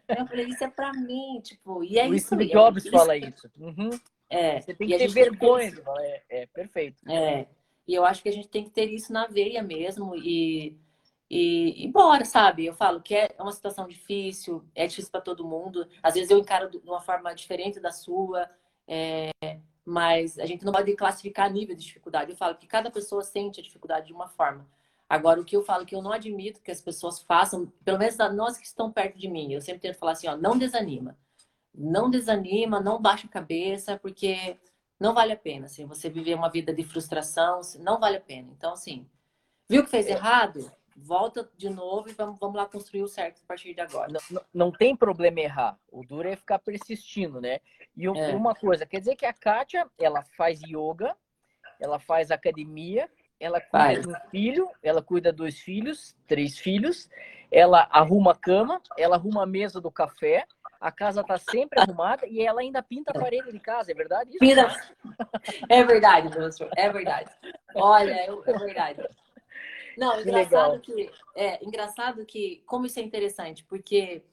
Eu 0.07 0.27
falei, 0.27 0.45
isso 0.45 0.63
é 0.63 0.69
para 0.69 0.93
mim, 0.93 1.41
tipo, 1.43 1.83
e 1.83 1.97
é 1.97 2.07
o 2.07 2.13
isso. 2.13 2.35
O 2.35 2.37
Steve 2.37 2.51
Jobs 2.51 2.87
fala 2.87 3.17
isso. 3.17 3.49
Uhum. 3.59 3.89
É. 4.29 4.61
Você 4.61 4.75
tem 4.75 4.87
que 4.87 4.97
ter 4.99 5.07
vergonha. 5.07 5.71
Tem... 5.71 5.83
É, 5.97 6.23
é, 6.29 6.45
perfeito. 6.45 7.01
É. 7.09 7.47
E 7.87 7.95
eu 7.95 8.05
acho 8.05 8.21
que 8.21 8.29
a 8.29 8.31
gente 8.31 8.47
tem 8.47 8.65
que 8.65 8.69
ter 8.69 8.85
isso 8.85 9.11
na 9.11 9.25
veia 9.25 9.63
mesmo 9.63 10.15
e 10.15 10.77
e, 11.27 11.83
e 11.83 11.91
bora, 11.91 12.23
sabe? 12.23 12.67
Eu 12.67 12.75
falo 12.75 13.01
que 13.01 13.15
é 13.15 13.35
uma 13.39 13.51
situação 13.51 13.87
difícil, 13.87 14.63
é 14.75 14.85
difícil 14.85 15.11
para 15.11 15.21
todo 15.21 15.43
mundo. 15.43 15.87
Às 16.03 16.13
vezes 16.13 16.29
eu 16.29 16.37
encaro 16.37 16.69
de 16.69 16.77
uma 16.77 17.01
forma 17.01 17.33
diferente 17.33 17.79
da 17.79 17.91
sua, 17.91 18.47
é, 18.87 19.31
mas 19.83 20.37
a 20.37 20.45
gente 20.45 20.63
não 20.63 20.71
pode 20.71 20.95
classificar 20.95 21.51
nível 21.51 21.75
de 21.75 21.83
dificuldade. 21.83 22.29
Eu 22.29 22.37
falo 22.37 22.55
que 22.55 22.67
cada 22.67 22.91
pessoa 22.91 23.23
sente 23.23 23.59
a 23.59 23.63
dificuldade 23.63 24.05
de 24.05 24.13
uma 24.13 24.27
forma. 24.27 24.67
Agora, 25.07 25.39
o 25.39 25.45
que 25.45 25.55
eu 25.55 25.63
falo 25.63 25.85
que 25.85 25.95
eu 25.95 26.01
não 26.01 26.11
admito 26.11 26.61
que 26.61 26.71
as 26.71 26.81
pessoas 26.81 27.19
façam, 27.21 27.71
pelo 27.83 27.99
menos 27.99 28.17
nós 28.33 28.57
que 28.57 28.65
estão 28.65 28.91
perto 28.91 29.17
de 29.17 29.27
mim, 29.27 29.53
eu 29.53 29.61
sempre 29.61 29.81
tento 29.81 29.97
falar 29.97 30.13
assim: 30.13 30.27
ó, 30.27 30.35
não 30.35 30.57
desanima. 30.57 31.17
Não 31.73 32.09
desanima, 32.09 32.79
não 32.79 33.01
baixa 33.01 33.27
a 33.27 33.29
cabeça, 33.29 33.97
porque 33.97 34.57
não 34.99 35.13
vale 35.13 35.33
a 35.33 35.37
pena. 35.37 35.65
Assim, 35.65 35.85
você 35.85 36.09
viver 36.09 36.33
uma 36.33 36.49
vida 36.49 36.73
de 36.73 36.83
frustração, 36.83 37.61
não 37.79 37.99
vale 37.99 38.17
a 38.17 38.21
pena. 38.21 38.49
Então, 38.57 38.73
assim, 38.73 39.07
viu 39.69 39.83
que 39.83 39.89
fez 39.89 40.07
é. 40.07 40.11
errado? 40.11 40.71
volta 40.95 41.49
de 41.57 41.69
novo 41.69 42.09
e 42.09 42.13
vamos, 42.13 42.39
vamos 42.39 42.55
lá 42.55 42.65
construir 42.65 43.03
o 43.03 43.07
certo 43.07 43.41
a 43.43 43.47
partir 43.47 43.73
de 43.73 43.81
agora. 43.81 44.11
Não, 44.29 44.41
não 44.53 44.71
tem 44.71 44.95
problema 44.95 45.41
errar. 45.41 45.77
O 45.91 46.05
duro 46.05 46.27
é 46.27 46.35
ficar 46.35 46.59
persistindo, 46.59 47.41
né? 47.41 47.59
E 47.95 48.05
é. 48.05 48.09
uma 48.33 48.55
coisa, 48.55 48.85
quer 48.85 48.99
dizer 48.99 49.15
que 49.15 49.25
a 49.25 49.33
Kátia, 49.33 49.89
ela 49.99 50.23
faz 50.37 50.61
yoga, 50.61 51.15
ela 51.79 51.99
faz 51.99 52.31
academia, 52.31 53.09
ela 53.39 53.59
cuida 53.61 54.09
um 54.09 54.29
filho, 54.29 54.69
ela 54.81 55.01
cuida 55.01 55.31
dos 55.31 55.59
filhos, 55.59 56.15
três 56.27 56.57
filhos, 56.57 57.09
ela 57.51 57.87
arruma 57.91 58.31
a 58.31 58.35
cama, 58.35 58.81
ela 58.97 59.15
arruma 59.15 59.43
a 59.43 59.45
mesa 59.47 59.79
do 59.79 59.91
café, 59.91 60.45
a 60.79 60.91
casa 60.91 61.23
tá 61.23 61.37
sempre 61.37 61.79
arrumada 61.79 62.25
e 62.27 62.41
ela 62.45 62.61
ainda 62.61 62.81
pinta 62.81 63.11
a 63.11 63.19
parede 63.19 63.51
de 63.51 63.59
casa, 63.59 63.91
é 63.91 63.95
verdade 63.95 64.29
isso? 64.31 64.39
Pinta... 64.39 64.75
É 65.69 65.83
verdade, 65.83 66.29
professor, 66.29 66.69
é 66.75 66.89
verdade. 66.89 67.31
Olha, 67.75 68.11
é, 68.11 68.27
é 68.27 68.57
verdade. 68.59 69.07
Não, 69.97 70.13
que 70.13 70.21
engraçado 70.21 70.71
legal. 70.71 70.79
que 70.79 71.11
é 71.35 71.65
engraçado 71.65 72.25
que 72.25 72.63
como 72.65 72.85
isso 72.85 72.99
é 72.99 73.03
interessante, 73.03 73.63
porque 73.63 74.23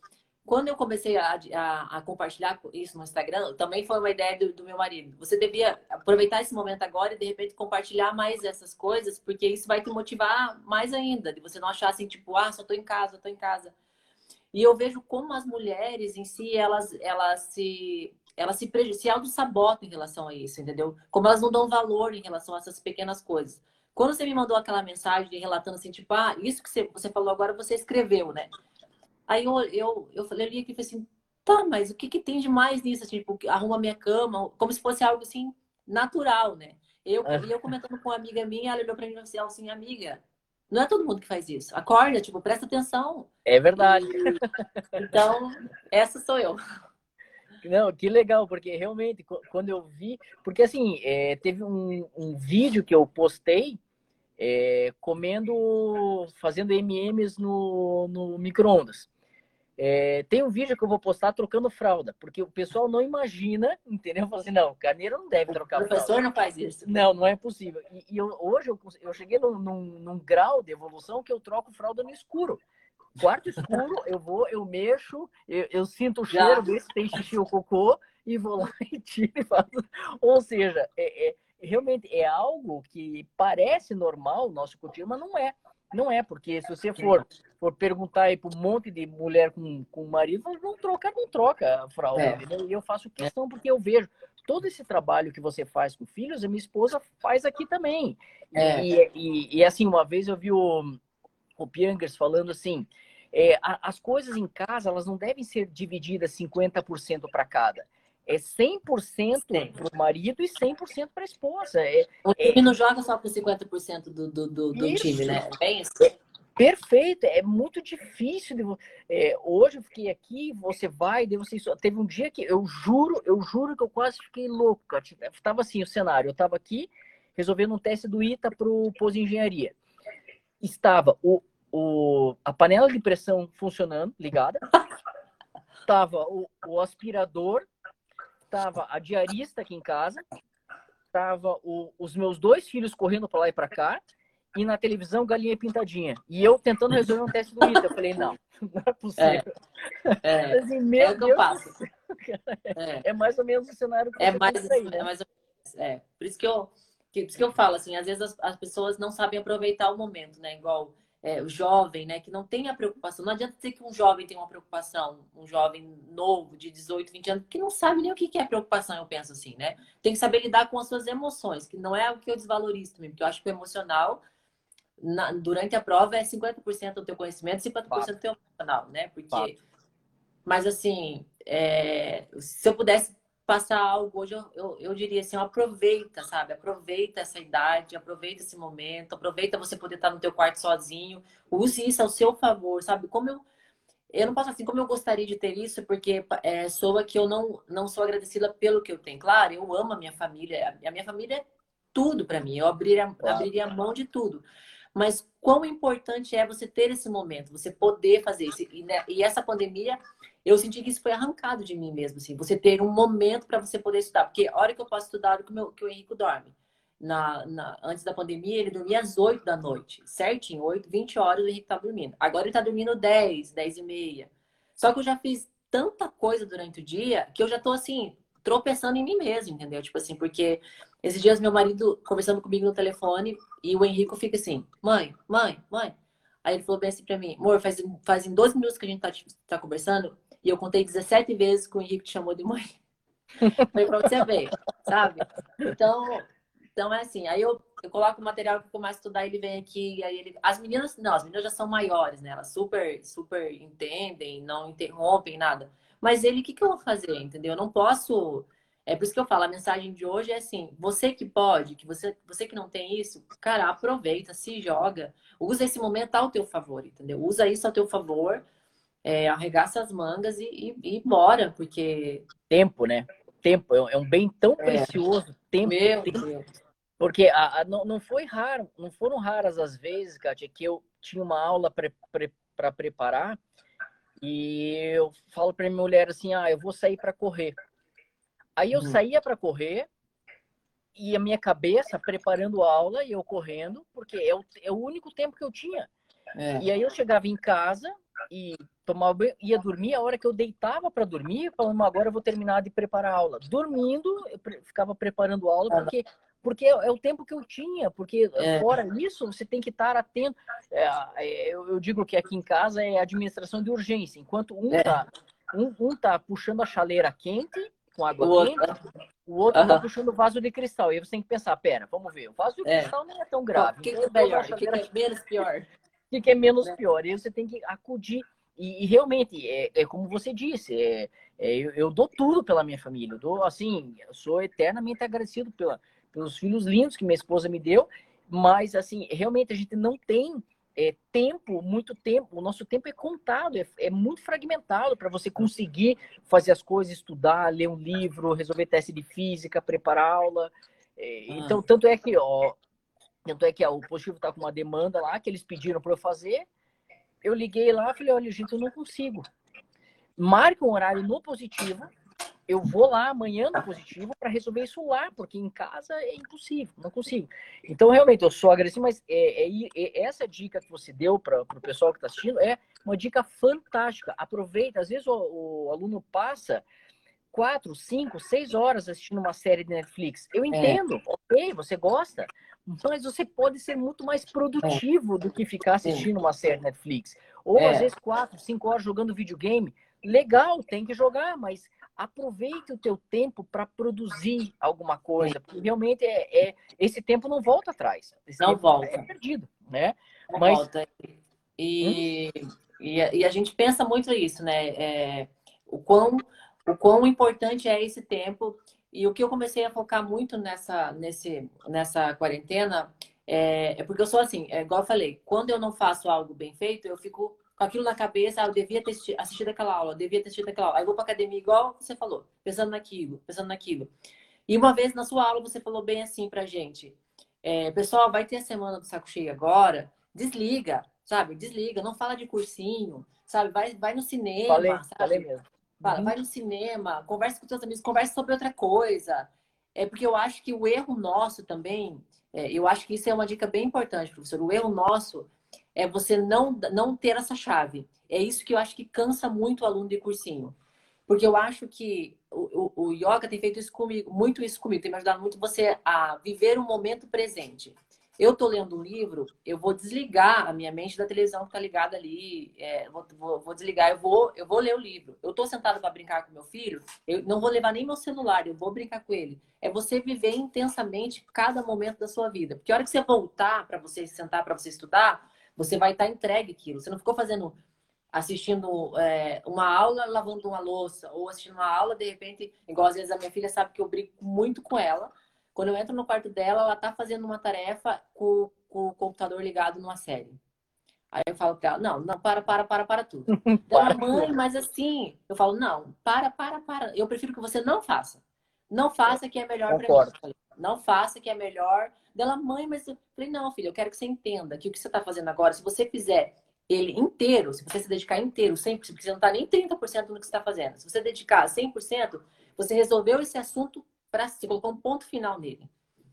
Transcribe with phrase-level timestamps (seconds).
[0.44, 4.52] quando eu comecei a, a, a, compartilhar isso no Instagram, também foi uma ideia do,
[4.52, 5.16] do, meu marido.
[5.18, 9.68] Você devia aproveitar esse momento agora e de repente compartilhar mais essas coisas, porque isso
[9.68, 12.82] vai te motivar mais ainda, de você não achar assim, tipo, ah, só tô em
[12.82, 13.72] casa, tô em casa.
[14.52, 19.86] E eu vejo como as mulheres em si, elas, elas se elas se, se auto-sabotam
[19.86, 20.96] em relação a isso, entendeu?
[21.10, 23.60] Como elas não dão valor em relação a essas pequenas coisas.
[23.94, 27.30] Quando você me mandou aquela mensagem relatando assim, tipo, ah, isso que você, você falou
[27.30, 28.48] agora, você escreveu, né?
[29.26, 31.06] Aí eu, eu, eu, falei, eu li aqui e falei assim,
[31.44, 33.04] tá, mas o que, que tem de mais nisso?
[33.04, 35.54] Assim, tipo, arruma minha cama, como se fosse algo assim,
[35.86, 36.76] natural, né?
[37.04, 37.40] Eu, é.
[37.48, 40.22] eu comentando com uma amiga minha, ela olhou pra mim e falou assim, amiga,
[40.70, 41.76] não é todo mundo que faz isso.
[41.76, 43.28] Acorda, tipo, presta atenção.
[43.44, 44.06] É verdade.
[44.06, 45.50] E, então,
[45.90, 46.56] essa sou eu.
[47.64, 50.18] Não, que legal, porque realmente, quando eu vi.
[50.42, 53.78] Porque assim, é, teve um, um, vídeo que eu postei
[54.44, 59.08] é, comendo, fazendo MMs no, no micro-ondas.
[59.78, 63.78] É, tem um vídeo que eu vou postar trocando fralda, porque o pessoal não imagina,
[63.86, 64.28] entendeu?
[64.28, 65.84] Fala assim, não, o carneiro não deve trocar fralda.
[65.84, 66.28] O professor fralda.
[66.28, 66.84] não faz isso.
[66.90, 67.80] Não, não é possível.
[67.92, 71.38] E, e eu, hoje eu, eu cheguei num, num, num, grau de evolução que eu
[71.38, 72.58] troco fralda no escuro.
[73.20, 77.38] Quarto escuro, eu vou, eu mexo, eu, eu sinto o cheiro, vejo se tem xixi
[77.38, 79.70] ou cocô, e vou lá e tiro e faço.
[80.20, 85.38] Ou seja, é, é, realmente é algo que parece normal no nosso cotidiano, mas não
[85.38, 85.54] é.
[85.94, 87.26] Não é, porque se você for,
[87.60, 91.84] for perguntar aí para um monte de mulher com, com marido, não troca, não troca
[91.84, 92.22] a fralda.
[92.22, 92.38] É.
[92.66, 94.08] E eu faço questão porque eu vejo
[94.46, 98.16] todo esse trabalho que você faz com filhos, a minha esposa faz aqui também.
[98.54, 98.84] É.
[98.84, 100.98] E, e, e, assim, uma vez eu vi o,
[101.56, 102.86] o Piangers falando assim,
[103.32, 107.86] é, a, as coisas em casa elas não devem ser divididas 50% para cada.
[108.26, 111.80] É 100% para o marido e 100% para a esposa.
[111.80, 112.62] É, o time é...
[112.62, 115.48] não joga só com 50% do, do, do, do time, né?
[115.60, 115.92] É isso.
[116.54, 118.56] Perfeito, é muito difícil.
[118.56, 118.62] De,
[119.08, 123.22] é, hoje eu fiquei aqui, você vai, daí você teve um dia que eu juro,
[123.24, 124.82] eu juro que eu quase fiquei louco.
[125.42, 126.88] Tava assim o cenário, eu estava aqui
[127.34, 129.74] resolvendo um teste do ITA para o pós engenharia.
[130.60, 131.42] Estava o
[131.72, 134.60] o, a panela de pressão funcionando, ligada.
[135.86, 137.66] Tava o, o aspirador,
[138.52, 140.22] tava a diarista aqui em casa,
[141.10, 143.98] tava o, os meus dois filhos correndo para lá e para cá,
[144.54, 146.14] e na televisão galinha pintadinha.
[146.28, 147.86] E eu tentando resolver um teste do ITA.
[147.86, 149.54] Eu falei, não, não é possível.
[150.22, 151.70] É, é, assim, é o que eu passo.
[152.66, 153.08] É.
[153.08, 153.12] é.
[153.14, 154.98] mais ou menos o cenário que é mais, aí, né?
[154.98, 156.02] é mais ou menos, é.
[156.18, 156.70] Por isso que eu,
[157.10, 159.90] que, por isso que eu falo, assim, às vezes as, as pessoas não sabem aproveitar
[159.90, 160.58] o momento, né?
[160.58, 160.92] Igual
[161.22, 163.24] é, o jovem, né, que não tem a preocupação.
[163.24, 167.30] Não adianta dizer que um jovem tem uma preocupação, um jovem novo, de 18, 20
[167.30, 169.76] anos, que não sabe nem o que é preocupação, eu penso assim, né?
[170.02, 172.96] Tem que saber lidar com as suas emoções, que não é o que eu desvalorizo
[172.96, 174.20] também, porque eu acho que o emocional,
[175.00, 179.08] na, durante a prova, é 50% do teu conhecimento e 50% do teu emocional, né?
[179.08, 179.58] Porque.
[180.44, 183.14] Mas assim, é, se eu pudesse
[183.46, 186.52] passar algo hoje, eu, eu, eu, diria assim, aproveita, sabe?
[186.52, 191.86] Aproveita essa idade, aproveita esse momento, aproveita você poder estar no teu quarto sozinho, use
[191.86, 193.08] isso ao seu favor, sabe?
[193.08, 193.44] Como eu
[194.12, 197.26] eu não posso assim como eu gostaria de ter isso, porque é, soa que eu
[197.26, 199.18] não, não sou agradecida pelo que eu tenho.
[199.18, 201.44] Claro, eu amo a minha família, a minha família é
[201.94, 203.36] tudo para mim, eu abriria, claro.
[203.36, 204.44] abriria mão de tudo.
[204.92, 208.62] Mas quão importante é você ter esse momento, você poder fazer isso.
[208.70, 209.98] E, né, e essa pandemia
[210.44, 213.60] eu senti que isso foi arrancado de mim mesmo, assim, você ter um momento para
[213.60, 215.88] você poder estudar, porque a hora que eu posso estudar, é que meu, que o
[215.88, 216.52] Henrique dorme.
[217.00, 221.44] Na, na, antes da pandemia, ele dormia às 8 da noite, certinho, 8, 20 horas
[221.44, 222.14] o Henrique tá dormindo.
[222.18, 224.30] Agora ele tá dormindo 10, 10 e meia.
[224.74, 228.16] Só que eu já fiz tanta coisa durante o dia que eu já tô assim,
[228.44, 229.82] tropeçando em mim mesmo, entendeu?
[229.82, 230.60] Tipo assim, porque
[231.02, 235.58] esses dias meu marido conversando comigo no telefone e o Henrique fica assim, mãe, mãe,
[235.70, 235.96] mãe.
[236.44, 238.88] Aí ele falou bem assim pra mim, amor, faz, faz em 12 minutos que a
[238.88, 239.12] gente tá,
[239.46, 242.64] tá conversando, e eu contei 17 vezes que o Henrique te chamou de mãe.
[243.72, 244.50] Foi pra você ver,
[244.84, 245.20] sabe?
[245.58, 246.22] Então,
[246.72, 249.38] então é assim, aí eu, eu coloco o material que eu começo a estudar, ele
[249.38, 250.34] vem aqui, aí ele.
[250.42, 252.30] As meninas, não, as meninas já são maiores, né?
[252.30, 255.70] Elas super, super entendem, não interrompem nada.
[256.00, 257.14] Mas ele, o que, que eu vou fazer?
[257.20, 257.52] Entendeu?
[257.52, 258.44] Eu não posso.
[258.84, 261.76] É por isso que eu falo, a mensagem de hoje é assim: você que pode,
[261.76, 266.30] que você, você que não tem isso, cara, aproveita, se joga, usa esse momento ao
[266.30, 267.22] teu favor, entendeu?
[267.22, 268.44] Usa isso ao teu favor
[269.04, 272.24] é, arregaça as mangas e, e, e bora, porque.
[272.48, 273.06] Tempo, né?
[273.40, 274.64] Tempo é um bem tão é.
[274.64, 275.34] precioso.
[275.50, 275.68] Tempo.
[275.68, 276.20] Meu tempo.
[276.20, 276.46] Deus.
[276.98, 280.84] Porque a, a, não, não foi raro, não foram raras as vezes, Kátia, que eu
[281.00, 283.36] tinha uma aula para pre, pre, preparar
[284.22, 287.54] e eu falo para minha mulher assim: ah, eu vou sair para correr.
[288.54, 288.90] Aí eu uhum.
[288.90, 289.88] saía para correr
[290.94, 294.76] e a minha cabeça preparando a aula e eu correndo, porque é o, é o
[294.76, 295.90] único tempo que eu tinha.
[296.36, 296.58] É.
[296.62, 297.92] E aí eu chegava em casa
[298.30, 302.12] e tomava banho, ia dormir a hora que eu deitava para dormir, falando, agora eu
[302.12, 303.38] vou terminar de preparar a aula.
[303.48, 306.04] Dormindo, eu pre ficava preparando a aula, porque,
[306.42, 308.60] porque é, o tempo que eu tinha, porque é.
[308.60, 310.36] fora isso, você tem que estar atento.
[310.70, 314.74] É, é, eu, eu, digo que aqui em casa é administração de urgência, enquanto um
[314.74, 315.06] está
[315.54, 315.56] é.
[315.56, 318.92] um, um tá puxando a chaleira quente, com água o quente, outro...
[319.26, 320.92] o outro está puxando o vaso de cristal.
[320.92, 322.80] E aí você tem que pensar, pera, vamos ver, o vaso de é.
[322.80, 323.78] cristal não é tão grave.
[323.78, 324.44] O que, que é melhor?
[324.44, 325.64] O que, que é menos pior?
[326.12, 327.04] O que é menos pior?
[327.06, 328.22] E você tem que acudir
[328.56, 331.08] e, e realmente, é, é, como você disse, é,
[331.38, 333.14] é, eu, eu, dou tudo pela minha família.
[333.14, 335.80] Eu dou, assim, eu sou eternamente agradecido pela,
[336.12, 337.88] pelos filhos lindos que minha esposa me deu,
[338.28, 340.42] mas, assim, realmente a gente não tem
[340.76, 342.28] é, tempo, muito tempo.
[342.30, 346.92] O nosso tempo é contado, é, é muito fragmentado para você conseguir fazer as coisas,
[346.92, 350.52] estudar, ler um livro, resolver teste de física, preparar aula.
[350.96, 351.34] É, ah.
[351.38, 352.54] Então, tanto é que, ó,
[353.24, 355.92] tanto é que ó, o positivo está com uma demanda lá que eles pediram para
[355.92, 356.46] eu fazer
[357.22, 359.22] eu liguei lá e falei, olha, gente, eu não consigo.
[360.16, 361.88] Marque um horário no positivo,
[362.46, 366.74] eu vou lá amanhã no positivo para resolver isso lá, porque em casa é impossível,
[366.76, 367.28] não consigo.
[367.64, 371.42] Então, realmente, eu sou agressivo, mas é, é, é essa dica que você deu para
[371.42, 374.14] o pessoal que está assistindo é uma dica fantástica.
[374.18, 376.62] Aproveita, às vezes o, o, aluno passa
[377.30, 380.28] quatro, cinco, seis horas assistindo uma série de Netflix.
[380.34, 380.48] Eu é.
[380.48, 381.02] entendo, é.
[381.06, 382.26] ok, você gosta,
[382.66, 385.18] mas você pode ser muito mais produtivo é.
[385.18, 387.16] do que ficar assistindo uma série Netflix.
[387.44, 387.70] Ou é.
[387.70, 389.74] às vezes quatro, cinco horas jogando videogame.
[390.04, 391.64] Legal, tem que jogar, mas
[391.96, 397.40] aproveite o teu tempo para produzir alguma coisa, porque realmente é, é, esse tempo não
[397.40, 398.12] volta atrás.
[398.26, 398.86] Esse não volta.
[398.86, 399.94] É perdido, né?
[400.30, 400.56] Não mas...
[400.56, 400.88] volta.
[401.58, 402.48] E, hum?
[402.80, 404.68] e, e, a gente pensa muito isso, né?
[404.68, 405.28] É,
[405.66, 406.16] o, quão,
[406.66, 408.58] o quão importante é esse tempo
[408.92, 412.92] e o que eu comecei a focar muito nessa, nesse, nessa quarentena
[413.26, 416.34] é, é porque eu sou assim, é igual eu falei, quando eu não faço algo
[416.34, 419.92] bem feito, eu fico com aquilo na cabeça, ah, eu devia ter assistido aquela aula,
[419.92, 420.78] eu devia ter assistido aquela aula.
[420.78, 423.88] Aí eu vou para academia igual você falou, pensando naquilo, pensando naquilo.
[424.46, 426.94] E uma vez na sua aula você falou bem assim pra gente,
[427.42, 431.34] é, pessoal, vai ter a semana do saco cheio agora, desliga, sabe?
[431.34, 433.50] Desliga, não fala de cursinho, sabe?
[433.50, 434.96] Vai, vai no cinema, falei, sabe?
[434.98, 435.51] Falei mesmo.
[435.82, 436.04] Fala, uhum.
[436.04, 439.28] vai no cinema, conversa com seus amigos, conversa sobre outra coisa.
[439.74, 442.00] É porque eu acho que o erro nosso também,
[442.32, 444.40] é, eu acho que isso é uma dica bem importante, professor.
[444.40, 445.28] O erro nosso
[445.74, 447.88] é você não, não ter essa chave.
[448.08, 450.54] É isso que eu acho que cansa muito o aluno de cursinho.
[451.06, 454.82] Porque eu acho que o, o, o yoga tem feito isso comigo, muito isso comigo,
[454.82, 457.74] tem me ajudado muito você a viver o momento presente.
[458.18, 461.58] Eu estou lendo um livro, eu vou desligar a minha mente da televisão que está
[461.58, 465.16] ligada ali, é, vou, vou, vou, desligar, eu vou, eu vou ler o livro.
[465.22, 468.46] Eu estou sentada para brincar com meu filho, eu não vou levar nem meu celular,
[468.46, 469.40] eu vou brincar com ele.
[469.60, 472.56] É você viver intensamente cada momento da sua vida.
[472.56, 476.04] Porque a hora que você voltar para você sentar para você estudar, você vai estar
[476.04, 476.80] tá entregue aquilo.
[476.80, 477.56] Você não ficou fazendo
[478.12, 482.94] assistindo é, uma aula lavando uma louça ou assistindo uma aula de repente igual às
[482.94, 485.10] vezes a minha filha sabe que eu brinco muito com ela
[485.54, 489.42] quando eu entro no quarto dela, ela tá fazendo uma tarefa com, com o computador
[489.42, 490.38] ligado numa série.
[491.10, 493.26] Aí eu falo pra ela, não, não, para, para, para, para tudo.
[493.70, 496.96] ela, mãe, mas assim, eu falo, não, para, para, para.
[496.96, 498.22] Eu prefiro que você não faça.
[498.70, 500.34] Não faça que é melhor para mim.
[500.56, 501.92] Não faça que é melhor.
[502.14, 504.78] Dela, mãe, mas eu falei, não, filha, eu quero que você entenda que o que
[504.78, 506.34] você está fazendo agora, se você fizer
[506.68, 510.14] ele inteiro, se você se dedicar inteiro, 100%, porque você não está nem 30% no
[510.18, 510.78] que você está fazendo.
[510.78, 512.22] Se você dedicar 100%,
[512.56, 515.68] você resolveu esse assunto para si, colocou um ponto final nele.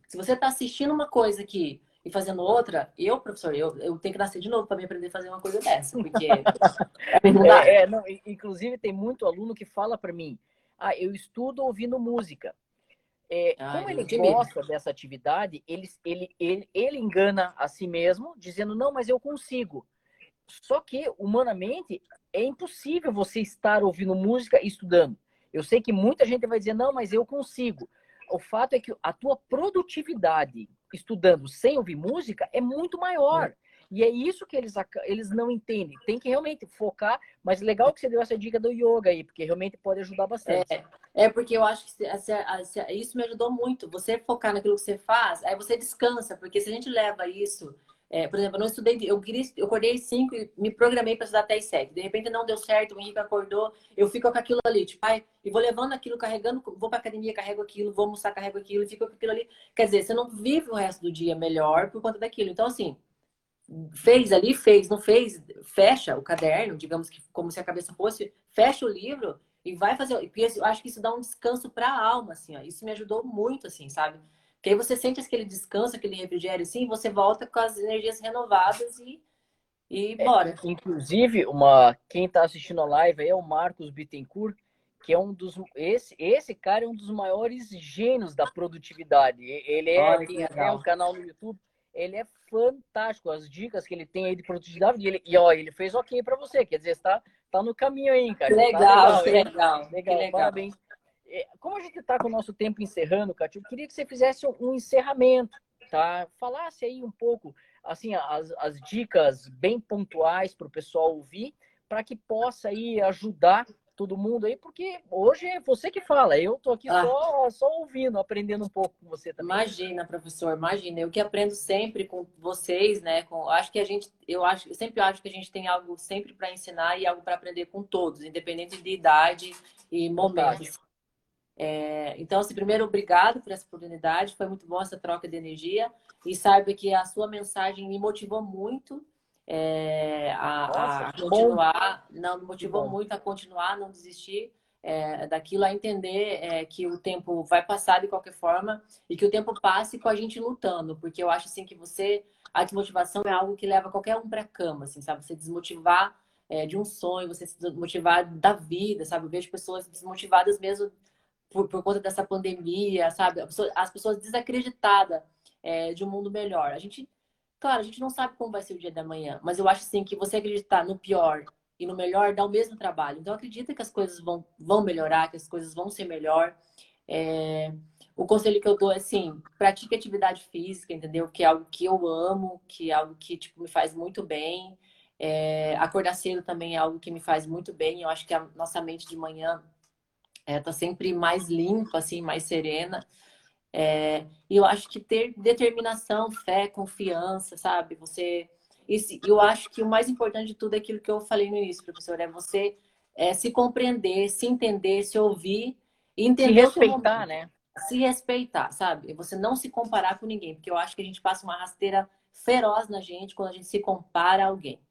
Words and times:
Se 0.07 0.17
você 0.17 0.33
está 0.33 0.47
assistindo 0.47 0.93
uma 0.93 1.07
coisa 1.07 1.43
aqui 1.43 1.81
e 2.03 2.09
fazendo 2.09 2.41
outra, 2.41 2.91
eu, 2.97 3.19
professor, 3.19 3.53
eu, 3.53 3.77
eu 3.77 3.99
tenho 3.99 4.13
que 4.13 4.17
nascer 4.17 4.39
de 4.39 4.49
novo 4.49 4.65
para 4.65 4.77
me 4.77 4.85
aprender 4.85 5.07
a 5.07 5.11
fazer 5.11 5.29
uma 5.29 5.41
coisa 5.41 5.59
dessa, 5.59 5.97
porque 5.97 6.27
é, 6.31 7.81
é, 7.83 7.87
não, 7.87 8.01
inclusive 8.25 8.77
tem 8.77 8.93
muito 8.93 9.25
aluno 9.25 9.53
que 9.53 9.65
fala 9.65 9.97
para 9.97 10.13
mim, 10.13 10.39
ah, 10.79 10.95
eu 10.95 11.13
estudo 11.13 11.61
ouvindo 11.63 11.99
música. 11.99 12.55
É, 13.29 13.55
ah, 13.59 13.73
como 13.73 13.89
ele 13.91 14.17
gosta 14.17 14.63
dessa 14.63 14.89
atividade, 14.89 15.61
ele, 15.67 15.87
ele, 16.03 16.29
ele, 16.39 16.69
ele 16.73 16.97
engana 16.97 17.53
a 17.57 17.67
si 17.67 17.85
mesmo, 17.85 18.33
dizendo, 18.37 18.73
não, 18.73 18.91
mas 18.91 19.09
eu 19.09 19.19
consigo. 19.19 19.85
Só 20.47 20.79
que, 20.79 21.11
humanamente, 21.19 22.01
é 22.33 22.43
impossível 22.43 23.11
você 23.11 23.41
estar 23.41 23.83
ouvindo 23.83 24.15
música 24.15 24.59
e 24.63 24.67
estudando. 24.67 25.15
Eu 25.53 25.63
sei 25.63 25.81
que 25.81 25.91
muita 25.91 26.25
gente 26.25 26.45
vai 26.45 26.59
dizer, 26.59 26.73
não, 26.73 26.93
mas 26.93 27.11
eu 27.11 27.25
consigo. 27.25 27.89
O 28.31 28.39
fato 28.39 28.73
é 28.73 28.79
que 28.79 28.93
a 29.01 29.11
tua 29.11 29.35
produtividade 29.35 30.69
estudando 30.93 31.47
sem 31.47 31.77
ouvir 31.77 31.95
música 31.95 32.47
é 32.53 32.61
muito 32.61 32.97
maior. 32.97 33.49
É. 33.49 33.69
E 33.91 34.03
é 34.03 34.09
isso 34.09 34.45
que 34.45 34.55
eles, 34.55 34.75
eles 35.05 35.31
não 35.31 35.49
entendem. 35.49 35.97
Tem 36.05 36.19
que 36.19 36.29
realmente 36.29 36.65
focar, 36.67 37.19
mas 37.43 37.59
legal 37.59 37.91
que 37.91 37.99
você 37.99 38.07
deu 38.07 38.21
essa 38.21 38.37
dica 38.37 38.59
do 38.59 38.71
yoga 38.71 39.09
aí, 39.09 39.23
porque 39.23 39.43
realmente 39.43 39.77
pode 39.77 40.01
ajudar 40.01 40.27
bastante. 40.27 40.71
É, 40.71 40.83
é 41.15 41.29
porque 41.29 41.57
eu 41.57 41.63
acho 41.63 41.85
que 41.97 42.03
isso 42.89 43.17
me 43.17 43.23
ajudou 43.23 43.51
muito. 43.51 43.89
Você 43.89 44.19
focar 44.19 44.53
naquilo 44.53 44.75
que 44.75 44.81
você 44.81 44.99
faz, 44.99 45.43
aí 45.43 45.55
você 45.55 45.75
descansa, 45.75 46.37
porque 46.37 46.61
se 46.61 46.69
a 46.69 46.71
gente 46.71 46.87
leva 46.87 47.27
isso 47.27 47.75
é, 48.09 48.27
por 48.27 48.39
exemplo, 48.39 48.55
eu 48.55 48.59
não 48.59 48.65
estudei, 48.65 48.97
eu, 49.03 49.21
queria, 49.21 49.43
eu 49.55 49.67
acordei 49.67 49.93
às 49.93 50.01
5 50.01 50.35
e 50.35 50.51
me 50.57 50.71
programei 50.71 51.15
para 51.15 51.25
estudar 51.25 51.41
até 51.41 51.55
às 51.55 51.65
7. 51.65 51.93
De 51.93 52.01
repente 52.01 52.29
não 52.29 52.45
deu 52.45 52.57
certo, 52.57 52.95
o 52.95 52.99
Henrique 52.99 53.19
acordou, 53.19 53.71
eu 53.95 54.09
fico 54.09 54.31
com 54.31 54.37
aquilo 54.37 54.59
ali, 54.65 54.85
tipo, 54.85 55.05
ai, 55.05 55.23
e 55.43 55.51
vou 55.51 55.61
levando 55.61 55.93
aquilo, 55.93 56.17
carregando, 56.17 56.63
vou 56.77 56.89
para 56.89 56.97
academia, 56.99 57.33
carrego 57.33 57.61
aquilo, 57.61 57.93
vou 57.93 58.05
almoçar, 58.05 58.33
carrego 58.33 58.57
aquilo, 58.57 58.83
e 58.83 58.87
fico 58.87 59.05
com 59.07 59.13
aquilo 59.13 59.31
ali. 59.31 59.47
Quer 59.75 59.85
dizer, 59.85 60.03
você 60.03 60.13
não 60.13 60.27
vive 60.27 60.71
o 60.71 60.75
resto 60.75 61.01
do 61.03 61.11
dia 61.11 61.35
melhor 61.35 61.91
por 61.91 62.01
conta 62.01 62.17
daquilo. 62.17 62.49
Então, 62.49 62.65
assim, 62.65 62.97
fez 63.93 64.31
ali, 64.31 64.55
fez, 64.55 64.89
não 64.89 64.99
fez, 64.99 65.41
fecha 65.63 66.17
o 66.17 66.23
caderno, 66.23 66.77
digamos 66.77 67.09
que 67.09 67.21
como 67.31 67.51
se 67.51 67.59
a 67.59 67.63
cabeça 67.63 67.93
fosse, 67.93 68.33
fecha 68.51 68.85
o 68.85 68.89
livro 68.89 69.39
e 69.63 69.75
vai 69.75 69.95
fazer. 69.95 70.15
Eu 70.15 70.65
acho 70.65 70.81
que 70.81 70.89
isso 70.89 71.01
dá 71.01 71.13
um 71.13 71.19
descanso 71.19 71.69
para 71.69 71.87
a 71.87 72.05
alma, 72.07 72.33
assim, 72.33 72.57
ó. 72.57 72.61
Isso 72.61 72.83
me 72.83 72.91
ajudou 72.91 73.23
muito, 73.23 73.67
assim, 73.67 73.89
sabe? 73.89 74.19
Porque 74.59 74.71
aí 74.71 74.75
você 74.75 74.97
sente 74.97 75.21
aquele 75.21 75.45
descanso, 75.45 75.95
aquele 75.95 76.15
refrigério, 76.15 76.63
assim, 76.63 76.85
você 76.85 77.09
volta 77.09 77.47
com 77.47 77.59
as 77.59 77.77
energias 77.77 78.19
renovadas 78.19 78.99
e, 78.99 79.23
e 79.89 80.15
é, 80.19 80.25
bora. 80.25 80.49
É, 80.49 80.55
inclusive, 80.65 81.45
uma, 81.45 81.97
quem 82.09 82.25
está 82.25 82.43
assistindo 82.43 82.81
a 82.81 82.85
live 82.85 83.21
aí 83.23 83.29
é 83.29 83.35
o 83.35 83.41
Marcos 83.41 83.89
Bittencourt, 83.89 84.57
que 85.05 85.13
é 85.13 85.17
um 85.17 85.33
dos. 85.33 85.55
Esse, 85.73 86.13
esse 86.19 86.53
cara 86.53 86.83
é 86.83 86.87
um 86.89 86.95
dos 86.95 87.09
maiores 87.09 87.69
gênios 87.69 88.35
da 88.35 88.45
produtividade. 88.45 89.41
Ele 89.41 89.91
é, 89.91 90.01
Olha, 90.01 90.27
tem 90.27 90.43
até 90.43 90.69
um 90.71 90.81
canal 90.81 91.13
no 91.13 91.23
YouTube. 91.23 91.57
Ele 91.93 92.17
é 92.17 92.25
fantástico. 92.49 93.31
As 93.31 93.49
dicas 93.49 93.87
que 93.87 93.93
ele 93.93 94.05
tem 94.05 94.25
aí 94.25 94.35
de 94.35 94.43
produtividade. 94.43 95.07
Ele, 95.07 95.21
e 95.25 95.37
ó, 95.37 95.53
ele 95.53 95.71
fez 95.71 95.95
ok 95.95 96.21
para 96.21 96.35
você. 96.35 96.65
Quer 96.65 96.79
dizer, 96.79 96.91
está 96.91 97.23
tá 97.49 97.63
no 97.63 97.73
caminho 97.73 98.11
aí, 98.11 98.35
cara. 98.35 98.53
Legal, 98.53 98.81
tá 98.81 99.21
legal, 99.21 99.23
legal, 99.23 99.89
legal, 99.89 100.17
legal. 100.17 100.31
Parabéns. 100.31 100.75
É, 101.29 101.47
como 101.59 101.77
a 101.77 101.81
gente 101.81 101.99
está 101.99 102.17
com 102.17 102.27
o 102.27 102.31
nosso 102.31 102.53
tempo 102.53 102.81
encerrando, 102.81 103.33
Cátia, 103.33 103.59
eu 103.59 103.63
queria 103.63 103.87
que 103.87 103.93
você 103.93 104.05
fizesse 104.05 104.47
um 104.59 104.73
encerramento, 104.73 105.57
tá? 105.89 106.27
Falasse 106.39 106.85
aí 106.85 107.03
um 107.03 107.11
pouco, 107.11 107.55
assim, 107.83 108.15
as, 108.15 108.51
as 108.57 108.79
dicas 108.81 109.47
bem 109.47 109.79
pontuais 109.79 110.53
para 110.53 110.67
o 110.67 110.71
pessoal 110.71 111.15
ouvir, 111.15 111.53
para 111.87 112.03
que 112.03 112.15
possa 112.15 112.69
aí 112.69 113.01
ajudar 113.01 113.65
todo 113.99 114.15
mundo 114.15 114.45
aí, 114.45 114.55
porque 114.55 114.97
hoje 115.11 115.45
é 115.45 115.59
você 115.59 115.91
que 115.91 115.99
fala, 115.99 116.39
eu 116.39 116.57
tô 116.57 116.71
aqui 116.71 116.87
ah. 116.87 117.03
só, 117.03 117.49
só 117.49 117.67
ouvindo, 117.79 118.17
aprendendo 118.17 118.63
um 118.63 118.69
pouco 118.69 118.95
com 118.97 119.09
você 119.09 119.33
também. 119.33 119.53
Imagina, 119.53 120.05
professor, 120.05 120.55
imagina, 120.55 121.01
eu 121.01 121.09
que 121.09 121.19
aprendo 121.19 121.53
sempre 121.53 122.05
com 122.05 122.25
vocês, 122.37 123.01
né? 123.01 123.23
Com, 123.23 123.49
acho 123.49 123.69
que 123.69 123.77
a 123.77 123.83
gente, 123.83 124.09
eu 124.25 124.45
acho, 124.45 124.69
eu 124.69 124.73
sempre 124.73 125.01
acho 125.01 125.21
que 125.21 125.27
a 125.27 125.31
gente 125.31 125.51
tem 125.51 125.67
algo 125.67 125.97
sempre 125.97 126.33
para 126.33 126.49
ensinar 126.49 126.97
e 126.97 127.05
algo 127.05 127.21
para 127.21 127.35
aprender 127.35 127.65
com 127.65 127.83
todos, 127.83 128.23
independente 128.23 128.81
de 128.81 128.89
idade 128.89 129.53
e 129.91 130.09
momentos. 130.09 130.79
É, 131.61 132.15
então, 132.17 132.39
assim, 132.39 132.55
primeiro, 132.55 132.85
obrigado 132.85 133.41
por 133.41 133.51
essa 133.51 133.65
oportunidade, 133.65 134.33
foi 134.37 134.47
muito 134.47 134.65
bom 134.65 134.81
essa 134.81 134.97
troca 134.97 135.27
de 135.27 135.35
energia 135.35 135.91
e 136.25 136.33
saiba 136.33 136.73
que 136.73 136.93
a 136.93 137.03
sua 137.03 137.27
mensagem 137.27 137.85
me 137.85 137.99
motivou 137.99 138.41
muito 138.41 139.05
é, 139.45 140.31
a, 140.39 140.67
Nossa, 140.67 141.07
a 141.07 141.21
continuar, 141.21 142.07
bom. 142.09 142.21
não 142.21 142.39
me 142.39 142.45
motivou 142.45 142.87
muito 142.89 143.11
a 143.11 143.17
continuar, 143.17 143.77
não 143.77 143.91
desistir 143.91 144.53
é, 144.81 145.27
daquilo, 145.27 145.65
a 145.65 145.73
entender 145.73 146.39
é, 146.41 146.63
que 146.63 146.87
o 146.87 146.97
tempo 146.97 147.43
vai 147.43 147.61
passar 147.61 147.99
de 147.99 148.07
qualquer 148.07 148.33
forma 148.33 148.81
e 149.09 149.17
que 149.17 149.25
o 149.25 149.29
tempo 149.29 149.53
passe 149.59 149.99
com 149.99 150.07
a 150.07 150.15
gente 150.15 150.39
lutando, 150.39 150.95
porque 150.95 151.21
eu 151.21 151.29
acho 151.29 151.47
assim 151.47 151.65
que 151.65 151.75
você, 151.75 152.23
a 152.53 152.63
desmotivação 152.63 153.21
é 153.25 153.31
algo 153.31 153.57
que 153.57 153.67
leva 153.67 153.91
qualquer 153.91 154.15
um 154.15 154.29
para 154.29 154.43
a 154.43 154.47
cama, 154.47 154.85
assim, 154.85 155.01
sabe? 155.01 155.25
Você 155.25 155.35
desmotivar 155.35 156.17
é, 156.47 156.65
de 156.65 156.77
um 156.77 156.85
sonho, 156.85 157.27
você 157.27 157.45
se 157.45 157.59
desmotivar 157.59 158.33
da 158.33 158.53
vida, 158.53 159.03
sabe? 159.03 159.25
Eu 159.25 159.29
vejo 159.29 159.51
pessoas 159.51 159.85
desmotivadas 159.87 160.57
mesmo 160.57 160.89
por, 161.49 161.67
por 161.67 161.83
conta 161.83 161.99
dessa 161.99 162.23
pandemia, 162.23 163.09
sabe? 163.11 163.41
As 163.75 163.89
pessoas 163.91 164.19
desacreditadas 164.19 165.21
é, 165.63 165.93
de 165.93 166.03
um 166.03 166.09
mundo 166.09 166.31
melhor. 166.31 166.71
A 166.71 166.79
gente, 166.79 167.09
claro, 167.59 167.79
a 167.79 167.83
gente 167.83 167.99
não 167.99 168.09
sabe 168.09 168.35
como 168.37 168.51
vai 168.51 168.61
ser 168.61 168.73
o 168.75 168.79
dia 168.79 168.91
da 168.91 169.03
manhã, 169.03 169.39
mas 169.43 169.59
eu 169.59 169.67
acho 169.67 169.81
assim 169.81 170.03
que 170.03 170.15
você 170.15 170.37
acreditar 170.37 170.85
no 170.85 170.97
pior 170.97 171.43
e 171.79 171.87
no 171.87 171.95
melhor 171.95 172.35
dá 172.35 172.45
o 172.45 172.49
mesmo 172.49 172.77
trabalho. 172.77 173.19
Então 173.19 173.33
acredita 173.33 173.73
que 173.73 173.81
as 173.81 173.89
coisas 173.89 174.19
vão, 174.19 174.45
vão 174.59 174.83
melhorar, 174.83 175.29
que 175.29 175.37
as 175.37 175.47
coisas 175.47 175.73
vão 175.73 175.89
ser 175.89 176.05
melhor. 176.05 176.55
É... 177.07 177.73
O 178.15 178.25
conselho 178.25 178.59
que 178.59 178.67
eu 178.67 178.77
dou 178.77 178.91
é 178.91 178.97
assim, 178.97 179.41
pratique 179.57 179.95
atividade 179.95 180.43
física, 180.43 180.93
entendeu? 180.93 181.29
Que 181.29 181.43
é 181.43 181.45
algo 181.47 181.65
que 181.71 181.85
eu 181.85 182.05
amo, 182.05 182.61
que 182.67 182.91
é 182.91 182.93
algo 182.93 183.15
que 183.15 183.37
tipo, 183.37 183.61
me 183.61 183.67
faz 183.67 183.95
muito 183.95 184.21
bem. 184.21 184.77
É... 185.17 185.75
Acordar 185.77 186.13
cedo 186.15 186.43
também 186.43 186.75
é 186.75 186.77
algo 186.77 186.99
que 186.99 187.11
me 187.11 187.21
faz 187.21 187.47
muito 187.47 187.73
bem. 187.73 188.01
Eu 188.01 188.09
acho 188.09 188.27
que 188.27 188.33
a 188.33 188.41
nossa 188.55 188.81
mente 188.81 189.07
de 189.07 189.15
manhã 189.15 189.63
é, 190.49 190.59
tá 190.59 190.71
sempre 190.71 191.13
mais 191.13 191.47
limpa, 191.47 191.99
assim, 191.99 192.23
mais 192.23 192.41
serena. 192.41 193.05
É, 193.71 194.25
e 194.49 194.57
eu 194.57 194.65
acho 194.65 194.89
que 194.89 194.99
ter 194.99 195.31
determinação, 195.37 196.31
fé, 196.31 196.67
confiança, 196.67 197.55
sabe? 197.55 197.93
Você. 197.93 198.49
Esse, 198.87 199.21
eu 199.23 199.39
acho 199.39 199.69
que 199.69 199.83
o 199.83 199.87
mais 199.87 200.09
importante 200.09 200.47
de 200.47 200.55
tudo 200.55 200.73
é 200.73 200.77
aquilo 200.77 200.99
que 200.99 201.11
eu 201.11 201.21
falei 201.21 201.51
no 201.51 201.57
início, 201.57 201.83
professor, 201.83 202.19
é 202.19 202.27
você 202.27 202.75
é, 203.15 203.35
se 203.35 203.51
compreender, 203.51 204.27
se 204.29 204.47
entender, 204.47 205.03
se 205.03 205.19
ouvir 205.19 205.77
entender. 206.17 206.67
Se 206.71 206.79
respeitar, 206.79 207.27
né? 207.27 207.51
Se 207.87 207.99
respeitar, 207.99 208.71
sabe? 208.71 209.13
Você 209.13 209.35
não 209.35 209.55
se 209.55 209.69
comparar 209.69 210.17
com 210.17 210.25
ninguém, 210.25 210.55
porque 210.55 210.71
eu 210.71 210.77
acho 210.77 210.95
que 210.95 211.03
a 211.03 211.05
gente 211.05 211.21
passa 211.21 211.45
uma 211.45 211.55
rasteira 211.55 212.09
feroz 212.43 212.89
na 212.89 212.99
gente 212.99 213.35
quando 213.35 213.49
a 213.49 213.53
gente 213.53 213.67
se 213.67 213.79
compara 213.79 214.45
a 214.45 214.47
alguém. 214.47 214.81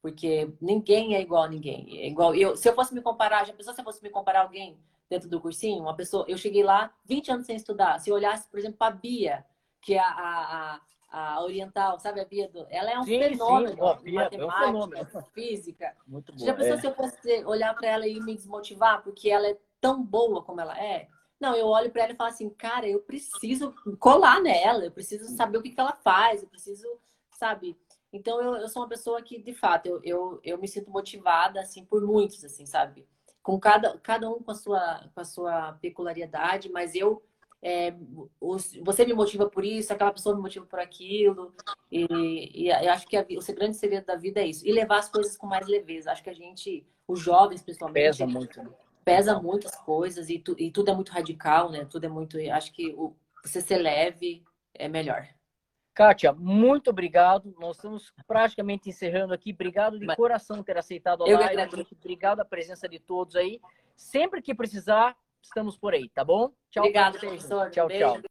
Porque 0.00 0.50
ninguém 0.58 1.14
é 1.14 1.20
igual 1.20 1.42
a 1.42 1.48
ninguém. 1.48 2.00
É 2.00 2.08
igual 2.08 2.34
eu. 2.34 2.56
Se 2.56 2.66
eu 2.66 2.74
fosse 2.74 2.94
me 2.94 3.02
comparar, 3.02 3.44
já 3.44 3.52
pensou 3.52 3.74
se 3.74 3.80
eu 3.80 3.84
fosse 3.84 4.02
me 4.02 4.08
comparar 4.08 4.40
a 4.40 4.42
alguém? 4.42 4.78
Dentro 5.12 5.28
do 5.28 5.40
cursinho, 5.40 5.82
uma 5.82 5.94
pessoa, 5.94 6.24
eu 6.26 6.38
cheguei 6.38 6.62
lá 6.62 6.90
20 7.04 7.32
anos 7.32 7.46
sem 7.46 7.54
estudar. 7.54 7.98
Se 7.98 8.08
eu 8.08 8.14
olhasse, 8.14 8.48
por 8.48 8.58
exemplo, 8.58 8.78
para 8.78 8.94
a 8.94 8.96
Bia, 8.96 9.44
que 9.82 9.92
é 9.92 9.98
a, 9.98 10.08
a, 10.08 10.80
a, 11.10 11.34
a 11.34 11.42
oriental, 11.42 11.98
sabe 11.98 12.18
a 12.18 12.24
Bia? 12.24 12.48
Do, 12.48 12.66
ela 12.70 12.90
é 12.90 12.98
um 12.98 13.02
sim, 13.02 13.18
fenômeno 13.18 13.68
sim. 13.68 14.04
Bia, 14.04 14.24
matemática, 14.24 14.42
é 14.42 14.46
um 14.46 14.50
fenômeno. 14.50 15.06
física. 15.34 15.94
Muito 16.06 16.32
bom. 16.32 16.46
Já 16.46 16.54
pensou 16.54 16.74
é. 16.76 16.80
se 16.80 16.86
eu 16.86 16.94
fosse 16.94 17.44
olhar 17.44 17.74
para 17.74 17.88
ela 17.88 18.08
e 18.08 18.18
me 18.20 18.34
desmotivar 18.34 19.02
porque 19.02 19.28
ela 19.28 19.46
é 19.46 19.58
tão 19.82 20.02
boa 20.02 20.42
como 20.42 20.62
ela 20.62 20.82
é? 20.82 21.08
Não, 21.38 21.54
eu 21.54 21.66
olho 21.66 21.90
para 21.90 22.04
ela 22.04 22.12
e 22.12 22.16
falo 22.16 22.30
assim, 22.30 22.48
cara, 22.48 22.88
eu 22.88 23.00
preciso 23.00 23.74
colar 23.98 24.40
nela, 24.40 24.84
eu 24.86 24.92
preciso 24.92 25.26
saber 25.36 25.58
o 25.58 25.62
que, 25.62 25.70
que 25.70 25.80
ela 25.80 25.92
faz, 25.92 26.42
eu 26.42 26.48
preciso, 26.48 26.86
sabe? 27.32 27.76
Então 28.10 28.40
eu, 28.40 28.54
eu 28.56 28.68
sou 28.68 28.80
uma 28.80 28.88
pessoa 28.88 29.20
que, 29.20 29.42
de 29.42 29.52
fato, 29.52 29.86
eu, 29.86 30.00
eu, 30.04 30.40
eu 30.42 30.58
me 30.58 30.68
sinto 30.68 30.90
motivada, 30.90 31.60
assim, 31.60 31.84
por 31.84 32.00
muitos, 32.06 32.42
assim, 32.44 32.64
sabe? 32.64 33.06
Com 33.42 33.58
cada, 33.58 33.98
cada 33.98 34.30
um 34.30 34.40
com 34.40 34.50
a 34.50 34.54
sua, 34.54 35.10
com 35.14 35.20
a 35.20 35.24
sua 35.24 35.72
peculiaridade, 35.74 36.70
mas 36.70 36.94
eu 36.94 37.22
é, 37.64 37.94
você 38.82 39.06
me 39.06 39.14
motiva 39.14 39.48
por 39.48 39.64
isso, 39.64 39.92
aquela 39.92 40.12
pessoa 40.12 40.34
me 40.34 40.42
motiva 40.42 40.66
por 40.66 40.80
aquilo. 40.80 41.54
E, 41.90 42.64
e 42.64 42.68
eu 42.68 42.92
acho 42.92 43.06
que 43.06 43.16
a, 43.16 43.22
o 43.22 43.54
grande 43.54 43.76
segredo 43.76 44.06
da 44.06 44.16
vida 44.16 44.40
é 44.40 44.46
isso. 44.46 44.66
E 44.66 44.72
levar 44.72 44.98
as 44.98 45.08
coisas 45.08 45.36
com 45.36 45.46
mais 45.46 45.66
leveza. 45.68 46.10
Acho 46.10 46.24
que 46.24 46.30
a 46.30 46.34
gente, 46.34 46.84
os 47.06 47.20
jovens 47.20 47.62
principalmente, 47.62 48.18
pesa 48.18 48.26
muito. 48.26 48.62
Né? 48.62 48.70
pesa 49.04 49.40
muitas 49.40 49.74
coisas 49.76 50.28
e, 50.28 50.38
tu, 50.38 50.54
e 50.58 50.70
tudo 50.70 50.90
é 50.90 50.94
muito 50.94 51.12
radical, 51.12 51.70
né? 51.70 51.84
Tudo 51.84 52.04
é 52.04 52.08
muito. 52.08 52.38
Acho 52.50 52.72
que 52.72 52.92
o, 52.96 53.14
você 53.44 53.60
ser 53.60 53.78
leve 53.78 54.42
é 54.74 54.88
melhor. 54.88 55.26
Kátia, 55.94 56.32
muito 56.32 56.90
obrigado. 56.90 57.54
Nós 57.58 57.76
estamos 57.76 58.12
praticamente 58.26 58.88
encerrando 58.88 59.34
aqui. 59.34 59.52
Obrigado 59.52 59.98
de 59.98 60.06
Mas... 60.06 60.16
coração 60.16 60.62
ter 60.62 60.78
aceitado 60.78 61.24
a 61.24 61.28
Eu 61.28 61.38
live. 61.38 61.86
Obrigado 61.98 62.40
a 62.40 62.44
presença 62.44 62.88
de 62.88 62.98
todos 62.98 63.36
aí. 63.36 63.60
Sempre 63.94 64.40
que 64.40 64.54
precisar, 64.54 65.14
estamos 65.42 65.76
por 65.76 65.92
aí, 65.92 66.08
tá 66.08 66.24
bom? 66.24 66.50
Tchau. 66.70 66.84
Obrigado, 66.84 67.18
professor. 67.18 67.70
Tchau, 67.70 67.88
tchau. 67.88 68.22